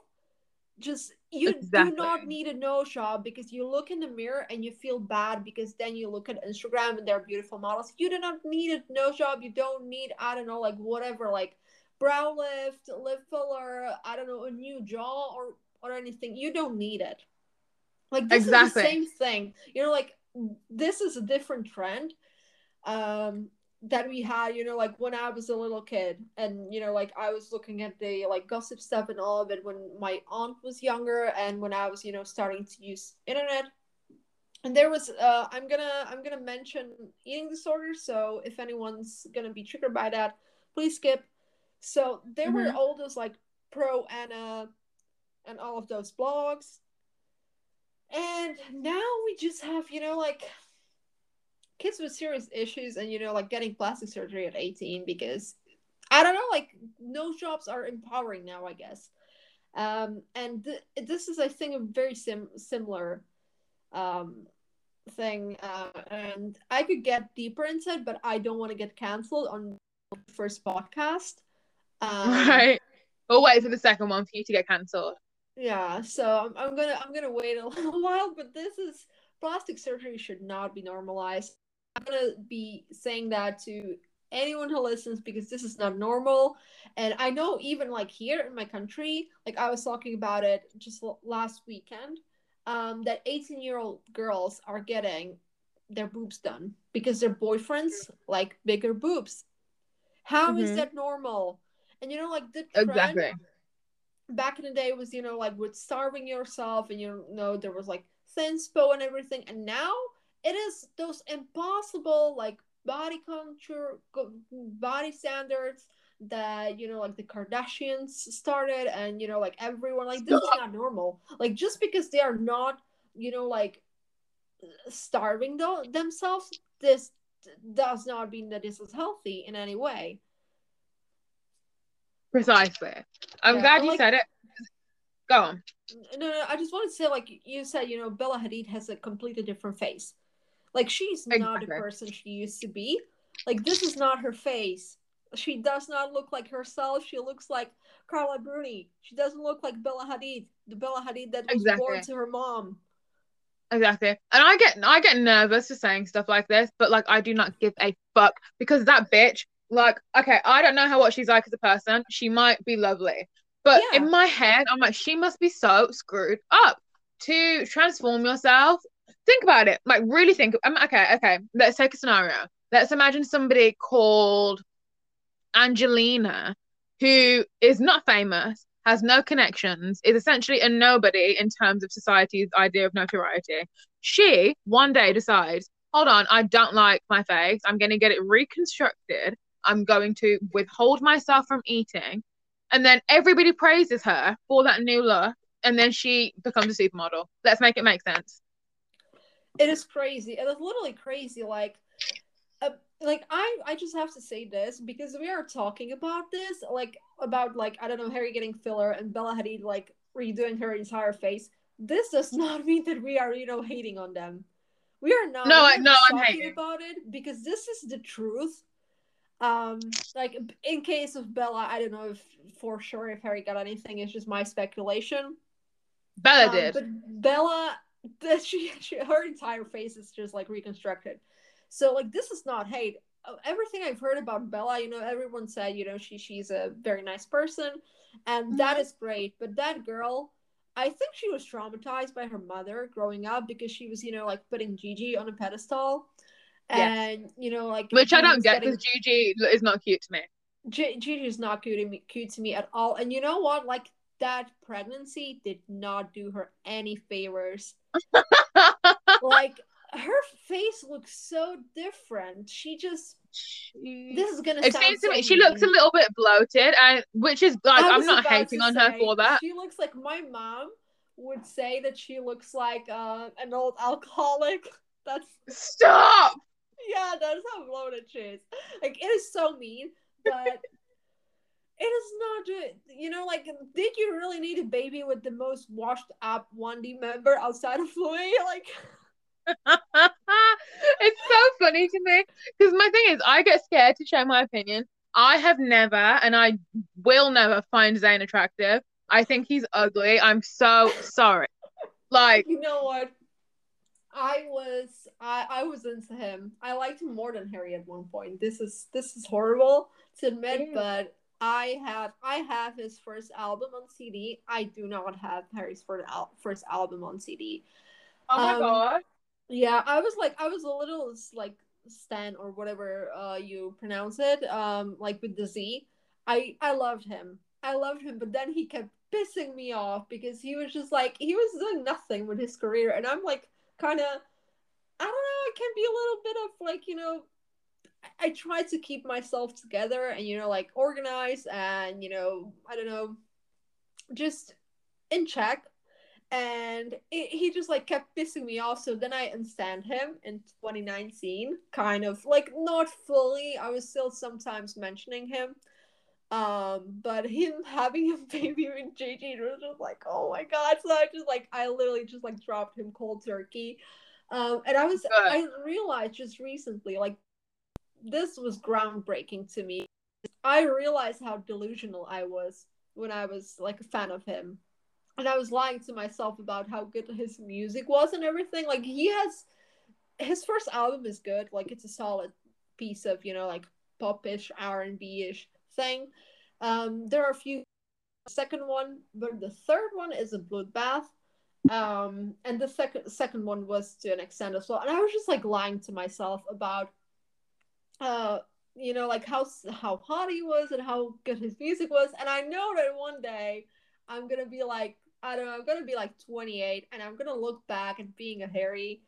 just 0.80 1.14
you 1.32 1.50
exactly. 1.50 1.92
do 1.92 1.98
not 1.98 2.28
need 2.28 2.48
a 2.48 2.54
nose 2.54 2.90
job 2.90 3.24
because 3.24 3.52
you 3.52 3.68
look 3.68 3.92
in 3.92 4.00
the 4.00 4.08
mirror 4.08 4.46
and 4.50 4.66
you 4.66 4.72
feel 4.72 5.00
bad 5.00 5.44
because 5.44 5.74
then 5.76 5.96
you 5.96 6.10
look 6.10 6.28
at 6.28 6.46
Instagram 6.46 6.98
and 6.98 7.08
they're 7.08 7.20
beautiful 7.20 7.58
models. 7.58 7.94
You 7.98 8.10
do 8.10 8.20
not 8.20 8.40
need 8.44 8.72
a 8.72 8.94
nose 8.94 9.18
job. 9.18 9.40
You 9.42 9.52
don't 9.52 9.88
need 9.88 10.12
I 10.20 10.36
don't 10.36 10.48
know 10.48 10.60
like 10.60 10.78
whatever 10.78 11.30
like 11.30 11.56
brow 12.00 12.36
lift, 12.36 12.90
lip 12.90 13.24
filler. 13.30 13.92
I 14.04 14.16
don't 14.16 14.28
know 14.28 14.46
a 14.46 14.52
new 14.52 14.82
jaw 14.84 15.34
or 15.36 15.56
or 15.82 15.94
anything. 15.94 16.36
You 16.36 16.52
don't 16.52 16.78
need 16.78 17.02
it. 17.02 17.22
Like 18.12 18.28
this 18.28 18.44
exactly. 18.44 18.82
is 18.82 18.88
the 18.88 18.92
same 18.92 19.06
thing. 19.08 19.54
You 19.74 19.84
know, 19.84 19.92
like 19.92 20.16
this 20.70 21.02
is 21.02 21.18
a 21.18 21.22
different 21.22 21.68
trend. 21.68 22.14
Um, 22.84 23.50
that 23.84 24.08
we 24.08 24.22
had, 24.22 24.56
you 24.56 24.64
know, 24.64 24.78
like 24.78 24.96
when 25.00 25.16
I 25.16 25.30
was 25.30 25.50
a 25.50 25.56
little 25.56 25.82
kid, 25.82 26.24
and 26.38 26.72
you 26.74 26.80
know, 26.80 26.94
like 26.94 27.12
I 27.18 27.32
was 27.32 27.52
looking 27.52 27.82
at 27.82 27.98
the 28.00 28.26
like 28.28 28.48
gossip 28.48 28.80
stuff 28.80 29.10
and 29.10 29.20
all 29.20 29.42
of 29.42 29.52
it 29.52 29.64
when 29.66 29.90
my 30.00 30.22
aunt 30.30 30.58
was 30.64 30.84
younger, 30.84 31.34
and 31.38 31.60
when 31.60 31.74
I 31.74 31.90
was, 31.90 32.06
you 32.06 32.12
know, 32.12 32.24
starting 32.24 32.66
to 32.66 32.86
use 32.86 33.16
internet. 33.26 33.66
And 34.64 34.78
there 34.78 34.92
was, 34.92 35.10
uh, 35.10 35.48
I'm 35.52 35.68
gonna, 35.68 36.06
I'm 36.06 36.22
gonna 36.22 36.40
mention 36.40 36.92
eating 37.26 37.50
disorders. 37.50 38.04
So 38.04 38.42
if 38.46 38.60
anyone's 38.60 39.26
gonna 39.34 39.52
be 39.52 39.64
triggered 39.64 39.94
by 39.94 40.12
that, 40.12 40.38
please 40.76 40.98
skip. 40.98 41.24
So 41.80 42.22
there 42.36 42.50
mm-hmm. 42.50 42.56
were 42.56 42.74
all 42.74 42.96
those 42.96 43.18
like 43.18 43.34
pro 43.72 44.06
ana 44.06 44.70
and 45.46 45.60
all 45.60 45.80
of 45.80 45.88
those 45.88 46.12
blogs, 46.12 46.78
and 48.14 48.58
now 48.72 49.02
we 49.26 49.36
just 49.36 49.64
have, 49.64 49.90
you 49.90 50.02
know, 50.02 50.16
like 50.16 50.44
kids 51.82 52.00
with 52.00 52.12
serious 52.12 52.48
issues 52.52 52.98
and 52.98 53.12
you 53.12 53.20
know 53.20 53.34
like 53.34 53.50
getting 53.50 53.74
plastic 53.74 54.10
surgery 54.10 54.46
at 54.46 54.56
18 54.56 55.04
because 55.06 55.56
i 56.12 56.22
don't 56.22 56.36
know 56.36 56.48
like 56.52 56.70
no 57.00 57.36
jobs 57.36 57.68
are 57.68 57.88
empowering 57.88 58.46
now 58.46 58.66
i 58.66 58.74
guess. 58.74 59.10
Um 59.74 60.22
and 60.36 60.64
th- 60.64 61.08
this 61.08 61.28
is 61.28 61.40
i 61.40 61.48
think 61.48 61.76
a 61.76 61.80
very 61.80 62.14
sim- 62.14 62.56
similar 62.58 63.24
um 63.94 64.48
thing 65.12 65.58
uh, 65.64 66.02
and 66.08 66.60
i 66.70 66.84
could 66.84 67.04
get 67.04 67.34
deeper 67.36 67.66
into 67.66 67.90
it 67.90 68.06
but 68.06 68.20
i 68.24 68.38
don't 68.38 68.60
want 68.60 68.72
to 68.72 68.78
get 68.78 68.96
canceled 68.96 69.48
on 69.50 69.78
the 70.12 70.34
first 70.34 70.64
podcast. 70.64 71.36
Um, 72.02 72.30
right. 72.48 72.80
We'll 73.30 73.42
wait 73.42 73.64
for 73.64 73.70
the 73.70 73.78
second 73.78 74.10
one 74.10 74.26
for 74.26 74.32
you 74.34 74.44
to 74.44 74.54
get 74.54 74.68
cancelled 74.68 75.16
yeah 75.58 76.02
so 76.02 76.26
I'm, 76.26 76.58
I'm 76.58 76.76
gonna 76.76 77.00
i'm 77.04 77.14
gonna 77.14 77.32
wait 77.32 77.58
a 77.58 77.68
little 77.76 78.02
while 78.02 78.34
but 78.36 78.54
this 78.54 78.78
is 78.78 79.06
plastic 79.40 79.80
surgery 79.80 80.18
should 80.18 80.42
not 80.42 80.74
be 80.74 80.82
normalized 80.82 81.56
I'm 81.96 82.04
gonna 82.04 82.34
be 82.48 82.86
saying 82.92 83.30
that 83.30 83.60
to 83.64 83.96
anyone 84.32 84.70
who 84.70 84.80
listens 84.82 85.20
because 85.20 85.50
this 85.50 85.64
is 85.64 85.78
not 85.78 85.98
normal. 85.98 86.56
And 86.98 87.16
I 87.20 87.30
know 87.30 87.58
even 87.62 87.92
like 87.92 88.10
here 88.10 88.42
in 88.48 88.56
my 88.56 88.66
country, 88.66 89.28
like 89.46 89.58
I 89.58 89.70
was 89.70 89.84
talking 89.84 90.16
about 90.16 90.44
it 90.44 90.64
just 90.78 91.04
last 91.24 91.62
weekend, 91.68 92.20
um, 92.66 93.04
that 93.04 93.22
18 93.26 93.62
year 93.62 93.78
old 93.78 94.02
girls 94.14 94.62
are 94.68 94.80
getting 94.80 95.38
their 95.90 96.08
boobs 96.08 96.38
done 96.38 96.74
because 96.94 97.20
their 97.20 97.34
boyfriends 97.34 98.10
like 98.28 98.58
bigger 98.66 98.94
boobs. 98.94 99.44
How 100.24 100.52
mm-hmm. 100.52 100.64
is 100.64 100.76
that 100.76 100.94
normal? 100.94 101.60
And 102.02 102.12
you 102.12 102.18
know, 102.18 102.30
like 102.30 102.52
the 102.54 102.64
trend 102.74 102.90
exactly. 102.90 103.32
back 104.30 104.60
in 104.60 104.66
the 104.66 104.74
day 104.74 104.94
was, 104.94 105.14
you 105.14 105.22
know, 105.22 105.38
like 105.38 105.58
with 105.58 105.76
starving 105.76 106.28
yourself 106.28 106.90
and 106.90 107.00
you 107.02 107.26
know, 107.32 107.58
there 107.58 107.72
was 107.72 107.88
like 107.88 108.06
thinspo 108.38 108.94
and 108.94 109.02
everything. 109.02 109.44
And 109.48 109.66
now 109.66 109.92
it 110.44 110.56
is 110.56 110.88
those 110.98 111.22
impossible 111.28 112.36
like 112.38 112.58
body 112.86 113.22
culture 113.26 114.00
body 114.52 115.12
standards 115.12 115.86
that 116.22 116.80
you 116.80 116.88
know 116.88 117.00
like 117.00 117.16
the 117.16 117.24
Kardashians 117.24 118.10
started 118.12 118.88
and 118.96 119.22
you 119.22 119.28
know 119.28 119.40
like 119.40 119.56
everyone 119.60 120.08
like 120.08 120.26
this 120.26 120.42
is 120.42 120.50
not 120.56 120.74
normal. 120.74 121.20
Like 121.40 121.54
just 121.54 121.80
because 121.80 122.10
they 122.10 122.20
are 122.22 122.36
not 122.36 122.80
you 123.16 123.32
know 123.32 123.48
like 123.48 123.82
starving 124.90 125.58
th- 125.58 125.92
themselves 125.92 126.50
this 126.80 127.12
does 127.74 128.06
not 128.06 128.30
mean 128.32 128.50
that 128.50 128.62
this 128.62 128.80
is 128.80 128.92
healthy 128.94 129.46
in 129.48 129.56
any 129.56 129.76
way. 129.76 130.20
Precisely. 132.32 132.94
I'm 133.44 133.56
Yeah, 133.56 133.62
glad 133.62 133.84
you 133.84 133.90
like- 133.90 133.98
said 133.98 134.14
it. 134.14 134.24
Go 135.30 135.36
on. 135.38 135.64
No, 136.18 136.28
no 136.30 136.46
i 136.50 136.56
just 136.56 136.72
want 136.74 136.90
to 136.90 136.96
say 136.96 137.08
like 137.08 137.28
you 137.46 137.64
said 137.66 137.84
you 137.90 137.98
know 137.98 138.10
bella 138.10 138.38
hadid 138.40 138.68
has 138.68 138.88
a 138.90 138.96
completely 138.96 139.44
different 139.44 139.78
face 139.78 140.14
like 140.74 140.90
she's 140.90 141.28
not 141.28 141.62
the 141.62 141.68
person 141.68 142.12
she 142.12 142.30
used 142.30 142.62
to 142.62 142.68
be 142.68 143.00
like 143.46 143.64
this 143.64 143.82
is 143.82 143.98
not 143.98 144.20
her 144.22 144.34
face 144.34 144.98
she 145.36 145.58
does 145.58 145.88
not 145.88 146.12
look 146.12 146.32
like 146.32 146.50
herself 146.50 147.06
she 147.06 147.18
looks 147.18 147.50
like 147.50 147.72
carla 148.08 148.38
bruni 148.40 148.90
she 149.02 149.16
doesn't 149.16 149.42
look 149.42 149.64
like 149.64 149.82
bella 149.82 150.06
hadid 150.06 150.46
the 150.68 150.76
bella 150.76 151.06
hadid 151.08 151.32
that 151.32 151.46
was 151.54 151.64
born 151.78 152.02
to 152.02 152.16
her 152.16 152.28
mom 152.28 152.78
Exactly. 153.72 154.10
And 154.10 154.18
I 154.34 154.58
get 154.58 154.78
I 154.84 155.00
get 155.00 155.18
nervous 155.18 155.70
for 155.70 155.76
saying 155.76 156.08
stuff 156.08 156.28
like 156.28 156.48
this, 156.48 156.70
but 156.78 156.92
like 156.92 157.06
I 157.08 157.22
do 157.22 157.34
not 157.34 157.58
give 157.60 157.74
a 157.80 157.96
fuck 158.14 158.34
because 158.60 158.86
that 158.86 159.10
bitch, 159.12 159.46
like, 159.70 159.98
okay, 160.18 160.40
I 160.44 160.62
don't 160.62 160.76
know 160.76 160.88
how 160.88 161.00
what 161.00 161.14
she's 161.14 161.30
like 161.30 161.46
as 161.48 161.54
a 161.54 161.58
person. 161.58 162.04
She 162.10 162.28
might 162.28 162.64
be 162.66 162.76
lovely. 162.76 163.30
But 163.64 163.82
Yeah. 163.92 164.00
in 164.00 164.12
my 164.12 164.26
head, 164.26 164.66
I'm 164.70 164.80
like, 164.80 164.96
she 164.96 165.16
must 165.16 165.40
be 165.40 165.50
so 165.50 165.88
screwed 165.92 166.40
up 166.52 166.80
to 167.22 167.66
transform 167.66 168.26
yourself. 168.26 168.82
Think 169.26 169.44
about 169.44 169.68
it. 169.68 169.80
Like 169.86 170.04
really 170.06 170.34
think 170.34 170.56
um, 170.64 170.78
okay, 170.84 171.16
okay. 171.16 171.40
Let's 171.54 171.78
take 171.78 171.94
a 171.94 171.98
scenario. 171.98 172.36
Let's 172.72 172.92
imagine 172.92 173.24
somebody 173.24 173.76
called 173.80 174.62
Angelina 175.56 176.56
who 177.02 177.44
is 177.60 177.82
not 177.82 178.06
famous, 178.06 178.66
has 178.86 179.02
no 179.02 179.22
connections, 179.24 180.00
is 180.06 180.16
essentially 180.16 180.62
a 180.62 180.70
nobody 180.70 181.36
in 181.38 181.50
terms 181.50 181.84
of 181.84 181.92
society's 181.92 182.50
idea 182.58 182.86
of 182.86 182.94
notoriety. 182.94 183.68
She 184.02 184.56
one 184.66 184.94
day 184.94 185.12
decides, 185.12 185.70
hold 185.94 186.08
on, 186.08 186.28
I 186.30 186.44
don't 186.44 186.74
like 186.74 187.02
my 187.10 187.24
face. 187.24 187.62
I'm 187.66 187.80
going 187.80 187.90
to 187.90 187.98
get 187.98 188.12
it 188.12 188.20
reconstructed. 188.24 189.36
I'm 189.64 189.84
going 189.84 190.16
to 190.16 190.40
withhold 190.54 191.02
myself 191.02 191.46
from 191.48 191.62
eating. 191.66 192.24
And 192.72 192.86
then 192.86 193.02
everybody 193.10 193.52
praises 193.52 194.04
her 194.04 194.38
for 194.48 194.64
that 194.64 194.82
new 194.82 195.04
look. 195.04 195.34
And 195.64 195.78
then 195.78 195.92
she 195.92 196.34
becomes 196.44 196.80
a 196.80 196.84
supermodel. 196.84 197.26
Let's 197.44 197.62
make 197.62 197.78
it 197.78 197.84
make 197.84 198.02
sense. 198.04 198.42
It 199.60 199.70
is 199.70 199.84
crazy. 199.84 200.34
It 200.34 200.48
is 200.48 200.58
literally 200.60 200.94
crazy. 200.94 201.44
Like 201.44 201.78
uh, 202.62 202.70
like 203.02 203.24
i 203.32 203.58
i 203.66 203.76
just 203.76 203.96
have 203.96 204.14
to 204.14 204.22
say 204.22 204.46
this 204.46 204.80
because 204.80 205.18
we 205.20 205.28
are 205.28 205.44
talking 205.44 205.94
about 205.94 206.30
this 206.32 206.64
like 206.70 206.96
about 207.18 207.56
like 207.56 207.76
i 207.82 207.88
don't 207.88 207.98
know 207.98 208.12
harry 208.12 208.32
getting 208.32 208.54
filler 208.54 208.92
and 208.92 209.12
bella 209.12 209.34
hadid 209.36 209.64
like 209.64 209.96
redoing 210.16 210.60
her 210.60 210.74
entire 210.74 211.14
face. 211.14 211.50
This 211.80 212.10
does 212.10 212.34
not 212.44 212.66
mean 212.66 212.84
that 212.86 213.02
we 213.02 213.18
are 213.18 213.34
you 213.34 213.46
know 213.46 213.62
hating 213.62 213.98
on 213.98 214.14
them. 214.14 214.44
We 215.02 215.14
are 215.14 215.32
not. 215.32 215.48
No, 215.48 215.64
I- 215.66 215.78
no, 215.78 215.96
I'm 216.10 216.18
talking 216.18 216.36
hating. 216.36 216.52
about 216.52 216.82
it 216.82 217.12
because 217.12 217.44
this 217.44 217.68
is 217.68 217.90
the 217.90 217.98
truth. 217.98 218.64
Um 219.40 219.80
like 220.16 220.38
in 220.64 220.82
case 220.82 221.16
of 221.16 221.34
bella 221.34 221.68
i 221.68 221.80
don't 221.80 221.92
know 221.92 222.12
if 222.12 222.22
for 222.60 222.80
sure 222.80 223.10
if 223.10 223.22
harry 223.22 223.42
got 223.42 223.58
anything. 223.58 224.00
It's 224.00 224.12
just 224.12 224.28
my 224.28 224.44
speculation. 224.44 225.36
Bella 226.18 226.48
um, 226.48 226.56
did. 226.56 226.74
But 226.74 226.84
Bella, 227.22 227.76
that 228.22 228.44
she, 228.44 228.72
she 228.80 228.98
her 228.98 229.26
entire 229.26 229.66
face 229.66 229.98
is 229.98 230.12
just 230.12 230.34
like 230.34 230.50
reconstructed. 230.50 231.20
So 231.70 231.94
like 231.94 232.12
this 232.12 232.32
is 232.32 232.46
not 232.46 232.68
hate. 232.68 232.98
Uh, 233.26 233.36
Everything 233.46 233.84
I've 233.84 234.00
heard 234.00 234.18
about 234.18 234.50
Bella, 234.50 234.80
you 234.80 234.90
know, 234.90 235.00
everyone 235.00 235.48
said 235.48 235.76
you 235.78 235.86
know 235.86 235.98
she 235.98 236.18
she's 236.18 236.52
a 236.52 236.72
very 236.82 237.02
nice 237.04 237.26
person, 237.26 237.72
and 238.26 238.58
that 238.60 238.78
Mhm. 238.78 238.82
is 238.82 238.94
great. 239.00 239.36
But 239.40 239.56
that 239.58 239.86
girl, 239.86 240.34
I 240.76 240.90
think 240.90 241.12
she 241.14 241.30
was 241.30 241.46
traumatized 241.46 242.14
by 242.14 242.28
her 242.28 242.40
mother 242.40 242.90
growing 242.94 243.26
up 243.26 243.48
because 243.48 243.72
she 243.72 243.88
was 243.88 244.04
you 244.04 244.12
know 244.12 244.26
like 244.26 244.42
putting 244.50 244.76
Gigi 244.76 245.16
on 245.16 245.30
a 245.30 245.34
pedestal, 245.34 246.08
Yes. 246.70 246.98
and 247.20 247.32
you 247.38 247.52
know 247.52 247.68
like 247.68 247.88
Which 247.92 248.12
I 248.14 248.22
don't 248.22 248.42
get 248.42 248.56
getting- 248.56 248.72
because 248.72 248.84
Gigi 248.84 249.36
is 249.52 249.62
not 249.62 249.84
cute 249.84 250.02
to 250.02 250.12
me. 250.14 250.22
G- 250.70 250.98
Gigi 250.98 251.26
is 251.26 251.40
not 251.40 251.62
cute 251.64 251.80
to 251.80 251.86
me, 251.86 252.04
cute 252.08 252.30
to 252.32 252.42
me 252.42 252.54
at 252.56 252.70
all. 252.74 252.96
And 252.96 253.12
you 253.14 253.20
know 253.22 253.40
what? 253.40 253.66
Like 253.66 253.88
that 254.22 254.50
pregnancy 254.66 255.42
did 255.44 255.60
not 255.68 256.14
do 256.14 256.32
her 256.32 256.52
any 256.66 256.96
favors. 256.96 257.74
like 259.22 259.60
her 259.94 260.22
face 260.48 260.86
looks 260.88 261.14
so 261.14 261.58
different. 261.76 262.50
She 262.50 262.78
just 262.78 263.18
this 263.76 264.30
is 264.30 264.42
gonna. 264.42 264.62
It 264.64 264.74
seems 264.74 265.02
to 265.02 265.10
me 265.10 265.22
she 265.22 265.36
looks 265.36 265.62
a 265.62 265.68
little 265.68 265.92
bit 265.94 266.08
bloated, 266.16 266.74
and 266.82 267.04
which 267.14 267.44
is 267.44 267.58
like 267.64 267.84
I'm 267.84 268.06
not 268.06 268.26
hating 268.26 268.62
on 268.62 268.76
her 268.76 268.96
for 268.98 269.16
that. 269.18 269.40
She 269.42 269.54
looks 269.54 269.76
like 269.78 269.96
my 269.96 270.22
mom 270.22 270.70
would 271.18 271.46
say 271.46 271.82
that 271.82 271.98
she 271.98 272.20
looks 272.20 272.54
like 272.54 272.84
uh, 272.90 273.30
an 273.42 273.54
old 273.54 273.76
alcoholic. 273.80 274.66
That's 275.06 275.26
Stop. 275.50 276.36
yeah, 276.88 277.16
that's 277.20 277.42
how 277.52 277.66
bloated 277.66 278.04
she 278.08 278.20
is. 278.20 278.42
Like 278.84 279.02
it 279.02 279.06
is 279.08 279.34
so 279.34 279.58
mean, 279.58 279.90
but 280.24 280.62
it 281.82 281.86
is 281.86 282.14
not. 282.20 282.98
You 282.98 283.10
know, 283.10 283.26
like 283.26 283.46
did 283.76 283.98
you 283.98 284.14
really 284.16 284.40
need 284.40 284.60
a 284.60 284.64
baby 284.64 285.04
with 285.04 285.24
the 285.24 285.32
most 285.32 285.68
washed 285.70 286.12
up 286.22 286.48
1D 286.58 287.00
member 287.00 287.36
outside 287.38 287.80
of 287.80 287.88
Louis? 287.98 288.34
Like 288.46 288.68
it's 289.68 291.22
so 291.28 291.40
funny 291.60 291.88
to 291.88 292.00
me 292.04 292.24
because 292.58 292.74
my 292.74 292.90
thing 292.92 293.16
is 293.16 293.22
I 293.26 293.42
get 293.42 293.66
scared 293.66 293.96
to 293.96 294.06
share 294.06 294.26
my 294.26 294.44
opinion. 294.44 294.86
I 295.16 295.38
have 295.38 295.58
never 295.60 295.96
and 295.96 296.36
I 296.36 296.60
will 297.04 297.32
never 297.32 297.64
find 297.72 297.98
Zayn 297.98 298.22
attractive. 298.22 298.82
I 299.10 299.24
think 299.24 299.48
he's 299.48 299.66
ugly. 299.74 300.22
I'm 300.22 300.44
so 300.44 300.92
sorry. 301.02 301.48
Like 302.12 302.46
you 302.48 302.60
know 302.60 302.84
what? 302.84 303.12
I 304.14 304.46
was 304.48 305.08
I 305.20 305.48
I 305.50 305.64
was 305.64 305.86
into 305.86 306.14
him. 306.14 306.52
I 306.62 306.74
liked 306.74 307.02
him 307.02 307.16
more 307.16 307.32
than 307.32 307.50
Harry 307.50 307.74
at 307.74 307.88
one 307.88 308.04
point. 308.12 308.40
This 308.40 308.62
is 308.62 308.88
this 308.94 309.18
is 309.18 309.26
horrible 309.26 309.90
to 310.20 310.28
admit, 310.28 310.70
but 310.74 311.16
I 311.42 311.80
have 311.86 312.14
I 312.24 312.38
have 312.38 312.76
his 312.78 313.00
first 313.00 313.32
album 313.38 313.72
on 313.76 313.90
CD. 313.90 314.42
I 314.48 314.64
do 314.66 314.88
not 314.88 315.18
have 315.18 315.46
Harry's 315.56 315.84
first 315.84 316.06
al- 316.10 316.32
first 316.42 316.64
album 316.72 317.04
on 317.04 317.20
CD. 317.20 317.64
oh 318.30 318.40
my 318.40 318.54
Um, 318.54 318.60
god. 318.60 319.02
Yeah, 319.50 319.84
I 319.86 320.02
was 320.02 320.16
like 320.18 320.36
I 320.40 320.48
was 320.50 320.64
a 320.64 320.70
little 320.70 321.14
like 321.34 321.56
Stan 321.88 322.36
or 322.38 322.52
whatever 322.52 323.12
uh 323.16 323.38
you 323.38 323.76
pronounce 323.80 324.20
it, 324.20 324.44
um 324.46 324.98
like 325.00 325.22
with 325.22 325.36
the 325.38 325.48
Z. 325.48 325.88
I 326.28 326.58
I 326.62 326.74
loved 326.74 327.06
him. 327.06 327.40
I 327.64 327.76
loved 327.76 328.02
him, 328.04 328.20
but 328.20 328.32
then 328.34 328.52
he 328.54 328.66
kept 328.68 328.90
pissing 329.14 329.56
me 329.56 329.74
off 329.74 330.10
because 330.10 330.42
he 330.42 330.56
was 330.56 330.74
just 330.74 330.92
like 330.92 331.18
he 331.20 331.36
was 331.36 331.60
doing 331.60 331.84
nothing 331.84 332.28
with 332.28 332.40
his 332.40 332.58
career 332.58 332.92
and 332.92 333.06
I'm 333.08 333.24
like 333.24 333.50
kind 333.80 334.00
of 334.00 334.22
I 335.00 335.04
don't 335.06 335.14
know, 335.14 335.42
I 335.48 335.52
can 335.58 335.72
be 335.76 335.86
a 335.86 335.92
little 335.92 336.22
bit 336.24 336.38
of 336.46 336.50
like, 336.62 336.88
you 336.88 336.96
know, 336.96 337.24
I, 338.20 338.30
try 338.30 338.64
to 338.64 338.78
keep 338.78 339.06
myself 339.06 339.60
together 339.60 340.10
and 340.10 340.26
you 340.26 340.38
know 340.38 340.50
like 340.50 340.70
organized 340.76 341.48
and 341.52 342.04
you 342.04 342.10
know, 342.10 342.54
I 342.70 342.76
don't 342.76 342.88
know, 342.88 343.16
just 344.14 344.56
in 345.10 345.26
check. 345.26 345.64
And 346.32 346.96
it, 347.12 347.30
he 347.30 347.52
just 347.52 347.70
like 347.70 347.86
kept 347.86 348.16
pissing 348.16 348.46
me 348.46 348.60
off. 348.60 348.82
So 348.82 348.96
then 348.96 349.12
i 349.12 349.30
unstand 349.36 349.84
him 349.84 350.16
in 350.24 350.40
2019 350.62 351.58
kind 351.72 352.06
of 352.06 352.24
like 352.26 352.52
not 352.56 352.88
fully. 353.06 353.58
I 353.58 353.70
was 353.70 353.90
still 353.90 354.10
sometimes 354.10 354.78
mentioning 354.78 355.28
him. 355.28 355.56
Um 356.32 356.84
but 357.04 357.26
him 357.30 357.54
having 357.66 358.14
a 358.14 358.32
baby 358.32 358.70
with 358.70 358.96
Gigi 358.96 359.38
was 359.40 359.60
just 359.60 359.82
like 359.82 360.04
oh 360.08 360.30
my 360.30 360.46
god. 360.46 360.78
So 360.84 360.92
i 360.94 361.06
just 361.14 361.28
like 361.28 361.50
i 361.52 361.68
literally 361.68 362.06
just 362.06 362.24
like 362.24 362.42
dropped 362.42 362.80
him 362.80 362.92
cold 362.94 363.26
turkey. 363.26 363.78
Um 364.32 364.62
and 364.66 364.78
i 364.78 364.86
was 364.86 365.02
Good. 365.02 365.12
i 365.12 365.46
realized 365.66 366.14
just 366.14 366.40
recently 366.40 366.98
like 366.98 367.18
this 368.04 368.38
was 368.38 368.60
groundbreaking 368.60 369.52
to 369.54 369.64
me 369.64 369.86
i 370.44 370.64
realized 370.64 371.22
how 371.24 371.38
delusional 371.38 372.06
i 372.10 372.24
was 372.24 372.66
when 372.94 373.12
i 373.12 373.26
was 373.26 373.56
like 373.60 373.80
a 373.80 373.86
fan 373.86 374.12
of 374.12 374.24
him 374.26 374.58
and 375.18 375.28
I 375.28 375.38
was 375.38 375.52
lying 375.52 375.80
to 375.82 375.94
myself 375.94 376.40
about 376.40 376.70
how 376.70 376.86
good 376.86 377.06
his 377.16 377.40
music 377.40 377.88
was 377.88 378.14
and 378.14 378.24
everything. 378.24 378.66
Like 378.66 378.84
he 378.84 379.08
has 379.08 379.46
his 380.18 380.44
first 380.44 380.68
album 380.72 381.06
is 381.06 381.20
good. 381.20 381.48
Like 381.52 381.72
it's 381.72 381.86
a 381.86 381.90
solid 381.90 382.32
piece 382.78 383.06
of 383.06 383.24
you 383.24 383.34
know 383.34 383.48
like 383.48 383.66
popish 384.00 384.52
R 384.58 384.82
and 384.82 384.98
B 384.98 385.28
ish 385.30 385.48
thing. 385.76 386.08
Um, 386.60 387.08
there 387.10 387.24
are 387.24 387.32
a 387.32 387.36
few. 387.36 387.64
Second 388.28 388.68
one, 388.68 389.00
but 389.16 389.40
the 389.40 389.50
third 389.50 389.90
one 389.94 390.14
is 390.14 390.34
a 390.34 390.40
bloodbath. 390.40 391.06
Um, 391.70 392.36
and 392.46 392.60
the 392.60 392.68
second 392.68 393.10
second 393.10 393.46
one 393.46 393.68
was 393.68 393.96
to 394.02 394.14
an 394.14 394.20
extent 394.20 394.56
as 394.56 394.70
well. 394.70 394.80
And 394.80 394.90
I 394.90 395.00
was 395.00 395.12
just 395.12 395.28
like 395.28 395.44
lying 395.44 395.80
to 395.82 395.92
myself 395.92 396.44
about, 396.50 396.90
uh, 398.02 398.40
you 398.76 398.94
know, 398.94 399.08
like 399.08 399.26
how 399.26 399.46
how 399.72 399.98
hot 399.98 400.30
he 400.30 400.42
was 400.42 400.72
and 400.72 400.82
how 400.82 401.16
good 401.24 401.38
his 401.38 401.56
music 401.60 401.90
was. 401.90 402.10
And 402.20 402.28
I 402.28 402.42
know 402.42 402.74
that 402.76 402.96
one 402.96 403.22
day 403.22 403.68
I'm 404.10 404.28
gonna 404.28 404.46
be 404.46 404.64
like, 404.64 404.98
I 405.24 405.36
don't 405.36 405.46
know, 405.46 405.54
I'm 405.54 405.66
gonna 405.66 405.86
be 405.86 405.96
like 405.96 406.18
28 406.26 406.88
and 406.92 407.02
I'm 407.02 407.16
gonna 407.16 407.36
look 407.36 407.66
back 407.68 408.00
at 408.00 408.18
being 408.18 408.44
a 408.44 408.48
Harry. 408.48 409.02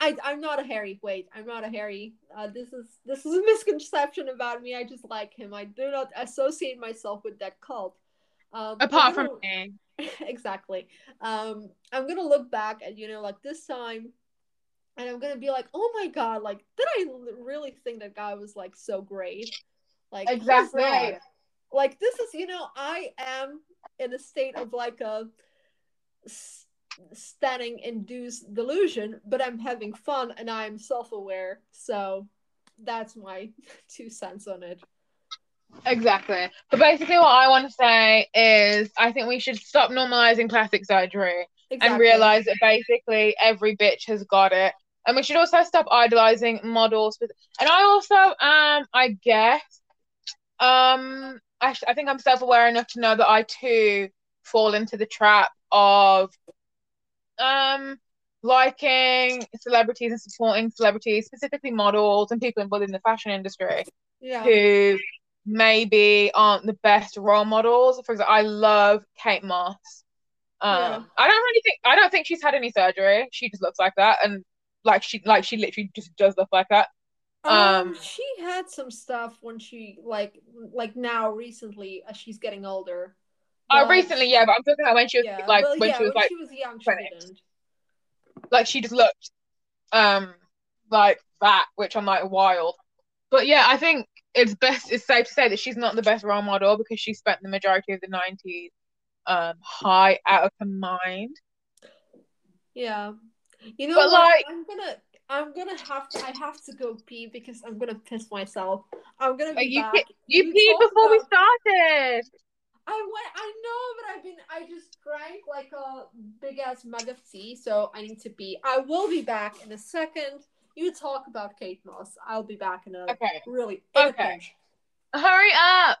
I 0.00 0.16
I'm 0.24 0.40
not 0.40 0.58
a 0.58 0.64
Harry. 0.64 0.98
Wait, 1.02 1.28
I'm 1.34 1.46
not 1.46 1.64
a 1.64 1.68
Harry. 1.68 2.14
Uh, 2.36 2.48
this 2.48 2.72
is 2.72 2.86
this 3.06 3.24
is 3.24 3.34
a 3.34 3.42
misconception 3.46 4.28
about 4.28 4.62
me. 4.62 4.74
I 4.74 4.84
just 4.84 5.08
like 5.08 5.32
him. 5.34 5.54
I 5.54 5.64
do 5.64 5.90
not 5.90 6.10
associate 6.16 6.80
myself 6.80 7.22
with 7.24 7.38
that 7.38 7.60
cult. 7.60 7.96
Um, 8.52 8.78
Apart 8.80 9.14
gonna, 9.14 9.28
from 9.28 9.38
me. 9.42 9.74
exactly. 10.20 10.88
Um, 11.20 11.70
I'm 11.92 12.08
gonna 12.08 12.22
look 12.22 12.50
back 12.50 12.82
at 12.84 12.98
you 12.98 13.08
know 13.08 13.20
like 13.20 13.40
this 13.42 13.66
time, 13.66 14.10
and 14.96 15.08
I'm 15.08 15.18
gonna 15.18 15.36
be 15.36 15.50
like, 15.50 15.66
oh 15.74 15.92
my 15.94 16.08
god, 16.08 16.42
like 16.42 16.64
did 16.76 16.86
I 16.98 17.06
really 17.40 17.74
think 17.84 18.00
that 18.00 18.14
guy 18.14 18.34
was 18.34 18.56
like 18.56 18.76
so 18.76 19.02
great? 19.02 19.54
Like 20.10 20.30
exactly. 20.30 21.18
Like 21.72 21.98
this 21.98 22.18
is 22.20 22.34
you 22.34 22.46
know 22.46 22.66
I 22.76 23.12
am 23.18 23.60
in 23.98 24.12
a 24.12 24.18
state 24.18 24.56
of 24.56 24.72
like 24.72 25.00
a 25.00 25.24
standing 27.12 27.78
induced 27.78 28.52
delusion, 28.52 29.20
but 29.26 29.42
I'm 29.42 29.58
having 29.58 29.94
fun 29.94 30.34
and 30.36 30.50
I'm 30.50 30.78
self 30.78 31.12
aware. 31.12 31.60
So 31.70 32.28
that's 32.82 33.16
my 33.16 33.50
two 33.88 34.10
cents 34.10 34.46
on 34.46 34.62
it. 34.62 34.80
Exactly. 35.86 36.50
But 36.70 36.80
basically, 36.80 37.16
what 37.16 37.28
I 37.28 37.48
want 37.48 37.66
to 37.66 37.72
say 37.72 38.28
is 38.34 38.90
I 38.98 39.12
think 39.12 39.26
we 39.28 39.38
should 39.38 39.56
stop 39.56 39.90
normalizing 39.90 40.50
plastic 40.50 40.84
surgery 40.84 41.46
exactly. 41.70 41.94
and 41.94 41.98
realize 41.98 42.44
that 42.44 42.58
basically 42.60 43.34
every 43.42 43.76
bitch 43.76 44.06
has 44.06 44.22
got 44.24 44.52
it. 44.52 44.74
And 45.06 45.16
we 45.16 45.22
should 45.22 45.36
also 45.36 45.62
stop 45.62 45.86
idolizing 45.90 46.60
models. 46.62 47.18
With, 47.20 47.32
and 47.60 47.68
I 47.68 47.82
also, 47.82 48.14
um, 48.14 48.86
I 48.94 49.18
guess, 49.22 49.62
um, 50.60 51.40
I, 51.60 51.74
I 51.86 51.94
think 51.94 52.08
I'm 52.08 52.18
self 52.18 52.42
aware 52.42 52.68
enough 52.68 52.86
to 52.88 53.00
know 53.00 53.16
that 53.16 53.28
I 53.28 53.42
too 53.42 54.08
fall 54.42 54.74
into 54.74 54.96
the 54.96 55.06
trap 55.06 55.50
of 55.70 56.30
um 57.38 57.96
liking 58.42 59.46
celebrities 59.60 60.12
and 60.12 60.20
supporting 60.20 60.70
celebrities, 60.70 61.26
specifically 61.26 61.70
models 61.70 62.30
and 62.30 62.40
people 62.40 62.62
involved 62.62 62.84
in 62.84 62.90
the 62.90 63.00
fashion 63.00 63.30
industry, 63.30 63.84
yeah. 64.20 64.42
who 64.42 64.98
maybe 65.46 66.30
aren't 66.34 66.66
the 66.66 66.76
best 66.82 67.16
role 67.16 67.44
models. 67.44 68.00
For 68.04 68.12
example, 68.12 68.34
I 68.34 68.42
love 68.42 69.04
Kate 69.16 69.44
Moss. 69.44 69.76
Um, 70.60 70.78
yeah. 70.78 71.02
I 71.18 71.28
don't 71.28 71.42
really 71.42 71.60
think 71.62 71.78
I 71.84 71.96
don't 71.96 72.10
think 72.10 72.26
she's 72.26 72.42
had 72.42 72.54
any 72.54 72.70
surgery. 72.70 73.28
She 73.32 73.50
just 73.50 73.62
looks 73.62 73.78
like 73.78 73.94
that, 73.96 74.18
and 74.24 74.44
like 74.84 75.02
she 75.02 75.22
like 75.24 75.44
she 75.44 75.56
literally 75.56 75.90
just 75.94 76.14
does 76.16 76.34
stuff 76.34 76.48
like 76.52 76.68
that. 76.70 76.88
Um, 77.44 77.56
um 77.56 77.94
she 77.94 78.24
had 78.40 78.68
some 78.68 78.90
stuff 78.90 79.36
when 79.40 79.58
she 79.58 79.98
like 80.04 80.40
like 80.72 80.94
now 80.96 81.30
recently 81.30 82.02
as 82.08 82.16
she's 82.16 82.38
getting 82.38 82.64
older. 82.64 83.16
Oh, 83.70 83.88
recently, 83.88 84.30
yeah, 84.30 84.44
but 84.44 84.52
I'm 84.52 84.62
talking 84.62 84.84
about 84.84 84.94
when 84.94 85.08
she 85.08 85.18
was 85.18 85.26
yeah, 85.26 85.46
like 85.48 85.64
when 85.78 85.88
yeah, 85.88 85.96
she 85.96 86.04
was 86.04 86.12
when 86.14 86.22
like 86.22 86.28
she 86.28 86.36
was 86.36 86.52
young, 86.52 86.80
she 86.80 86.90
didn't. 86.90 87.40
Like 88.50 88.66
she 88.66 88.80
just 88.80 88.92
looked 88.94 89.30
um 89.92 90.34
like 90.90 91.18
that, 91.40 91.66
which 91.76 91.96
I'm 91.96 92.04
like 92.04 92.30
wild. 92.30 92.74
But 93.30 93.46
yeah, 93.46 93.64
I 93.66 93.76
think 93.76 94.06
it's 94.34 94.54
best 94.54 94.92
it's 94.92 95.06
safe 95.06 95.26
to 95.26 95.32
say 95.32 95.48
that 95.48 95.58
she's 95.58 95.76
not 95.76 95.96
the 95.96 96.02
best 96.02 96.24
role 96.24 96.42
model 96.42 96.76
because 96.76 97.00
she 97.00 97.14
spent 97.14 97.40
the 97.42 97.48
majority 97.48 97.92
of 97.92 98.00
the 98.00 98.08
nineties 98.08 98.70
um 99.26 99.54
high 99.62 100.18
out 100.26 100.44
of 100.44 100.50
her 100.60 100.66
mind. 100.66 101.36
Yeah. 102.74 103.12
You 103.76 103.88
know 103.88 103.94
but 103.94 104.10
what? 104.10 104.20
Like, 104.20 104.44
I'm 104.48 104.64
gonna 104.64 104.96
I'm 105.28 105.54
gonna 105.54 105.78
have 105.88 106.08
to 106.10 106.18
I 106.18 106.32
have 106.38 106.62
to 106.64 106.72
go 106.74 106.96
pee 107.06 107.26
because 107.26 107.62
I'm 107.66 107.78
gonna 107.78 107.94
piss 107.94 108.30
myself. 108.30 108.84
I'm 109.18 109.36
gonna 109.36 109.54
be 109.54 109.64
you 109.64 109.82
back. 109.82 109.92
Pee, 109.94 110.04
you, 110.26 110.44
you 110.44 110.52
peed 110.52 110.78
before 110.78 111.06
about... 111.06 111.10
we 111.10 111.18
started. 111.20 112.22
I 112.86 112.92
went 112.92 113.26
I 113.36 113.52
know, 113.64 113.82
but 113.96 114.16
I've 114.16 114.22
been 114.24 114.36
I 114.50 114.68
just 114.68 114.98
drank 115.02 115.44
like 115.48 115.72
a 115.72 116.04
big 116.40 116.58
ass 116.58 116.84
mug 116.84 117.08
of 117.08 117.16
tea, 117.30 117.56
so 117.56 117.90
I 117.94 118.02
need 118.02 118.20
to 118.20 118.30
pee. 118.30 118.58
I 118.64 118.78
will 118.78 119.08
be 119.08 119.22
back 119.22 119.64
in 119.64 119.72
a 119.72 119.78
second. 119.78 120.42
You 120.74 120.92
talk 120.92 121.24
about 121.28 121.58
Kate 121.58 121.80
Moss. 121.84 122.16
I'll 122.26 122.42
be 122.42 122.56
back 122.56 122.86
in 122.86 122.94
a 122.94 123.04
okay. 123.12 123.42
really 123.46 123.82
okay. 123.96 124.40
Hurry 125.14 125.52
up. 125.52 125.98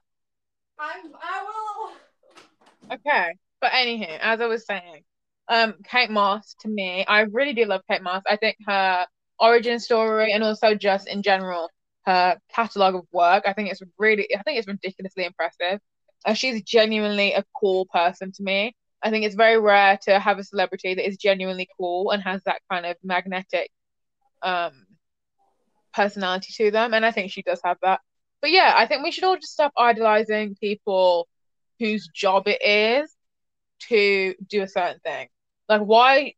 I'm 0.78 1.12
I 1.14 1.44
will. 1.44 2.96
Okay, 2.96 3.32
but 3.60 3.70
anywho, 3.70 4.18
as 4.20 4.40
I 4.40 4.46
was 4.46 4.66
saying, 4.66 5.04
um, 5.48 5.74
Kate 5.84 6.10
Moss 6.10 6.54
to 6.60 6.68
me, 6.68 7.04
I 7.06 7.20
really 7.22 7.52
do 7.54 7.64
love 7.64 7.82
Kate 7.90 8.02
Moss. 8.02 8.22
I 8.28 8.36
think 8.36 8.56
her 8.66 9.06
origin 9.38 9.78
story 9.80 10.32
and 10.32 10.42
also 10.42 10.74
just 10.74 11.08
in 11.08 11.22
general 11.22 11.68
her 12.06 12.36
catalog 12.54 12.94
of 12.96 13.06
work, 13.12 13.44
I 13.46 13.52
think 13.52 13.70
it's 13.70 13.82
really, 13.98 14.28
I 14.36 14.42
think 14.42 14.58
it's 14.58 14.68
ridiculously 14.68 15.24
impressive. 15.24 15.80
Uh, 16.24 16.34
she's 16.34 16.62
genuinely 16.62 17.32
a 17.32 17.44
cool 17.58 17.86
person 17.92 18.32
to 18.32 18.42
me. 18.42 18.74
I 19.02 19.10
think 19.10 19.24
it's 19.24 19.34
very 19.34 19.58
rare 19.58 19.98
to 20.02 20.18
have 20.18 20.38
a 20.38 20.44
celebrity 20.44 20.94
that 20.94 21.06
is 21.06 21.16
genuinely 21.16 21.68
cool 21.78 22.10
and 22.10 22.22
has 22.22 22.42
that 22.44 22.60
kind 22.70 22.86
of 22.86 22.96
magnetic 23.02 23.70
um 24.42 24.72
personality 25.92 26.52
to 26.56 26.70
them 26.70 26.94
and 26.94 27.04
i 27.04 27.10
think 27.10 27.30
she 27.30 27.42
does 27.42 27.60
have 27.64 27.76
that 27.82 28.00
but 28.40 28.50
yeah 28.50 28.72
i 28.76 28.86
think 28.86 29.02
we 29.02 29.10
should 29.10 29.24
all 29.24 29.36
just 29.36 29.52
stop 29.52 29.72
idolizing 29.76 30.56
people 30.60 31.28
whose 31.78 32.08
job 32.14 32.44
it 32.46 32.60
is 32.64 33.14
to 33.88 34.34
do 34.48 34.62
a 34.62 34.68
certain 34.68 35.00
thing. 35.00 35.28
Like 35.68 35.82
why 35.82 36.34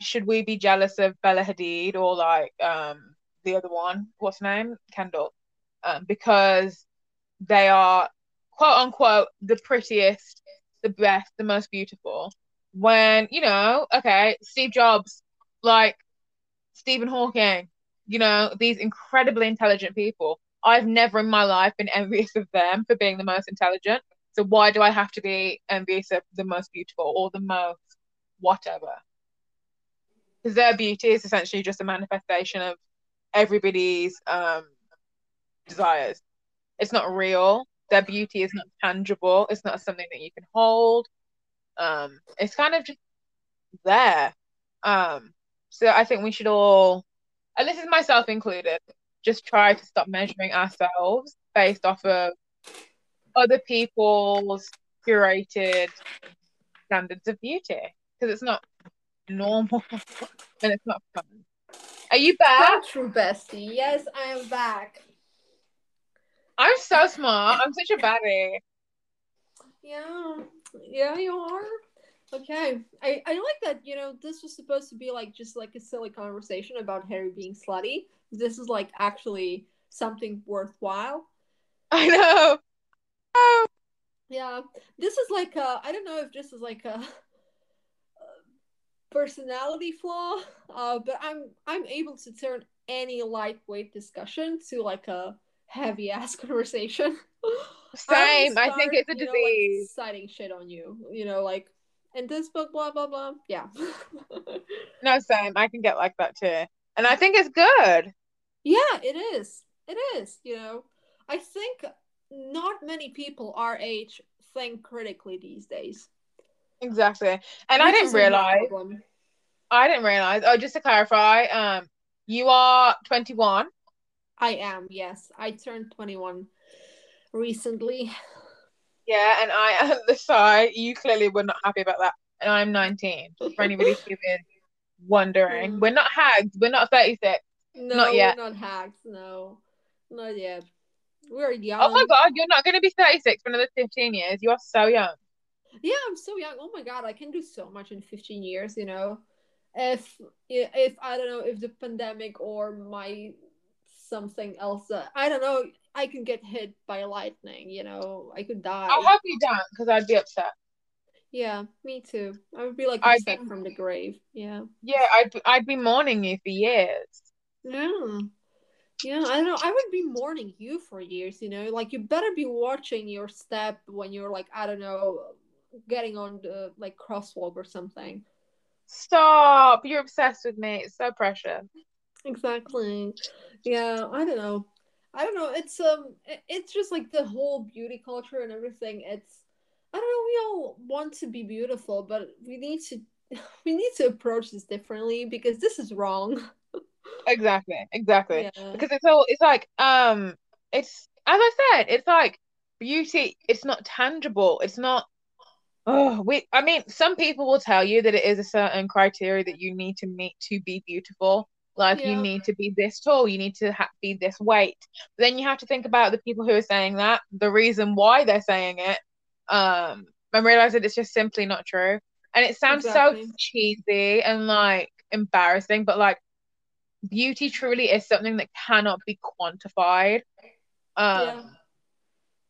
should 0.00 0.26
we 0.26 0.42
be 0.42 0.56
jealous 0.58 0.98
of 0.98 1.20
bella 1.22 1.42
hadid 1.42 1.96
or 1.96 2.14
like 2.16 2.52
um 2.62 3.14
the 3.44 3.56
other 3.56 3.68
one? 3.68 4.08
What's 4.18 4.40
name? 4.42 4.76
Kendall. 4.92 5.34
Um 5.84 6.04
because 6.06 6.86
they 7.40 7.68
are 7.68 8.08
quote 8.52 8.78
unquote 8.78 9.28
the 9.42 9.56
prettiest 9.64 10.42
the 10.82 10.90
best 10.90 11.32
the 11.38 11.44
most 11.44 11.70
beautiful. 11.70 12.32
When 12.72 13.28
you 13.30 13.40
know 13.40 13.86
okay 13.94 14.36
steve 14.42 14.72
jobs 14.72 15.22
like 15.62 15.96
Stephen 16.74 17.08
Hawking, 17.08 17.68
you 18.06 18.18
know, 18.18 18.54
these 18.58 18.78
incredibly 18.78 19.48
intelligent 19.48 19.94
people. 19.94 20.40
I've 20.64 20.86
never 20.86 21.20
in 21.20 21.28
my 21.30 21.44
life 21.44 21.74
been 21.76 21.88
envious 21.94 22.34
of 22.36 22.48
them 22.52 22.84
for 22.86 22.96
being 22.96 23.18
the 23.18 23.24
most 23.24 23.48
intelligent. 23.48 24.02
So 24.32 24.44
why 24.44 24.70
do 24.70 24.82
I 24.82 24.90
have 24.90 25.10
to 25.12 25.20
be 25.20 25.60
envious 25.68 26.10
of 26.10 26.22
the 26.34 26.44
most 26.44 26.72
beautiful 26.72 27.12
or 27.16 27.30
the 27.32 27.40
most 27.40 27.78
whatever? 28.40 28.92
Because 30.42 30.54
their 30.54 30.76
beauty 30.76 31.08
is 31.08 31.24
essentially 31.24 31.62
just 31.62 31.80
a 31.80 31.84
manifestation 31.84 32.62
of 32.62 32.76
everybody's 33.34 34.20
um, 34.26 34.64
desires. 35.66 36.20
It's 36.78 36.92
not 36.92 37.12
real. 37.12 37.66
Their 37.90 38.02
beauty 38.02 38.42
is 38.42 38.52
not 38.54 38.66
tangible. 38.82 39.46
It's 39.50 39.64
not 39.64 39.80
something 39.80 40.06
that 40.12 40.20
you 40.20 40.30
can 40.32 40.46
hold. 40.54 41.08
Um, 41.76 42.20
it's 42.38 42.54
kind 42.54 42.74
of 42.74 42.84
just 42.84 42.98
there. 43.84 44.32
Um, 44.82 45.32
so 45.70 45.88
I 45.88 46.04
think 46.04 46.22
we 46.22 46.32
should 46.32 46.46
all, 46.46 47.04
and 47.58 47.66
this 47.68 47.78
is 47.78 47.86
myself 47.88 48.28
included, 48.28 48.78
just 49.24 49.46
try 49.46 49.74
to 49.74 49.86
stop 49.86 50.08
measuring 50.08 50.52
ourselves 50.52 51.36
based 51.54 51.84
off 51.84 52.04
of 52.04 52.32
other 53.38 53.58
people's 53.58 54.70
curated 55.06 55.88
standards 56.86 57.26
of 57.28 57.40
beauty 57.40 57.80
because 58.18 58.32
it's 58.32 58.42
not 58.42 58.64
normal 59.28 59.82
and 60.62 60.72
it's 60.72 60.86
not 60.86 61.02
fun. 61.14 61.24
Are 62.10 62.16
you 62.16 62.36
back? 62.36 62.84
So 62.84 62.90
true, 62.90 63.10
bestie. 63.10 63.74
Yes, 63.74 64.06
I 64.14 64.32
am 64.32 64.48
back. 64.48 65.02
I'm 66.56 66.76
so 66.78 67.06
smart. 67.06 67.60
I'm 67.64 67.72
such 67.72 67.90
a 67.90 68.02
baddie. 68.02 68.58
Yeah, 69.82 70.36
yeah, 70.82 71.16
you 71.16 71.32
are. 71.36 71.60
Okay. 72.32 72.80
I, 73.02 73.22
I 73.26 73.32
like 73.32 73.60
that, 73.62 73.80
you 73.84 73.96
know, 73.96 74.14
this 74.22 74.42
was 74.42 74.54
supposed 74.54 74.88
to 74.90 74.96
be 74.96 75.10
like 75.10 75.34
just 75.34 75.56
like 75.56 75.74
a 75.76 75.80
silly 75.80 76.10
conversation 76.10 76.76
about 76.78 77.08
Harry 77.08 77.30
being 77.30 77.54
slutty. 77.54 78.06
This 78.32 78.58
is 78.58 78.68
like 78.68 78.90
actually 78.98 79.66
something 79.88 80.42
worthwhile. 80.46 81.26
I 81.90 82.08
know. 82.08 82.58
Yeah. 84.28 84.60
This 84.98 85.16
is 85.16 85.30
like 85.30 85.56
I 85.56 85.80
I 85.84 85.92
don't 85.92 86.04
know 86.04 86.18
if 86.20 86.32
this 86.32 86.52
is 86.52 86.60
like 86.60 86.84
a, 86.84 87.00
a 87.00 87.02
personality 89.10 89.92
flaw, 89.92 90.36
uh, 90.74 90.98
but 91.04 91.18
I'm 91.20 91.50
I'm 91.66 91.86
able 91.86 92.16
to 92.18 92.32
turn 92.32 92.64
any 92.88 93.22
lightweight 93.22 93.92
discussion 93.92 94.58
to 94.70 94.82
like 94.82 95.08
a 95.08 95.36
heavy 95.66 96.10
ass 96.10 96.36
conversation. 96.44 97.16
Same. 97.94 98.16
I, 98.16 98.48
start, 98.50 98.70
I, 98.72 98.76
think 98.76 98.92
it's 98.94 99.08
a 99.08 99.14
disease. 99.14 99.94
Know, 99.96 100.02
like, 100.02 100.08
citing 100.08 100.28
shit 100.28 100.52
on 100.52 100.68
you. 100.68 100.98
You 101.10 101.24
know, 101.24 101.42
like 101.42 101.68
in 102.14 102.26
this 102.26 102.48
book, 102.48 102.72
blah 102.72 102.90
blah 102.90 103.06
blah. 103.06 103.32
Yeah. 103.48 103.66
no, 105.02 105.18
same. 105.20 105.52
I 105.56 105.68
can 105.68 105.80
get 105.80 105.96
like 105.96 106.14
that 106.18 106.36
too, 106.36 106.64
and 106.96 107.06
I 107.06 107.16
think 107.16 107.36
it's 107.36 107.48
good. 107.48 108.12
Yeah, 108.64 109.00
it 109.02 109.16
is. 109.16 109.62
It 109.86 109.96
is. 110.16 110.38
You 110.42 110.56
know, 110.56 110.84
I 111.28 111.38
think 111.38 111.84
not 112.30 112.76
many 112.82 113.10
people 113.10 113.54
our 113.56 113.76
age 113.76 114.20
think 114.54 114.82
critically 114.82 115.38
these 115.38 115.66
days. 115.66 116.08
Exactly, 116.80 117.28
and 117.28 117.40
Which 117.70 117.80
I 117.80 117.90
didn't 117.92 118.12
realize. 118.12 118.68
I 119.70 119.88
didn't 119.88 120.04
realize. 120.04 120.42
Oh, 120.46 120.56
just 120.56 120.74
to 120.74 120.80
clarify, 120.80 121.44
um, 121.44 121.86
you 122.26 122.48
are 122.48 122.96
twenty 123.06 123.34
one. 123.34 123.66
I 124.38 124.50
am. 124.56 124.86
Yes, 124.90 125.30
I 125.36 125.50
turned 125.52 125.92
twenty 125.94 126.16
one 126.16 126.46
recently. 127.32 128.12
Yeah, 129.08 129.38
and 129.40 129.50
I, 129.50 129.70
am 129.80 129.98
the 130.06 130.14
side, 130.14 130.70
you 130.74 130.94
clearly 130.94 131.28
were 131.28 131.42
not 131.42 131.56
happy 131.64 131.80
about 131.80 131.98
that. 132.00 132.12
And 132.40 132.52
I'm 132.52 132.70
19. 132.70 133.34
For 133.56 133.62
anybody 133.62 133.90
is 134.06 134.40
wondering. 135.06 135.72
Hmm. 135.72 135.80
We're 135.80 135.90
not 135.90 136.10
hags. 136.14 136.56
We're 136.60 136.70
not 136.70 136.90
36. 136.90 137.38
No, 137.74 137.96
Not 137.96 138.14
yet. 138.14 138.36
we're 138.36 138.44
not 138.44 138.56
hags. 138.56 138.98
No, 139.04 139.58
not 140.10 140.36
yet. 140.36 140.64
We're 141.30 141.52
young. 141.52 141.80
Oh 141.82 141.92
my 141.92 142.04
god, 142.08 142.32
you're 142.34 142.46
not 142.48 142.64
going 142.64 142.74
to 142.74 142.80
be 142.80 142.92
36 142.96 143.42
for 143.42 143.50
another 143.50 143.68
15 143.76 144.14
years. 144.14 144.38
You 144.40 144.50
are 144.50 144.58
so 144.60 144.86
young. 144.86 145.14
Yeah, 145.82 145.94
I'm 146.08 146.16
so 146.16 146.36
young. 146.36 146.56
Oh 146.60 146.70
my 146.72 146.82
god, 146.82 147.04
I 147.04 147.12
can 147.12 147.30
do 147.30 147.42
so 147.42 147.70
much 147.70 147.92
in 147.92 148.00
15 148.00 148.42
years. 148.42 148.76
You 148.76 148.86
know, 148.86 149.18
if 149.74 150.16
if 150.48 150.96
I 151.00 151.16
don't 151.16 151.28
know 151.28 151.40
if 151.40 151.60
the 151.60 151.68
pandemic 151.68 152.40
or 152.40 152.72
my 152.72 153.32
something 154.08 154.56
else, 154.58 154.90
uh, 154.90 155.04
I 155.14 155.28
don't 155.28 155.42
know, 155.42 155.64
I 155.94 156.06
can 156.06 156.24
get 156.24 156.44
hit 156.44 156.74
by 156.86 157.04
lightning. 157.04 157.70
You 157.70 157.84
know, 157.84 158.32
I 158.34 158.42
could 158.42 158.62
die. 158.62 158.88
I'll 158.90 159.02
have 159.02 159.20
you 159.24 159.38
down 159.38 159.60
because 159.70 159.88
I'd 159.88 160.06
be 160.06 160.16
upset. 160.16 160.52
Yeah, 161.30 161.64
me 161.84 162.00
too. 162.00 162.38
I 162.56 162.64
would 162.64 162.76
be 162.76 162.86
like 162.86 163.00
I'd 163.02 163.18
upset 163.18 163.40
be- 163.40 163.46
from 163.46 163.62
the 163.62 163.74
grave. 163.74 164.18
Yeah. 164.32 164.62
Yeah, 164.82 165.04
I'd 165.14 165.32
I'd 165.44 165.66
be 165.66 165.76
mourning 165.76 166.24
you 166.24 166.36
for 166.36 166.48
years. 166.48 167.22
Yeah. 167.64 168.20
Yeah, 169.02 169.24
I 169.26 169.36
don't 169.36 169.44
know. 169.44 169.58
I 169.62 169.70
would 169.70 169.92
be 169.92 170.02
mourning 170.04 170.54
you 170.58 170.80
for 170.80 171.00
years, 171.00 171.40
you 171.40 171.48
know? 171.48 171.68
Like 171.70 171.92
you 171.92 172.00
better 172.00 172.28
be 172.34 172.46
watching 172.46 173.08
your 173.08 173.28
step 173.28 173.80
when 173.86 174.12
you're 174.12 174.30
like, 174.30 174.46
I 174.54 174.66
don't 174.66 174.80
know, 174.80 175.20
getting 175.88 176.16
on 176.16 176.40
the 176.42 176.72
like 176.78 176.96
crosswalk 176.96 177.54
or 177.56 177.64
something. 177.64 178.22
Stop! 178.86 179.82
You're 179.84 180.00
obsessed 180.00 180.40
with 180.44 180.58
me. 180.58 180.82
It's 180.84 180.96
so 180.96 181.12
precious. 181.12 181.62
Exactly. 182.24 183.12
Yeah, 183.64 184.06
I 184.10 184.24
don't 184.24 184.38
know. 184.38 184.66
I 185.14 185.24
don't 185.24 185.34
know. 185.34 185.52
It's 185.54 185.78
um 185.80 186.14
it's 186.48 186.72
just 186.72 186.90
like 186.90 187.10
the 187.12 187.24
whole 187.24 187.64
beauty 187.72 188.02
culture 188.04 188.40
and 188.40 188.52
everything. 188.52 189.02
It's 189.06 189.42
I 189.92 189.98
don't 189.98 190.06
know, 190.06 190.24
we 190.26 190.38
all 190.44 190.76
want 190.86 191.12
to 191.14 191.26
be 191.26 191.42
beautiful, 191.44 192.02
but 192.02 192.30
we 192.46 192.56
need 192.56 192.80
to 192.88 193.00
we 193.64 193.76
need 193.76 193.90
to 193.96 194.06
approach 194.06 194.50
this 194.50 194.64
differently 194.64 195.24
because 195.24 195.58
this 195.58 195.78
is 195.78 195.92
wrong. 195.92 196.40
Exactly, 197.26 197.88
exactly. 197.92 198.42
Yeah. 198.42 198.72
Because 198.72 198.90
it's 198.92 199.04
all 199.04 199.24
it's 199.28 199.40
like 199.40 199.68
um 199.78 200.34
it's 200.72 201.08
as 201.26 201.38
I 201.40 201.50
said, 201.72 201.86
it's 201.88 202.06
like 202.06 202.38
beauty, 202.80 203.36
it's 203.48 203.64
not 203.64 203.84
tangible. 203.84 204.60
It's 204.60 204.78
not 204.78 205.06
oh 205.86 206.22
we 206.22 206.46
I 206.52 206.62
mean 206.62 206.82
some 206.88 207.16
people 207.16 207.46
will 207.46 207.60
tell 207.60 207.84
you 207.84 208.02
that 208.02 208.14
it 208.14 208.24
is 208.24 208.38
a 208.38 208.44
certain 208.44 208.88
criteria 208.88 209.44
that 209.44 209.60
you 209.60 209.74
need 209.74 209.96
to 209.98 210.06
meet 210.06 210.34
to 210.42 210.60
be 210.64 210.82
beautiful. 210.86 211.48
Like 211.76 212.04
you 212.04 212.16
need 212.16 212.42
to 212.44 212.54
be 212.56 212.74
this 212.76 212.98
tall, 213.00 213.28
you 213.28 213.38
need 213.38 213.54
to 213.56 213.72
ha 213.72 213.88
be 214.02 214.18
this 214.20 214.38
weight. 214.40 214.76
But 215.16 215.24
then 215.24 215.38
you 215.38 215.46
have 215.46 215.58
to 215.58 215.66
think 215.66 215.86
about 215.86 216.10
the 216.10 216.18
people 216.18 216.44
who 216.44 216.54
are 216.54 216.62
saying 216.62 216.96
that, 216.96 217.20
the 217.30 217.52
reason 217.52 217.94
why 217.94 218.24
they're 218.24 218.40
saying 218.40 218.78
it, 218.80 218.98
um, 219.48 220.06
and 220.32 220.44
realize 220.44 220.72
that 220.72 220.84
it's 220.84 220.96
just 220.96 221.12
simply 221.12 221.46
not 221.46 221.64
true. 221.66 222.00
And 222.34 222.44
it 222.44 222.56
sounds 222.56 222.84
Exactly. 222.84 223.22
so 223.22 223.32
cheesy 223.38 224.22
and 224.22 224.46
like 224.48 224.90
embarrassing, 225.12 225.84
but 225.84 225.98
like 225.98 226.18
beauty 227.06 227.50
truly 227.50 227.90
is 227.90 228.06
something 228.06 228.36
that 228.38 228.48
cannot 228.66 229.00
be 229.06 229.18
quantified. 229.40 230.22
Um, 230.96 231.20
Yeah. 231.26 231.42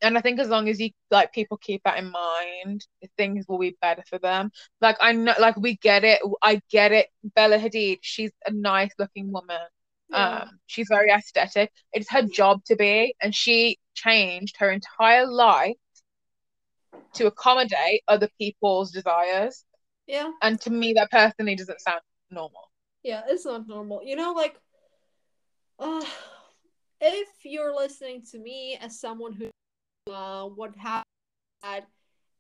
and 0.01 0.17
I 0.17 0.21
think 0.21 0.39
as 0.39 0.49
long 0.49 0.69
as 0.69 0.81
you 0.81 0.91
like 1.11 1.33
people 1.33 1.57
keep 1.57 1.83
that 1.85 1.99
in 1.99 2.11
mind, 2.11 2.87
things 3.17 3.47
will 3.49 3.59
be 3.59 3.77
better 3.81 4.03
for 4.09 4.19
them. 4.19 4.53
Like 4.81 4.97
I 5.01 5.13
know, 5.13 5.35
like 5.39 5.57
we 5.57 5.77
get 5.77 6.05
it. 6.05 6.21
I 6.43 6.63
get 6.71 6.93
it. 6.93 7.09
Bella 7.35 7.59
Hadid, 7.59 7.99
she's 8.03 8.31
a 8.47 8.53
nice 8.53 8.93
looking 8.99 9.33
woman. 9.33 9.61
Yeah. 10.11 10.43
Um, 10.43 10.61
she's 10.67 10.87
very 10.89 11.11
aesthetic. 11.11 11.71
It's 11.93 12.11
her 12.11 12.23
job 12.23 12.65
to 12.67 12.77
be, 12.77 13.15
and 13.21 13.35
she 13.35 13.79
changed 13.95 14.57
her 14.59 14.71
entire 14.71 15.27
life 15.27 15.77
to 17.15 17.27
accommodate 17.27 18.03
other 18.09 18.29
people's 18.39 18.91
desires. 18.93 19.65
Yeah. 20.07 20.31
And 20.41 20.61
to 20.63 20.71
me, 20.71 20.95
that 20.95 21.11
personally 21.11 21.57
doesn't 21.57 21.81
sound 21.81 22.01
normal. 22.31 22.71
Yeah, 23.03 23.23
it's 23.29 23.45
not 23.45 23.69
normal. 23.69 24.03
You 24.05 24.17
know, 24.17 24.33
like, 24.33 24.57
uh, 25.79 26.05
if 27.01 27.29
you're 27.45 27.75
listening 27.75 28.23
to 28.33 28.39
me 28.39 28.79
as 28.81 28.99
someone 28.99 29.33
who 29.33 29.51
uh, 30.13 30.49
would 30.57 30.75
have 30.77 31.05
had 31.63 31.85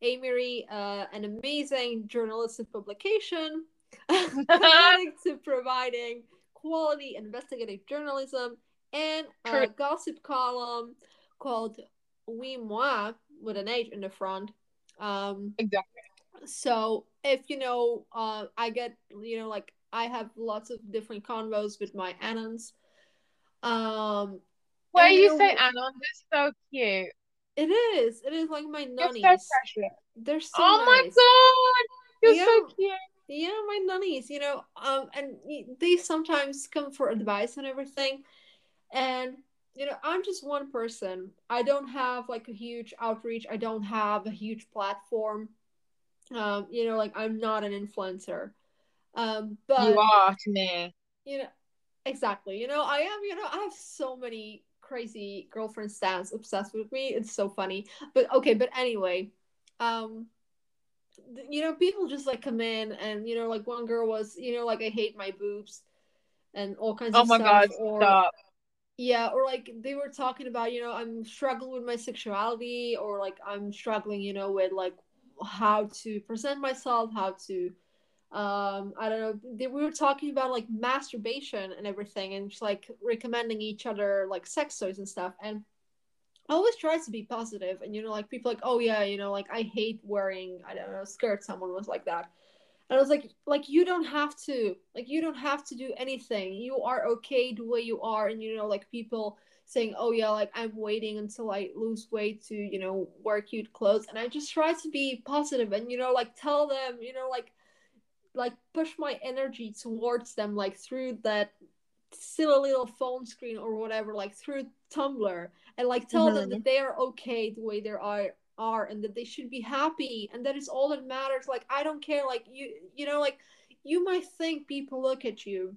Amory, 0.02 0.66
uh, 0.70 1.06
an 1.12 1.24
amazing 1.24 2.04
journalistic 2.06 2.72
publication 2.72 3.64
to 4.08 5.36
providing 5.44 6.22
quality 6.54 7.16
investigative 7.16 7.86
journalism 7.86 8.56
and 8.92 9.26
a 9.44 9.50
True. 9.50 9.66
gossip 9.76 10.22
column 10.22 10.94
called 11.38 11.78
Oui 12.26 12.56
Moi 12.56 13.12
with 13.42 13.56
an 13.56 13.68
H 13.68 13.88
in 13.92 14.00
the 14.00 14.10
front. 14.10 14.50
Um, 14.98 15.54
Exactly. 15.58 16.02
so 16.44 17.04
if 17.24 17.48
you 17.48 17.58
know 17.58 18.06
uh 18.12 18.44
i 18.56 18.70
get 18.70 18.96
you 19.10 19.38
know 19.38 19.48
like 19.48 19.72
i 19.92 20.04
have 20.04 20.30
lots 20.36 20.70
of 20.70 20.78
different 20.90 21.24
convos 21.24 21.80
with 21.80 21.94
my 21.94 22.14
anons. 22.22 22.72
Um 23.62 24.40
Where 24.92 25.08
you 25.08 25.36
say 25.36 25.50
Anon, 25.50 25.92
that's 26.00 26.24
so 26.32 26.52
cute. 26.70 27.08
it 27.56 27.70
is. 27.70 28.22
It 28.24 28.32
is 28.32 28.48
like 28.50 28.64
my 28.70 28.86
You're 28.96 29.12
so 29.12 29.20
precious. 29.20 29.92
they're 30.16 30.40
so 30.40 30.48
oh 30.58 30.84
my 30.86 31.02
god, 31.02 31.86
you're 32.22 32.44
so 32.44 32.66
cute. 32.76 32.92
yeah 33.28 33.48
my 33.66 33.78
nannies. 33.86 34.30
you 34.30 34.40
know 34.40 34.62
um 34.76 35.08
and 35.14 35.36
they 35.80 35.96
sometimes 35.96 36.68
come 36.68 36.92
for 36.92 37.10
advice 37.10 37.56
and 37.56 37.66
everything. 37.66 38.22
And 38.92 39.36
you 39.74 39.86
know 39.86 39.96
i'm 40.02 40.22
just 40.22 40.46
one 40.46 40.70
person. 40.70 41.30
I 41.50 41.62
don't 41.62 41.88
have 41.88 42.28
like 42.28 42.48
a 42.48 42.52
huge 42.52 42.94
outreach. 43.00 43.46
I 43.50 43.56
don't 43.56 43.82
have 43.84 44.26
a 44.26 44.30
huge 44.30 44.70
platform. 44.70 45.48
Um 46.34 46.66
you 46.70 46.86
know 46.86 46.96
like 46.96 47.12
i'm 47.16 47.38
not 47.38 47.64
an 47.64 47.72
influencer 47.72 48.52
um 49.14 49.56
but 49.66 49.90
You 49.90 49.98
are 49.98 50.34
to 50.38 50.50
me. 50.50 50.94
you 51.24 51.38
know 51.38 51.48
exactly 52.06 52.58
you 52.58 52.66
know 52.66 52.82
i 52.82 52.98
am 52.98 53.20
you 53.22 53.34
know 53.34 53.46
i 53.52 53.56
have 53.58 53.72
so 53.72 54.16
many 54.16 54.64
crazy 54.80 55.48
girlfriend 55.50 55.90
stands 55.92 56.32
obsessed 56.32 56.74
with 56.74 56.90
me 56.92 57.08
it's 57.08 57.32
so 57.32 57.48
funny 57.48 57.86
but 58.14 58.32
okay 58.34 58.54
but 58.54 58.70
anyway 58.76 59.28
um 59.80 60.26
you 61.50 61.60
know 61.62 61.74
people 61.74 62.06
just 62.08 62.26
like 62.26 62.42
come 62.42 62.60
in 62.60 62.92
and 62.92 63.28
you 63.28 63.34
know 63.34 63.48
like 63.48 63.66
one 63.66 63.86
girl 63.86 64.08
was 64.08 64.36
you 64.38 64.54
know 64.56 64.64
like 64.64 64.80
i 64.82 64.88
hate 64.88 65.16
my 65.16 65.32
boobs 65.38 65.82
and 66.54 66.76
all 66.76 66.94
kinds 66.96 67.14
Oh 67.14 67.22
of 67.22 67.26
my 67.26 67.38
god, 67.38 67.68
or 67.78 68.02
stop. 68.02 68.32
yeah 68.96 69.28
or 69.28 69.44
like 69.44 69.70
they 69.82 69.94
were 69.94 70.08
talking 70.08 70.46
about 70.46 70.72
you 70.72 70.82
know 70.82 70.92
i'm 70.92 71.24
struggling 71.24 71.72
with 71.72 71.84
my 71.84 71.96
sexuality 71.96 72.96
or 73.00 73.18
like 73.18 73.36
i'm 73.46 73.72
struggling 73.72 74.20
you 74.20 74.32
know 74.32 74.52
with 74.52 74.72
like 74.72 74.94
how 75.44 75.88
to 75.92 76.20
present 76.20 76.60
myself 76.60 77.10
how 77.14 77.34
to 77.46 77.70
um 78.30 78.92
i 78.98 79.08
don't 79.08 79.20
know 79.20 79.40
they, 79.54 79.66
we 79.66 79.82
were 79.82 79.90
talking 79.90 80.30
about 80.30 80.50
like 80.50 80.66
masturbation 80.68 81.72
and 81.72 81.86
everything 81.86 82.34
and 82.34 82.50
just 82.50 82.60
like 82.60 82.90
recommending 83.02 83.60
each 83.60 83.86
other 83.86 84.26
like 84.28 84.46
sex 84.46 84.78
toys 84.78 84.98
and 84.98 85.08
stuff 85.08 85.32
and 85.42 85.62
I 86.48 86.54
always 86.54 86.76
try 86.76 86.96
to 86.96 87.10
be 87.10 87.24
positive 87.24 87.82
and 87.82 87.94
you 87.94 88.02
know 88.02 88.10
like 88.10 88.30
people 88.30 88.50
like 88.50 88.60
oh 88.62 88.78
yeah 88.78 89.02
you 89.02 89.18
know 89.18 89.30
like 89.30 89.46
I 89.52 89.62
hate 89.62 90.00
wearing 90.02 90.60
I 90.66 90.74
don't 90.74 90.92
know 90.92 91.04
skirts 91.04 91.46
someone 91.46 91.74
was 91.74 91.88
like 91.88 92.06
that 92.06 92.30
and 92.88 92.96
I 92.96 93.00
was 93.00 93.10
like 93.10 93.30
like 93.46 93.68
you 93.68 93.84
don't 93.84 94.04
have 94.04 94.34
to 94.46 94.74
like 94.94 95.08
you 95.08 95.20
don't 95.20 95.36
have 95.36 95.64
to 95.66 95.74
do 95.74 95.92
anything 95.98 96.54
you 96.54 96.80
are 96.80 97.06
okay 97.06 97.52
the 97.52 97.64
way 97.64 97.80
you 97.80 98.00
are 98.00 98.28
and 98.28 98.42
you 98.42 98.56
know 98.56 98.66
like 98.66 98.90
people 98.90 99.36
saying 99.66 99.94
oh 99.98 100.12
yeah 100.12 100.30
like 100.30 100.50
I'm 100.54 100.74
waiting 100.74 101.18
until 101.18 101.50
I 101.50 101.68
lose 101.76 102.08
weight 102.10 102.42
to 102.46 102.54
you 102.54 102.78
know 102.78 103.08
wear 103.22 103.42
cute 103.42 103.70
clothes 103.74 104.06
and 104.08 104.18
I 104.18 104.26
just 104.28 104.50
try 104.50 104.72
to 104.72 104.90
be 104.90 105.22
positive 105.26 105.72
and 105.72 105.90
you 105.90 105.98
know 105.98 106.12
like 106.12 106.34
tell 106.34 106.66
them 106.66 106.98
you 107.00 107.12
know 107.12 107.28
like 107.30 107.52
like 108.34 108.52
push 108.74 108.92
my 108.98 109.18
energy 109.22 109.72
towards 109.72 110.34
them 110.34 110.54
like 110.54 110.76
through 110.76 111.18
that 111.22 111.52
silly 112.12 112.70
little 112.70 112.86
phone 112.86 113.26
screen 113.26 113.58
or 113.58 113.74
whatever 113.74 114.14
like 114.14 114.34
through 114.34 114.64
Tumblr 114.94 115.48
and 115.76 115.88
like 115.88 116.08
tell 116.08 116.32
them 116.32 116.48
Mhm. 116.48 116.50
that 116.50 116.64
they 116.64 116.78
are 116.78 116.98
okay 116.98 117.50
the 117.50 117.60
way 117.62 117.80
they 117.80 117.90
are 117.90 118.34
are 118.56 118.86
and 118.86 119.04
that 119.04 119.14
they 119.14 119.24
should 119.24 119.50
be 119.50 119.60
happy 119.60 120.28
and 120.32 120.44
that 120.44 120.56
is 120.56 120.68
all 120.68 120.88
that 120.88 121.06
matters. 121.06 121.46
Like 121.48 121.64
i 121.70 121.82
don't 121.82 122.02
care 122.02 122.24
like 122.26 122.44
you 122.50 122.74
you 122.96 123.06
know 123.06 123.20
like 123.20 123.38
you 123.84 124.02
might 124.04 124.24
think 124.24 124.66
people 124.66 125.00
look 125.00 125.24
at 125.24 125.46
you 125.46 125.76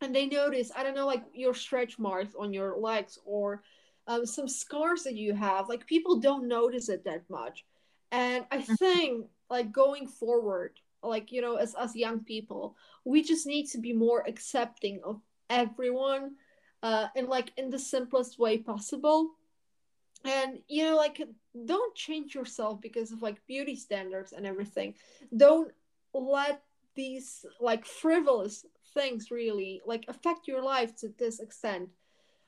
and 0.00 0.14
they 0.14 0.26
notice 0.26 0.70
i 0.76 0.82
don't 0.82 0.94
know 0.94 1.06
like 1.06 1.24
your 1.34 1.54
stretch 1.54 1.98
marks 1.98 2.34
on 2.38 2.52
your 2.52 2.76
legs 2.78 3.18
or 3.24 3.62
um, 4.06 4.24
some 4.24 4.48
scars 4.48 5.02
that 5.02 5.16
you 5.16 5.34
have. 5.34 5.68
Like 5.68 5.86
people 5.86 6.16
don't 6.18 6.48
notice 6.48 6.88
it 6.88 7.04
that 7.04 7.28
much. 7.28 7.66
And 8.10 8.46
i 8.50 8.60
think 8.62 9.26
like 9.50 9.70
going 9.72 10.06
forward 10.06 10.80
like 11.02 11.30
you 11.32 11.40
know 11.40 11.56
as 11.56 11.74
us 11.74 11.94
young 11.94 12.20
people 12.20 12.76
we 13.04 13.22
just 13.22 13.46
need 13.46 13.66
to 13.66 13.78
be 13.78 13.92
more 13.92 14.24
accepting 14.26 15.00
of 15.04 15.20
everyone 15.50 16.32
uh 16.82 17.06
in 17.16 17.26
like 17.26 17.52
in 17.56 17.70
the 17.70 17.78
simplest 17.78 18.38
way 18.38 18.58
possible. 18.58 19.30
And 20.24 20.58
you 20.68 20.84
know 20.84 20.96
like 20.96 21.22
don't 21.64 21.94
change 21.94 22.34
yourself 22.34 22.80
because 22.80 23.12
of 23.12 23.22
like 23.22 23.46
beauty 23.46 23.76
standards 23.76 24.32
and 24.32 24.46
everything. 24.46 24.94
Don't 25.36 25.72
let 26.12 26.62
these 26.94 27.46
like 27.60 27.86
frivolous 27.86 28.66
things 28.94 29.30
really 29.30 29.80
like 29.86 30.04
affect 30.08 30.48
your 30.48 30.62
life 30.62 30.96
to 30.96 31.08
this 31.18 31.40
extent. 31.40 31.88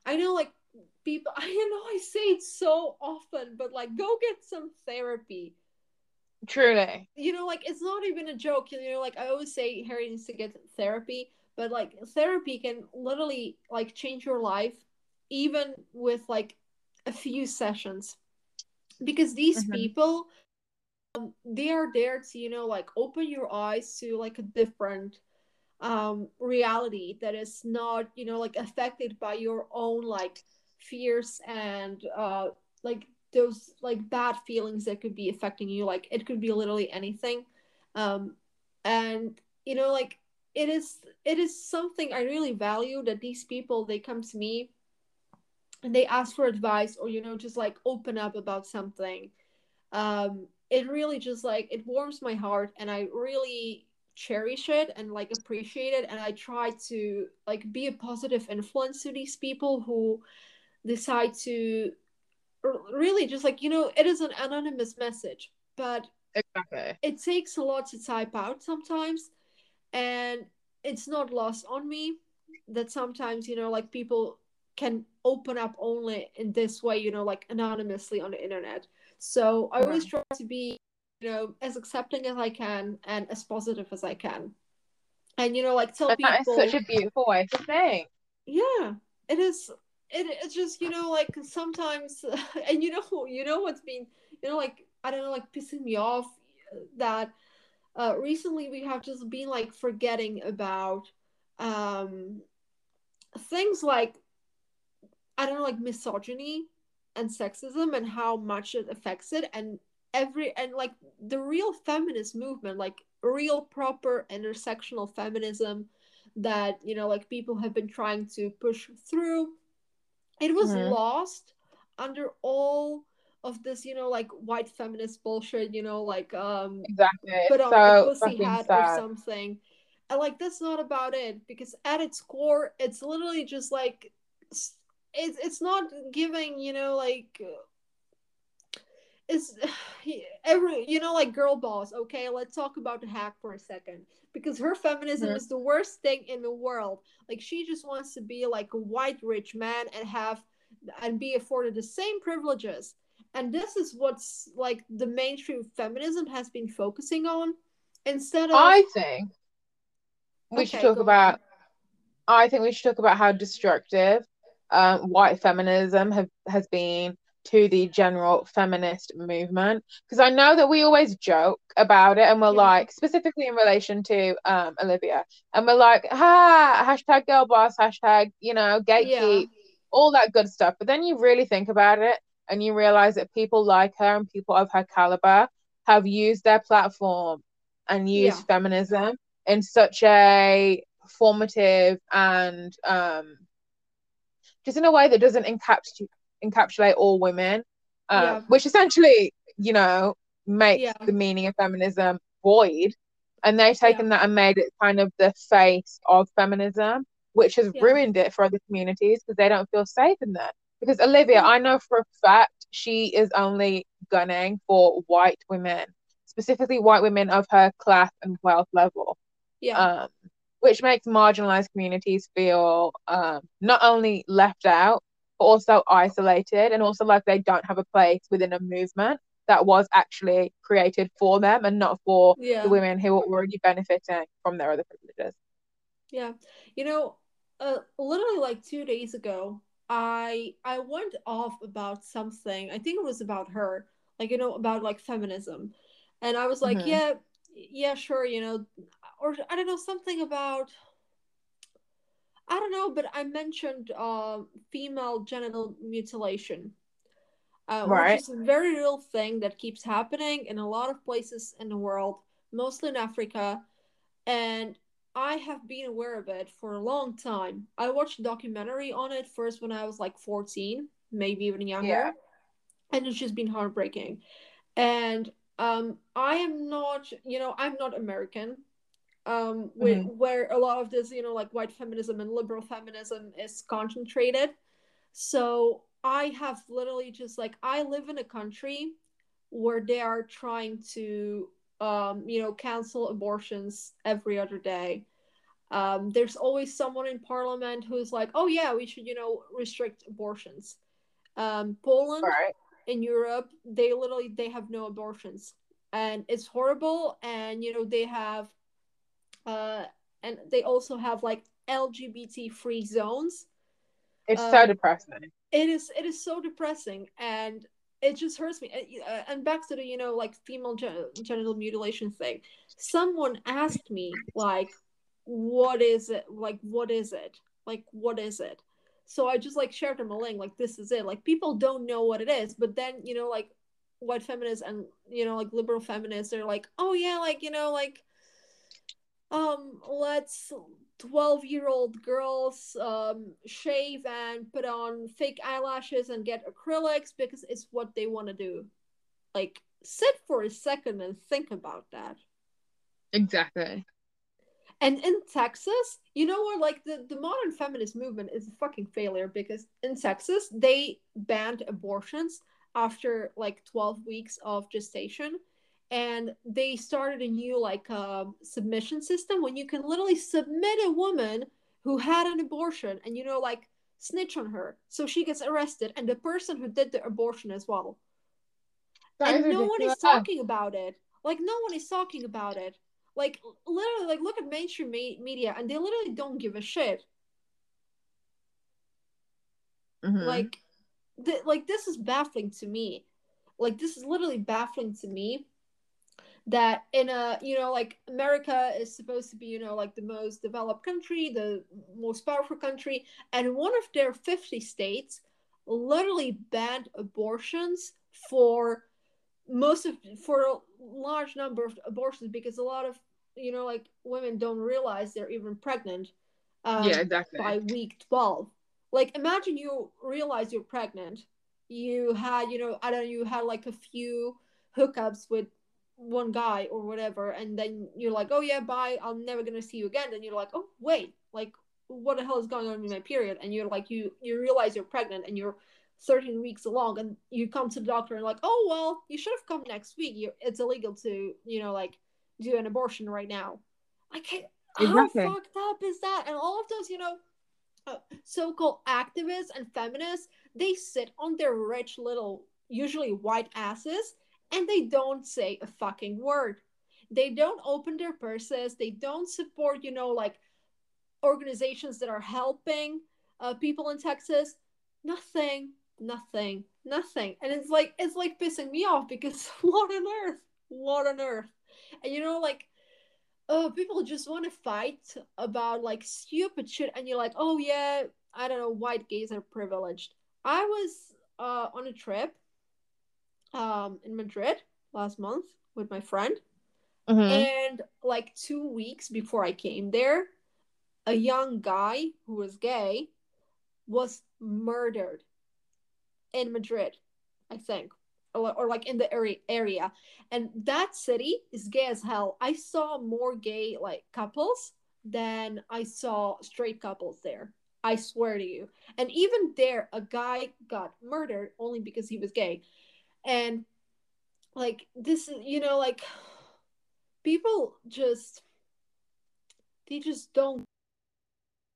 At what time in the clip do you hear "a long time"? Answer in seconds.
266.75-267.69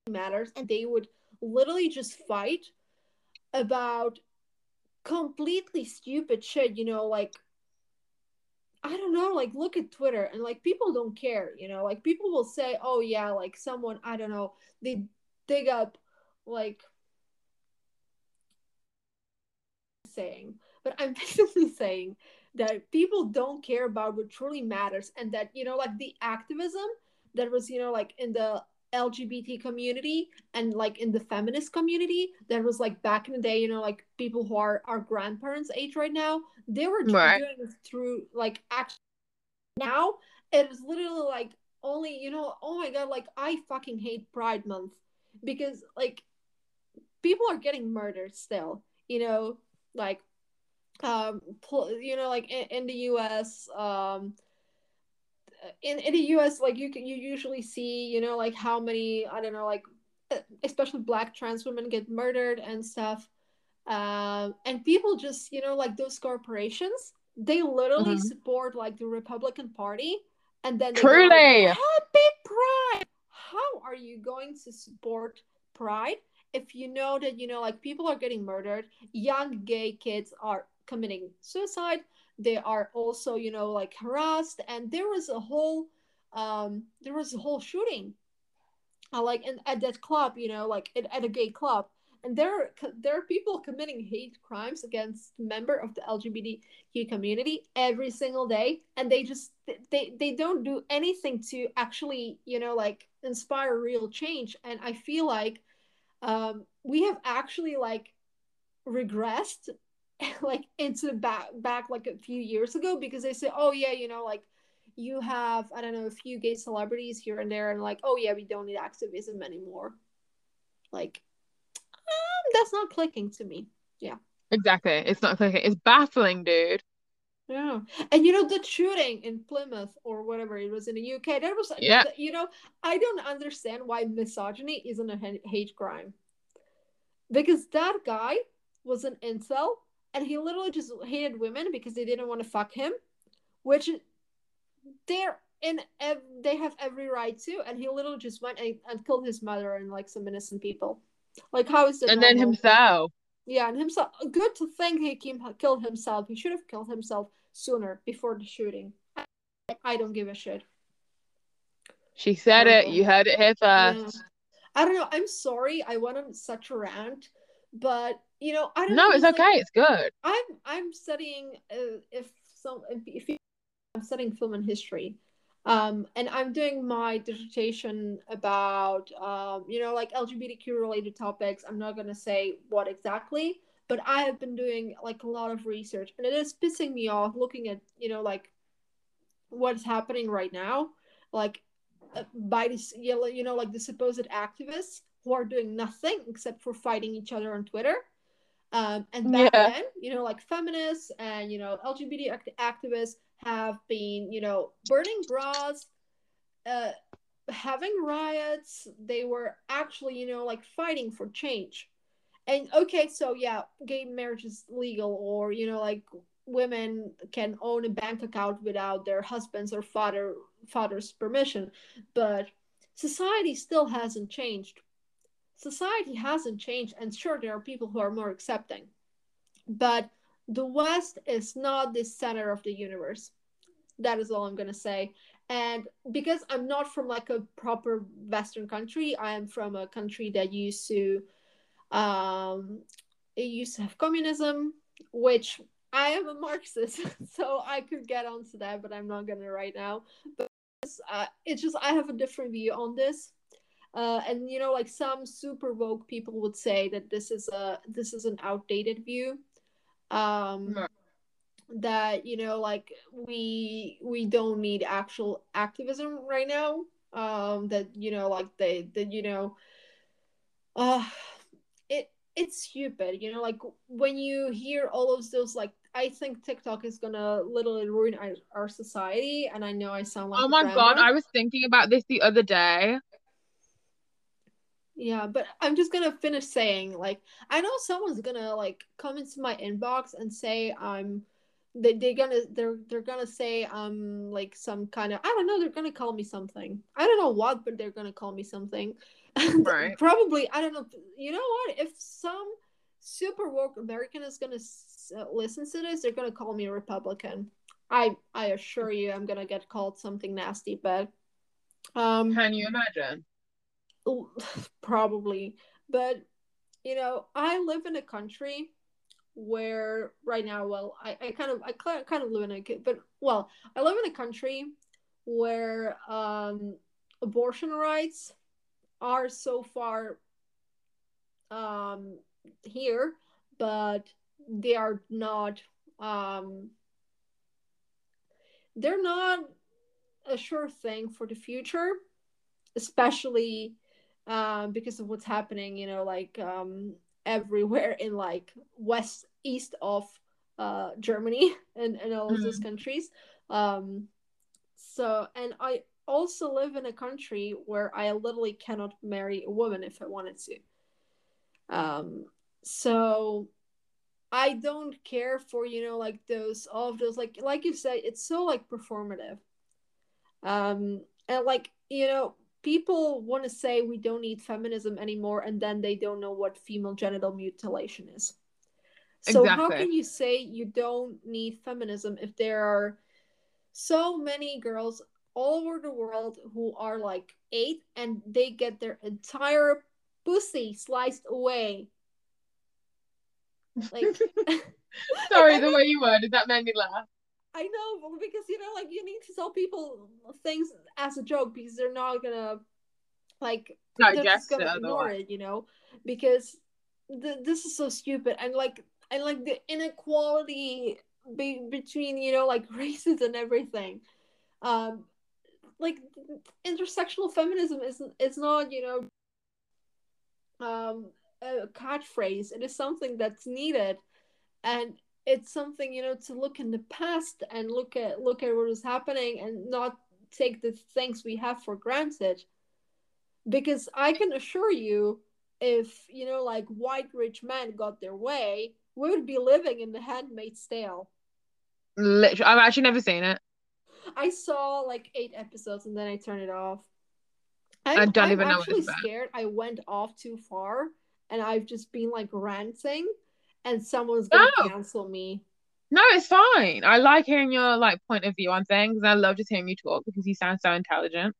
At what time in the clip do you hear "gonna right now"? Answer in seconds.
249.27-250.03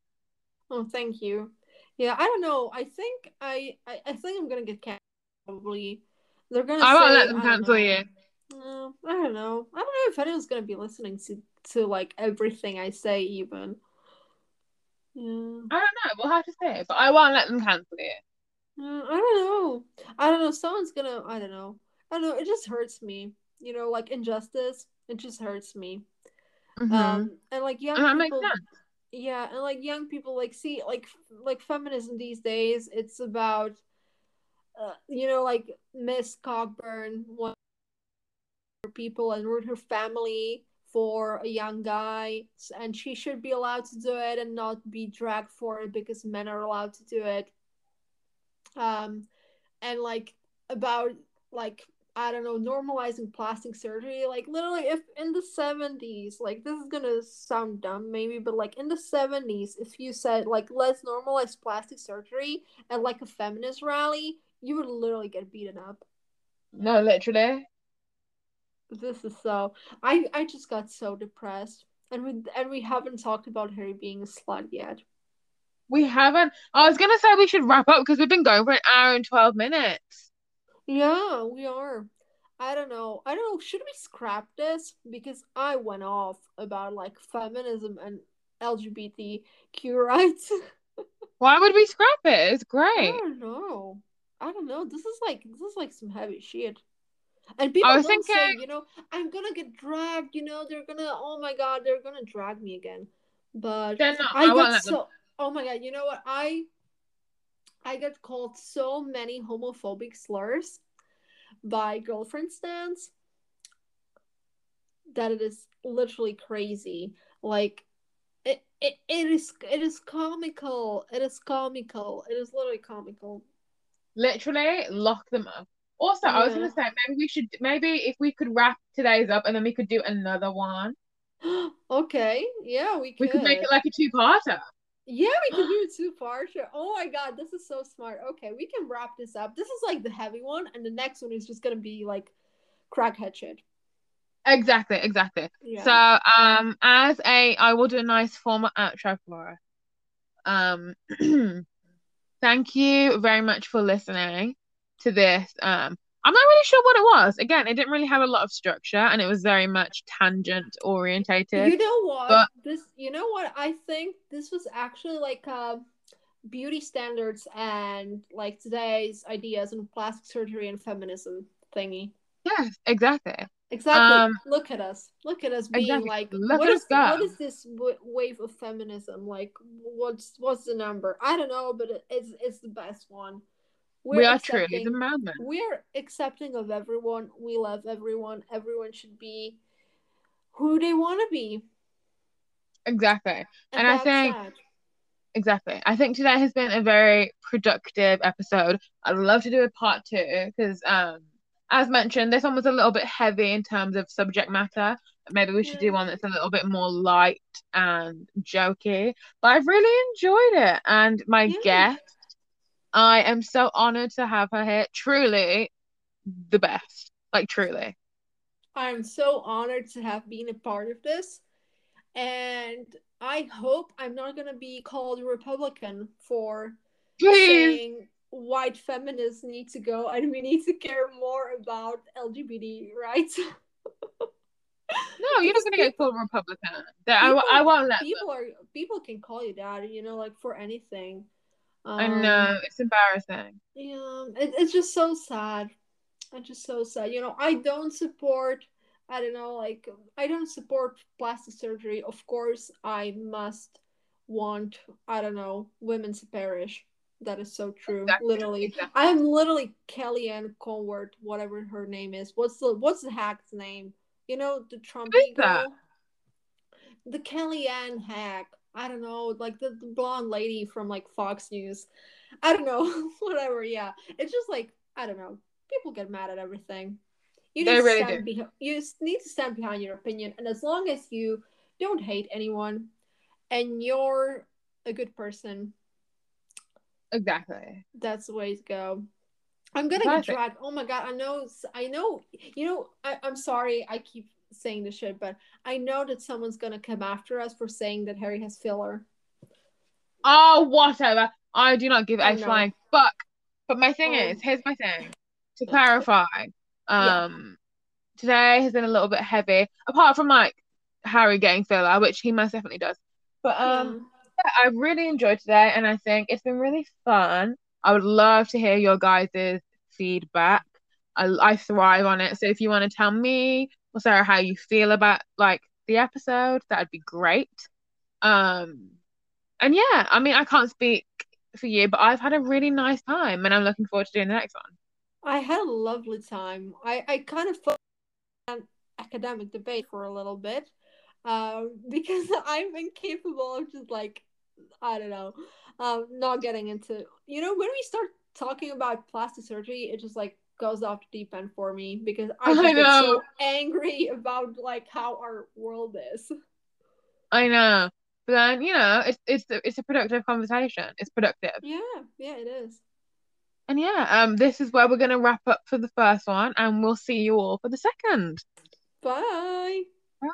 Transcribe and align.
Oh, 0.69 0.85
thank 0.85 1.21
you. 1.21 1.51
Yeah, 1.97 2.15
I 2.17 2.25
don't 2.25 2.41
know. 2.41 2.71
I 2.73 2.83
think 2.83 3.31
I 3.41 3.77
I, 3.87 4.01
I 4.05 4.13
think 4.13 4.39
I'm 4.39 4.49
gonna 4.49 4.63
get 4.63 4.81
canceled. 4.81 5.01
Probably, 5.45 6.01
they're 6.49 6.63
gonna. 6.63 6.83
I 6.83 6.93
won't 6.95 7.13
let 7.13 7.27
them 7.27 7.41
cancel 7.41 7.77
you. 7.77 8.03
Uh, 8.53 8.89
I 9.05 9.11
don't 9.11 9.33
know. 9.33 9.67
I 9.73 9.79
don't 9.79 9.85
know 9.85 10.11
if 10.11 10.19
anyone's 10.19 10.47
gonna 10.47 10.61
be 10.61 10.75
listening 10.75 11.19
to 11.27 11.41
to 11.71 11.85
like 11.85 12.13
everything 12.17 12.79
I 12.79 12.89
say, 12.91 13.21
even. 13.21 13.75
Yeah. 15.13 15.61
I 15.71 15.79
don't 15.79 15.95
know. 16.05 16.11
We'll 16.17 16.33
have 16.33 16.45
to 16.45 16.51
see, 16.51 16.83
but 16.87 16.95
I 16.95 17.11
won't 17.11 17.33
let 17.33 17.47
them 17.47 17.59
cancel 17.61 17.97
you. 17.97 18.11
Uh, 18.81 19.03
I 19.07 19.17
don't 19.17 19.45
know. 19.45 19.83
I 20.17 20.29
don't 20.29 20.41
know. 20.41 20.51
Someone's 20.51 20.91
gonna. 20.91 21.23
I 21.25 21.39
don't 21.39 21.51
know. 21.51 21.77
I 22.11 22.19
don't 22.19 22.21
know. 22.21 22.35
It 22.37 22.45
just 22.45 22.67
hurts 22.67 23.01
me. 23.01 23.31
You 23.59 23.73
know, 23.73 23.89
like 23.89 24.11
injustice. 24.11 24.87
It 25.07 25.17
just 25.17 25.41
hurts 25.41 25.75
me. 25.75 26.01
Mhm. 26.79 26.91
Um, 26.91 27.37
and 27.51 27.63
like 27.63 27.81
young 27.81 27.97
and 27.97 28.19
people. 28.19 28.41
yeah 29.11 29.47
and 29.49 29.59
like 29.59 29.81
young 29.81 30.07
people 30.07 30.35
like 30.35 30.53
see 30.53 30.81
like 30.85 31.07
like 31.43 31.61
feminism 31.61 32.17
these 32.17 32.41
days 32.41 32.89
it's 32.91 33.21
about 33.21 33.71
uh, 34.79 34.91
you 35.07 35.27
know 35.27 35.41
like 35.43 35.71
miss 35.93 36.35
cockburn 36.43 37.23
one 37.27 37.53
her 38.83 38.89
people 38.89 39.31
and 39.31 39.45
ruin 39.45 39.63
her 39.63 39.75
family 39.77 40.65
for 40.91 41.37
a 41.43 41.47
young 41.47 41.81
guy 41.81 42.43
and 42.79 42.95
she 42.95 43.15
should 43.15 43.41
be 43.41 43.51
allowed 43.51 43.85
to 43.85 43.99
do 43.99 44.15
it 44.17 44.37
and 44.37 44.53
not 44.53 44.77
be 44.91 45.07
dragged 45.07 45.51
for 45.51 45.81
it 45.81 45.93
because 45.93 46.25
men 46.25 46.47
are 46.47 46.61
allowed 46.61 46.93
to 46.93 47.03
do 47.05 47.23
it 47.23 47.49
um 48.75 49.25
and 49.81 50.01
like 50.01 50.33
about 50.69 51.11
like 51.51 51.83
I 52.15 52.31
don't 52.31 52.45
know, 52.45 52.57
normalizing 52.57 53.33
plastic 53.33 53.75
surgery. 53.75 54.25
Like 54.27 54.47
literally, 54.47 54.83
if 54.83 55.01
in 55.17 55.33
the 55.33 55.41
seventies, 55.41 56.37
like 56.39 56.63
this 56.63 56.79
is 56.79 56.87
gonna 56.89 57.21
sound 57.21 57.81
dumb 57.81 58.11
maybe, 58.11 58.39
but 58.39 58.55
like 58.55 58.77
in 58.77 58.87
the 58.87 58.97
seventies, 58.97 59.75
if 59.79 59.99
you 59.99 60.13
said 60.13 60.45
like 60.45 60.69
let's 60.71 61.01
normalize 61.03 61.59
plastic 61.59 61.99
surgery 61.99 62.63
at 62.89 63.01
like 63.01 63.21
a 63.21 63.25
feminist 63.25 63.81
rally, 63.81 64.37
you 64.61 64.77
would 64.77 64.85
literally 64.85 65.27
get 65.27 65.51
beaten 65.51 65.77
up. 65.77 66.05
No, 66.71 67.01
literally. 67.01 67.67
This 68.89 69.25
is 69.25 69.35
so. 69.41 69.73
I 70.01 70.25
I 70.33 70.45
just 70.45 70.69
got 70.69 70.89
so 70.89 71.15
depressed, 71.15 71.85
and 72.11 72.23
we 72.23 72.43
and 72.55 72.69
we 72.69 72.81
haven't 72.81 73.21
talked 73.21 73.47
about 73.47 73.73
Harry 73.73 73.93
being 73.93 74.21
a 74.21 74.25
slut 74.25 74.67
yet. 74.71 75.01
We 75.89 76.05
haven't. 76.05 76.53
I 76.73 76.87
was 76.87 76.97
gonna 76.97 77.17
say 77.19 77.35
we 77.35 77.47
should 77.47 77.65
wrap 77.67 77.89
up 77.89 77.99
because 77.99 78.19
we've 78.19 78.29
been 78.29 78.43
going 78.43 78.63
for 78.63 78.71
an 78.71 78.79
hour 78.89 79.15
and 79.15 79.25
twelve 79.25 79.55
minutes. 79.55 80.31
Yeah, 80.87 81.43
we 81.43 81.65
are. 81.65 82.05
I 82.59 82.75
don't 82.75 82.89
know. 82.89 83.21
I 83.25 83.35
don't 83.35 83.53
know. 83.55 83.59
Should 83.59 83.81
we 83.81 83.91
scrap 83.95 84.47
this? 84.57 84.93
Because 85.09 85.43
I 85.55 85.75
went 85.75 86.03
off 86.03 86.37
about 86.57 86.93
like 86.93 87.19
feminism 87.19 87.97
and 88.03 88.19
LGBTQ 88.61 89.93
rights. 89.95 90.51
Why 91.39 91.59
would 91.59 91.73
we 91.73 91.85
scrap 91.85 92.19
it? 92.23 92.53
It's 92.53 92.63
great. 92.63 93.09
I 93.09 93.11
don't 93.11 93.39
know. 93.39 93.99
I 94.39 94.51
don't 94.53 94.67
know. 94.67 94.85
This 94.85 95.01
is 95.05 95.19
like 95.25 95.43
this 95.43 95.59
is 95.71 95.75
like 95.75 95.91
some 95.93 96.09
heavy 96.09 96.39
shit. 96.39 96.77
And 97.59 97.73
people 97.73 97.93
was 97.93 98.05
don't 98.05 98.25
say, 98.25 98.33
thinking- 98.33 98.61
you 98.61 98.67
know, 98.67 98.83
I'm 99.11 99.29
gonna 99.29 99.53
get 99.53 99.75
dragged. 99.75 100.33
You 100.33 100.43
know, 100.45 100.65
they're 100.69 100.85
gonna. 100.87 101.09
Oh 101.11 101.39
my 101.41 101.55
god, 101.55 101.81
they're 101.83 102.01
gonna 102.01 102.23
drag 102.25 102.61
me 102.61 102.75
again. 102.75 103.07
But 103.53 103.99
not. 103.99 104.17
I 104.33 104.43
I 104.43 104.47
got 104.47 104.55
let 104.55 104.71
them. 104.71 104.81
so. 104.81 105.07
Oh 105.37 105.51
my 105.51 105.65
god, 105.65 105.79
you 105.81 105.91
know 105.91 106.05
what? 106.05 106.21
I 106.25 106.63
I 107.85 107.97
get 107.97 108.21
called 108.23 108.57
so 108.57 109.03
many 109.03 109.39
homophobic 109.39 110.15
slurs 110.15 110.79
by 111.63 111.99
girlfriend 111.99 112.51
stands 112.51 113.11
that 115.13 115.31
it 115.31 115.41
is 115.41 115.67
literally 115.83 116.33
crazy. 116.33 117.13
Like 117.43 117.85
it, 118.43 118.63
it, 118.81 118.95
it 119.07 119.27
is 119.27 119.53
it 119.71 119.81
is 119.81 119.99
comical. 119.99 121.05
It 121.11 121.21
is 121.21 121.37
comical. 121.37 122.25
It 122.27 122.33
is 122.33 122.51
literally 122.53 122.79
comical. 122.79 123.43
Literally 124.15 124.85
lock 124.89 125.29
them 125.29 125.47
up. 125.47 125.67
Also, 125.99 126.27
I 126.27 126.43
was 126.43 126.55
gonna 126.55 126.71
say 126.71 126.83
maybe 127.07 127.17
we 127.17 127.27
should 127.27 127.47
maybe 127.61 127.87
if 127.87 128.15
we 128.19 128.31
could 128.31 128.53
wrap 128.53 128.77
today's 128.95 129.29
up 129.29 129.43
and 129.45 129.55
then 129.55 129.63
we 129.63 129.73
could 129.73 129.87
do 129.87 130.01
another 130.05 130.51
one. 130.51 130.93
okay, 131.91 132.45
yeah, 132.63 132.97
we 132.97 133.13
could. 133.13 133.25
We 133.25 133.27
could 133.29 133.43
make 133.43 133.59
it 133.59 133.69
like 133.71 133.83
a 133.85 133.91
two-parter. 133.95 134.59
Yeah, 135.05 135.27
we 135.49 135.55
can 135.55 135.67
do 135.67 135.87
a 135.87 135.95
two 135.95 136.11
part. 136.17 136.49
Oh 136.73 136.93
my 136.93 137.07
god, 137.07 137.37
this 137.37 137.53
is 137.53 137.67
so 137.67 137.83
smart. 137.83 138.19
Okay, 138.31 138.51
we 138.57 138.65
can 138.67 138.87
wrap 138.89 139.11
this 139.17 139.35
up. 139.35 139.55
This 139.55 139.67
is 139.67 139.81
like 139.85 140.03
the 140.03 140.09
heavy 140.09 140.41
one, 140.41 140.65
and 140.73 140.85
the 140.85 140.91
next 140.91 141.21
one 141.21 141.31
is 141.31 141.45
just 141.45 141.61
gonna 141.61 141.75
be 141.75 142.03
like 142.05 142.31
crackhead 142.95 143.35
shit. 143.35 143.59
Exactly, 144.47 144.97
exactly. 144.97 145.49
Yeah. 145.61 145.83
So, 145.83 146.41
um, 146.41 146.77
as 146.81 147.19
a, 147.25 147.55
I 147.55 147.73
will 147.73 147.87
do 147.87 147.97
a 147.97 148.03
nice 148.03 148.35
formal 148.35 148.69
outro 148.77 149.17
for 149.27 149.49
us. 149.49 149.57
Um, 150.45 150.95
thank 152.41 152.75
you 152.75 153.19
very 153.19 153.41
much 153.41 153.67
for 153.67 153.81
listening 153.81 154.55
to 154.99 155.11
this. 155.11 155.51
Um, 155.61 155.97
I'm 156.25 156.33
not 156.33 156.39
really 156.39 156.63
sure 156.65 156.83
what 156.83 156.97
it 156.97 157.03
was. 157.03 157.37
Again, 157.37 157.67
it 157.67 157.75
didn't 157.75 157.91
really 157.91 158.07
have 158.07 158.23
a 158.23 158.27
lot 158.27 158.43
of 158.43 158.51
structure, 158.51 158.97
and 158.97 159.21
it 159.21 159.27
was 159.27 159.43
very 159.43 159.67
much 159.67 160.03
tangent 160.05 160.75
orientated. 160.83 161.71
You 161.71 161.77
know 161.77 162.01
what? 162.03 162.29
But- 162.29 162.49
this 162.63 162.81
you 162.95 163.11
know 163.11 163.27
what? 163.29 163.53
I 163.55 163.75
think 163.85 164.15
this 164.31 164.51
was 164.51 164.67
actually 164.73 165.19
like 165.19 165.47
uh 165.47 165.77
beauty 166.49 166.81
standards 166.81 167.47
and 167.55 168.21
like 168.33 168.59
today's 168.59 169.23
ideas 169.29 169.71
on 169.71 169.87
plastic 169.93 170.25
surgery 170.25 170.67
and 170.67 170.81
feminism 170.81 171.45
thingy. 171.75 172.11
Yes, 172.43 172.75
exactly. 172.85 173.35
Exactly. 173.71 174.15
Um, 174.15 174.31
Look 174.45 174.69
at 174.71 174.79
us. 174.79 175.09
Look 175.23 175.43
at 175.43 175.51
us 175.51 175.67
being 175.67 175.85
exactly. 175.85 176.09
like, 176.09 176.29
Look 176.31 176.59
what 176.59 176.69
at 176.69 176.75
is 176.75 176.85
what 176.89 177.21
is 177.21 177.37
this 177.37 177.63
w- 177.63 177.97
wave 178.03 178.39
of 178.39 178.51
feminism? 178.51 179.27
Like, 179.27 179.53
what's 179.83 180.35
what's 180.37 180.65
the 180.65 180.75
number? 180.75 181.17
I 181.21 181.35
don't 181.35 181.49
know, 181.49 181.73
but 181.73 181.89
it, 181.89 182.05
it's 182.09 182.31
it's 182.41 182.59
the 182.59 182.69
best 182.69 183.07
one. 183.09 183.41
We're 184.05 184.17
we 184.17 184.25
are 184.25 184.37
truly 184.39 184.83
the 184.83 184.91
moment. 184.91 185.35
we 185.43 185.59
are 185.61 185.83
accepting 185.95 186.55
of 186.55 186.69
everyone. 186.69 187.29
We 187.39 187.57
love 187.57 187.85
everyone. 187.89 188.43
Everyone 188.53 188.93
should 188.93 189.17
be 189.19 189.57
who 190.51 190.77
they 190.79 190.93
want 190.93 191.19
to 191.21 191.27
be. 191.31 191.63
Exactly. 192.85 193.45
And 193.73 193.87
I 193.87 193.97
think- 193.97 194.35
sad. 194.35 194.53
Exactly. 195.33 195.81
I 195.85 195.97
think 195.97 196.15
today 196.15 196.39
has 196.39 196.53
been 196.53 196.71
a 196.71 196.81
very 196.81 197.33
productive 197.51 198.21
episode. 198.23 198.79
I'd 199.03 199.17
love 199.17 199.43
to 199.43 199.49
do 199.49 199.63
a 199.63 199.69
part 199.71 200.03
two 200.05 200.45
because, 200.55 200.81
um, 200.85 201.23
as 201.69 201.89
mentioned, 201.89 202.31
this 202.31 202.43
one 202.43 202.55
was 202.55 202.65
a 202.67 202.71
little 202.71 202.91
bit 202.91 203.03
heavy 203.03 203.51
in 203.51 203.61
terms 203.61 203.97
of 203.97 204.09
subject 204.09 204.49
matter. 204.49 204.95
Maybe 205.31 205.51
we 205.51 205.63
should 205.63 205.79
do 205.79 205.91
one 205.91 206.07
that's 206.07 206.23
a 206.23 206.29
little 206.29 206.49
bit 206.51 206.65
more 206.67 206.89
light 206.89 207.41
and 207.73 208.29
jokey. 208.43 209.13
But 209.41 209.47
I've 209.49 209.67
really 209.67 210.09
enjoyed 210.13 210.63
it. 210.69 210.81
And 210.85 211.21
my 211.27 211.43
Yeah. 211.45 211.57
guest, 211.63 212.17
I 212.95 213.23
am 213.23 213.41
so 213.41 213.69
honored 213.73 214.11
to 214.11 214.25
have 214.25 214.49
her 214.53 214.63
here. 214.63 214.85
Truly 214.93 215.71
the 216.49 216.59
best. 216.59 217.11
Like 217.33 217.49
truly. 217.49 217.97
I'm 218.73 219.03
so 219.03 219.41
honored 219.41 219.89
to 219.91 220.01
have 220.01 220.27
been 220.29 220.49
a 220.49 220.53
part 220.53 220.89
of 220.89 221.03
this. 221.03 221.41
And 222.15 222.87
I 223.19 223.49
hope 223.53 223.91
I'm 223.97 224.15
not 224.15 224.37
gonna 224.37 224.55
be 224.55 224.81
called 224.81 225.19
a 225.19 225.25
Republican 225.25 226.07
for 226.19 226.71
Please. 227.19 227.47
saying 227.47 228.07
white 228.29 228.77
feminists 228.77 229.43
need 229.43 229.69
to 229.69 229.79
go 229.79 230.07
and 230.07 230.31
we 230.31 230.41
need 230.41 230.63
to 230.65 230.73
care 230.73 231.09
more 231.19 231.51
about 231.59 231.99
LGBT 232.17 232.91
rights. 233.01 233.39
No, 235.17 235.41
you're 235.41 235.53
not 235.53 235.63
gonna 235.63 235.77
get 235.77 235.97
called 235.97 236.15
Republican. 236.15 236.83
That 237.05 237.23
I, 237.23 237.59
I 237.59 237.61
won't 237.63 237.89
let 237.89 237.99
them. 237.99 238.07
people 238.07 238.29
are 238.29 238.43
people 238.73 238.99
can 238.99 239.19
call 239.19 239.43
you 239.43 239.53
that, 239.55 239.89
you 239.89 240.03
know, 240.03 240.15
like 240.15 240.37
for 240.39 240.55
anything. 240.55 241.25
I 241.85 242.07
Um, 242.07 242.21
know 242.21 242.57
it's 242.63 242.79
embarrassing. 242.79 243.59
Yeah, 243.75 244.25
it, 244.37 244.53
it's 244.57 244.73
just 244.73 244.93
so 244.93 245.13
sad. 245.13 245.69
It's 246.33 246.47
just 246.47 246.65
so 246.65 246.83
sad. 246.83 247.11
You 247.11 247.21
know, 247.21 247.35
I 247.37 247.55
don't 247.55 247.93
support. 247.93 248.65
I 249.07 249.21
don't 249.21 249.33
know, 249.33 249.55
like 249.55 249.87
I 250.17 250.27
don't 250.27 250.49
support 250.49 250.97
plastic 251.19 251.53
surgery. 251.53 252.01
Of 252.01 252.25
course, 252.25 252.71
I 252.83 253.13
must 253.17 253.79
want. 254.27 254.79
I 255.07 255.21
don't 255.21 255.35
know, 255.35 255.69
women 255.79 256.13
to 256.13 256.25
perish. 256.27 256.83
That 257.21 257.39
is 257.39 257.55
so 257.55 257.71
true. 257.71 258.03
Exactly, 258.03 258.27
Literally, 258.27 258.63
exactly. 258.65 258.91
I 258.95 259.05
am 259.07 259.23
literally 259.23 259.73
Kellyanne 259.87 260.55
Conward, 260.59 261.15
whatever 261.21 261.63
her 261.65 261.85
name 261.85 262.13
is. 262.13 262.31
What's 262.35 262.57
the 262.57 262.73
what's 262.73 263.01
the 263.01 263.11
hack's 263.11 263.53
name? 263.53 263.93
You 264.27 264.37
know, 264.37 264.65
the 264.71 264.77
Trump 264.77 265.13
Who 265.13 265.19
is 265.19 265.35
that? 265.37 265.65
girl. 265.65 265.73
The 267.05 267.19
Kellyanne 267.19 268.01
hack. 268.03 268.47
I 268.75 268.87
don't 268.87 269.01
know, 269.01 269.35
like 269.39 269.59
the, 269.59 269.69
the 269.69 269.93
blonde 269.95 270.29
lady 270.29 270.65
from 270.65 270.87
like 270.87 271.07
Fox 271.15 271.51
News. 271.51 271.87
I 272.43 272.53
don't 272.53 272.65
know, 272.65 273.09
whatever. 273.19 273.63
Yeah, 273.63 273.91
it's 274.19 274.31
just 274.31 274.49
like 274.49 274.71
I 274.95 275.07
don't 275.07 275.17
know. 275.17 275.37
People 275.69 275.91
get 275.91 276.09
mad 276.09 276.29
at 276.29 276.37
everything. 276.37 276.97
You 277.53 277.65
need 277.65 277.77
to 277.77 277.83
really 277.83 278.03
stand 278.03 278.25
behind. 278.25 278.49
You 278.59 278.81
need 279.01 279.19
to 279.19 279.29
stand 279.29 279.55
behind 279.55 279.81
your 279.81 279.95
opinion, 279.95 280.33
and 280.37 280.47
as 280.47 280.61
long 280.61 280.89
as 280.89 281.07
you 281.09 281.41
don't 281.79 282.01
hate 282.01 282.27
anyone, 282.31 282.87
and 283.49 283.81
you're 283.81 284.45
a 284.85 284.93
good 284.93 285.15
person, 285.15 285.73
Exactly. 287.11 287.85
that's 287.99 288.27
the 288.27 288.33
way 288.33 288.55
to 288.55 288.63
go. 288.63 289.03
I'm 289.73 289.89
gonna 289.89 290.03
Perfect. 290.03 290.27
get 290.27 290.33
dragged. 290.33 290.57
Oh 290.61 290.71
my 290.71 290.85
god, 290.85 291.03
I 291.05 291.11
know. 291.11 291.47
I 291.73 291.87
know. 291.87 292.23
You 292.55 292.65
know. 292.65 292.87
I, 293.03 293.17
I'm 293.23 293.35
sorry. 293.35 293.85
I 293.89 293.97
keep 293.99 294.27
saying 294.61 294.83
this 294.83 294.97
shit, 294.97 295.19
but 295.19 295.35
I 295.63 295.77
know 295.77 296.05
that 296.05 296.21
someone's 296.21 296.57
gonna 296.57 296.79
come 296.79 297.01
after 297.01 297.39
us 297.39 297.53
for 297.53 297.67
saying 297.67 298.05
that 298.05 298.17
Harry 298.17 298.41
has 298.41 298.57
filler. 298.57 299.05
Oh, 300.23 300.63
whatever. 300.69 301.29
I 301.53 301.75
do 301.75 301.87
not 301.87 302.07
give 302.07 302.19
a 302.19 302.37
flying 302.37 302.73
fuck. 302.91 303.13
But 303.67 303.79
my 303.79 303.93
thing 303.93 304.13
Um, 304.13 304.19
is, 304.19 304.41
here's 304.41 304.61
my 304.65 304.75
thing. 304.75 305.09
To 305.57 305.65
clarify, 305.65 306.25
um, 306.87 307.57
today 308.17 308.61
has 308.61 308.73
been 308.73 308.83
a 308.83 308.89
little 308.89 309.07
bit 309.07 309.21
heavy, 309.21 309.67
apart 309.87 310.15
from 310.15 310.27
like 310.27 310.53
Harry 311.05 311.37
getting 311.37 311.63
filler, 311.63 311.99
which 311.99 312.19
he 312.19 312.31
most 312.31 312.51
definitely 312.51 312.79
does. 312.79 312.97
But 313.41 313.59
um, 313.59 314.09
yeah. 314.43 314.51
I 314.65 314.67
really 314.73 315.07
enjoyed 315.07 315.39
today, 315.39 315.71
and 315.73 315.87
I 315.87 315.97
think 315.97 316.27
it's 316.29 316.43
been 316.43 316.59
really 316.59 316.85
fun. 317.05 317.55
I 317.83 317.93
would 317.93 318.03
love 318.03 318.49
to 318.49 318.59
hear 318.59 318.75
your 318.75 318.97
guys' 318.97 319.61
feedback. 319.91 320.65
I, 321.15 321.29
I 321.39 321.55
thrive 321.55 322.05
on 322.05 322.19
it. 322.19 322.37
So 322.37 322.47
if 322.47 322.59
you 322.59 322.69
want 322.69 322.89
to 322.89 322.95
tell 322.95 323.11
me 323.11 323.69
Sara 323.99 324.23
how 324.23 324.39
you 324.39 324.55
feel 324.55 324.91
about 324.91 325.21
like 325.37 325.61
the 325.87 325.97
episode, 325.97 326.61
that'd 326.69 326.89
be 326.91 327.01
great. 327.05 327.49
Um, 328.21 328.91
and 329.59 329.75
yeah, 329.75 330.07
I 330.09 330.19
mean, 330.19 330.33
I 330.33 330.45
can't 330.45 330.69
speak 330.69 331.05
for 331.57 331.67
you, 331.67 331.87
but 331.87 331.99
I've 331.99 332.19
had 332.19 332.33
a 332.33 332.39
really 332.39 332.71
nice 332.71 333.01
time, 333.03 333.45
and 333.45 333.53
I'm 333.53 333.63
looking 333.63 333.85
forward 333.85 334.07
to 334.07 334.11
doing 334.13 334.27
the 334.27 334.33
next 334.33 334.55
one. 334.55 334.77
I 335.23 335.39
had 335.39 335.59
a 335.59 335.71
lovely 335.71 336.21
time. 336.21 336.73
I, 336.83 337.03
I 337.07 337.17
kind 337.19 337.49
of 337.49 337.57
on 338.47 338.63
academic 338.99 339.51
debate 339.51 339.87
for 339.89 340.03
a 340.03 340.13
little 340.13 340.37
bit 340.37 340.69
um, 341.23 341.77
because 341.89 342.27
I'm 342.45 342.75
incapable 342.75 343.55
of 343.55 343.71
just 343.71 343.89
like, 343.89 344.21
I 344.81 344.99
don't 344.99 345.09
know, 345.09 345.33
um, 345.79 346.07
not 346.11 346.41
getting 346.41 346.67
into, 346.67 347.05
you 347.27 347.41
know, 347.41 347.55
when 347.55 347.69
we 347.69 347.81
start 347.81 348.09
talking 348.35 348.71
about 348.71 349.07
plastic 349.07 349.45
surgery, 349.45 349.89
it 349.91 349.99
just 349.99 350.15
like 350.15 350.37
goes 350.59 350.83
off 350.83 350.99
the 351.11 351.19
deep 351.19 351.33
end 351.33 351.51
for 351.55 351.73
me 351.73 352.01
because 352.03 352.31
I 352.41 352.51
I 352.51 352.71
know. 352.73 353.01
so 353.01 353.21
angry 353.39 354.07
about 354.07 354.57
like 354.57 354.87
how 354.87 355.15
our 355.15 355.47
world 355.55 355.97
is. 356.13 356.31
I 357.31 357.47
know, 357.47 357.89
but 358.27 358.33
then 358.33 358.61
you 358.61 358.73
know, 358.73 359.03
it's 359.05 359.17
it's 359.27 359.45
it's 359.49 359.77
a 359.77 359.83
productive 359.83 360.25
conversation. 360.25 360.85
It's 360.97 361.09
productive. 361.09 361.59
Yeah, 361.61 361.79
yeah, 362.17 362.35
it 362.35 362.47
is. 362.47 362.79
And 363.67 363.79
yeah, 363.79 364.07
um, 364.09 364.35
this 364.35 364.61
is 364.61 364.71
where 364.71 364.87
we're 364.87 364.97
gonna 364.97 365.19
wrap 365.19 365.41
up 365.47 365.61
for 365.65 365.77
the 365.77 365.89
first 365.89 366.27
one, 366.27 366.53
and 366.55 366.83
we'll 366.83 366.95
see 366.95 367.19
you 367.19 367.35
all 367.35 367.57
for 367.57 367.69
the 367.69 367.77
second. 367.77 368.37
Bye. 369.01 369.83
Bye. 370.21 370.27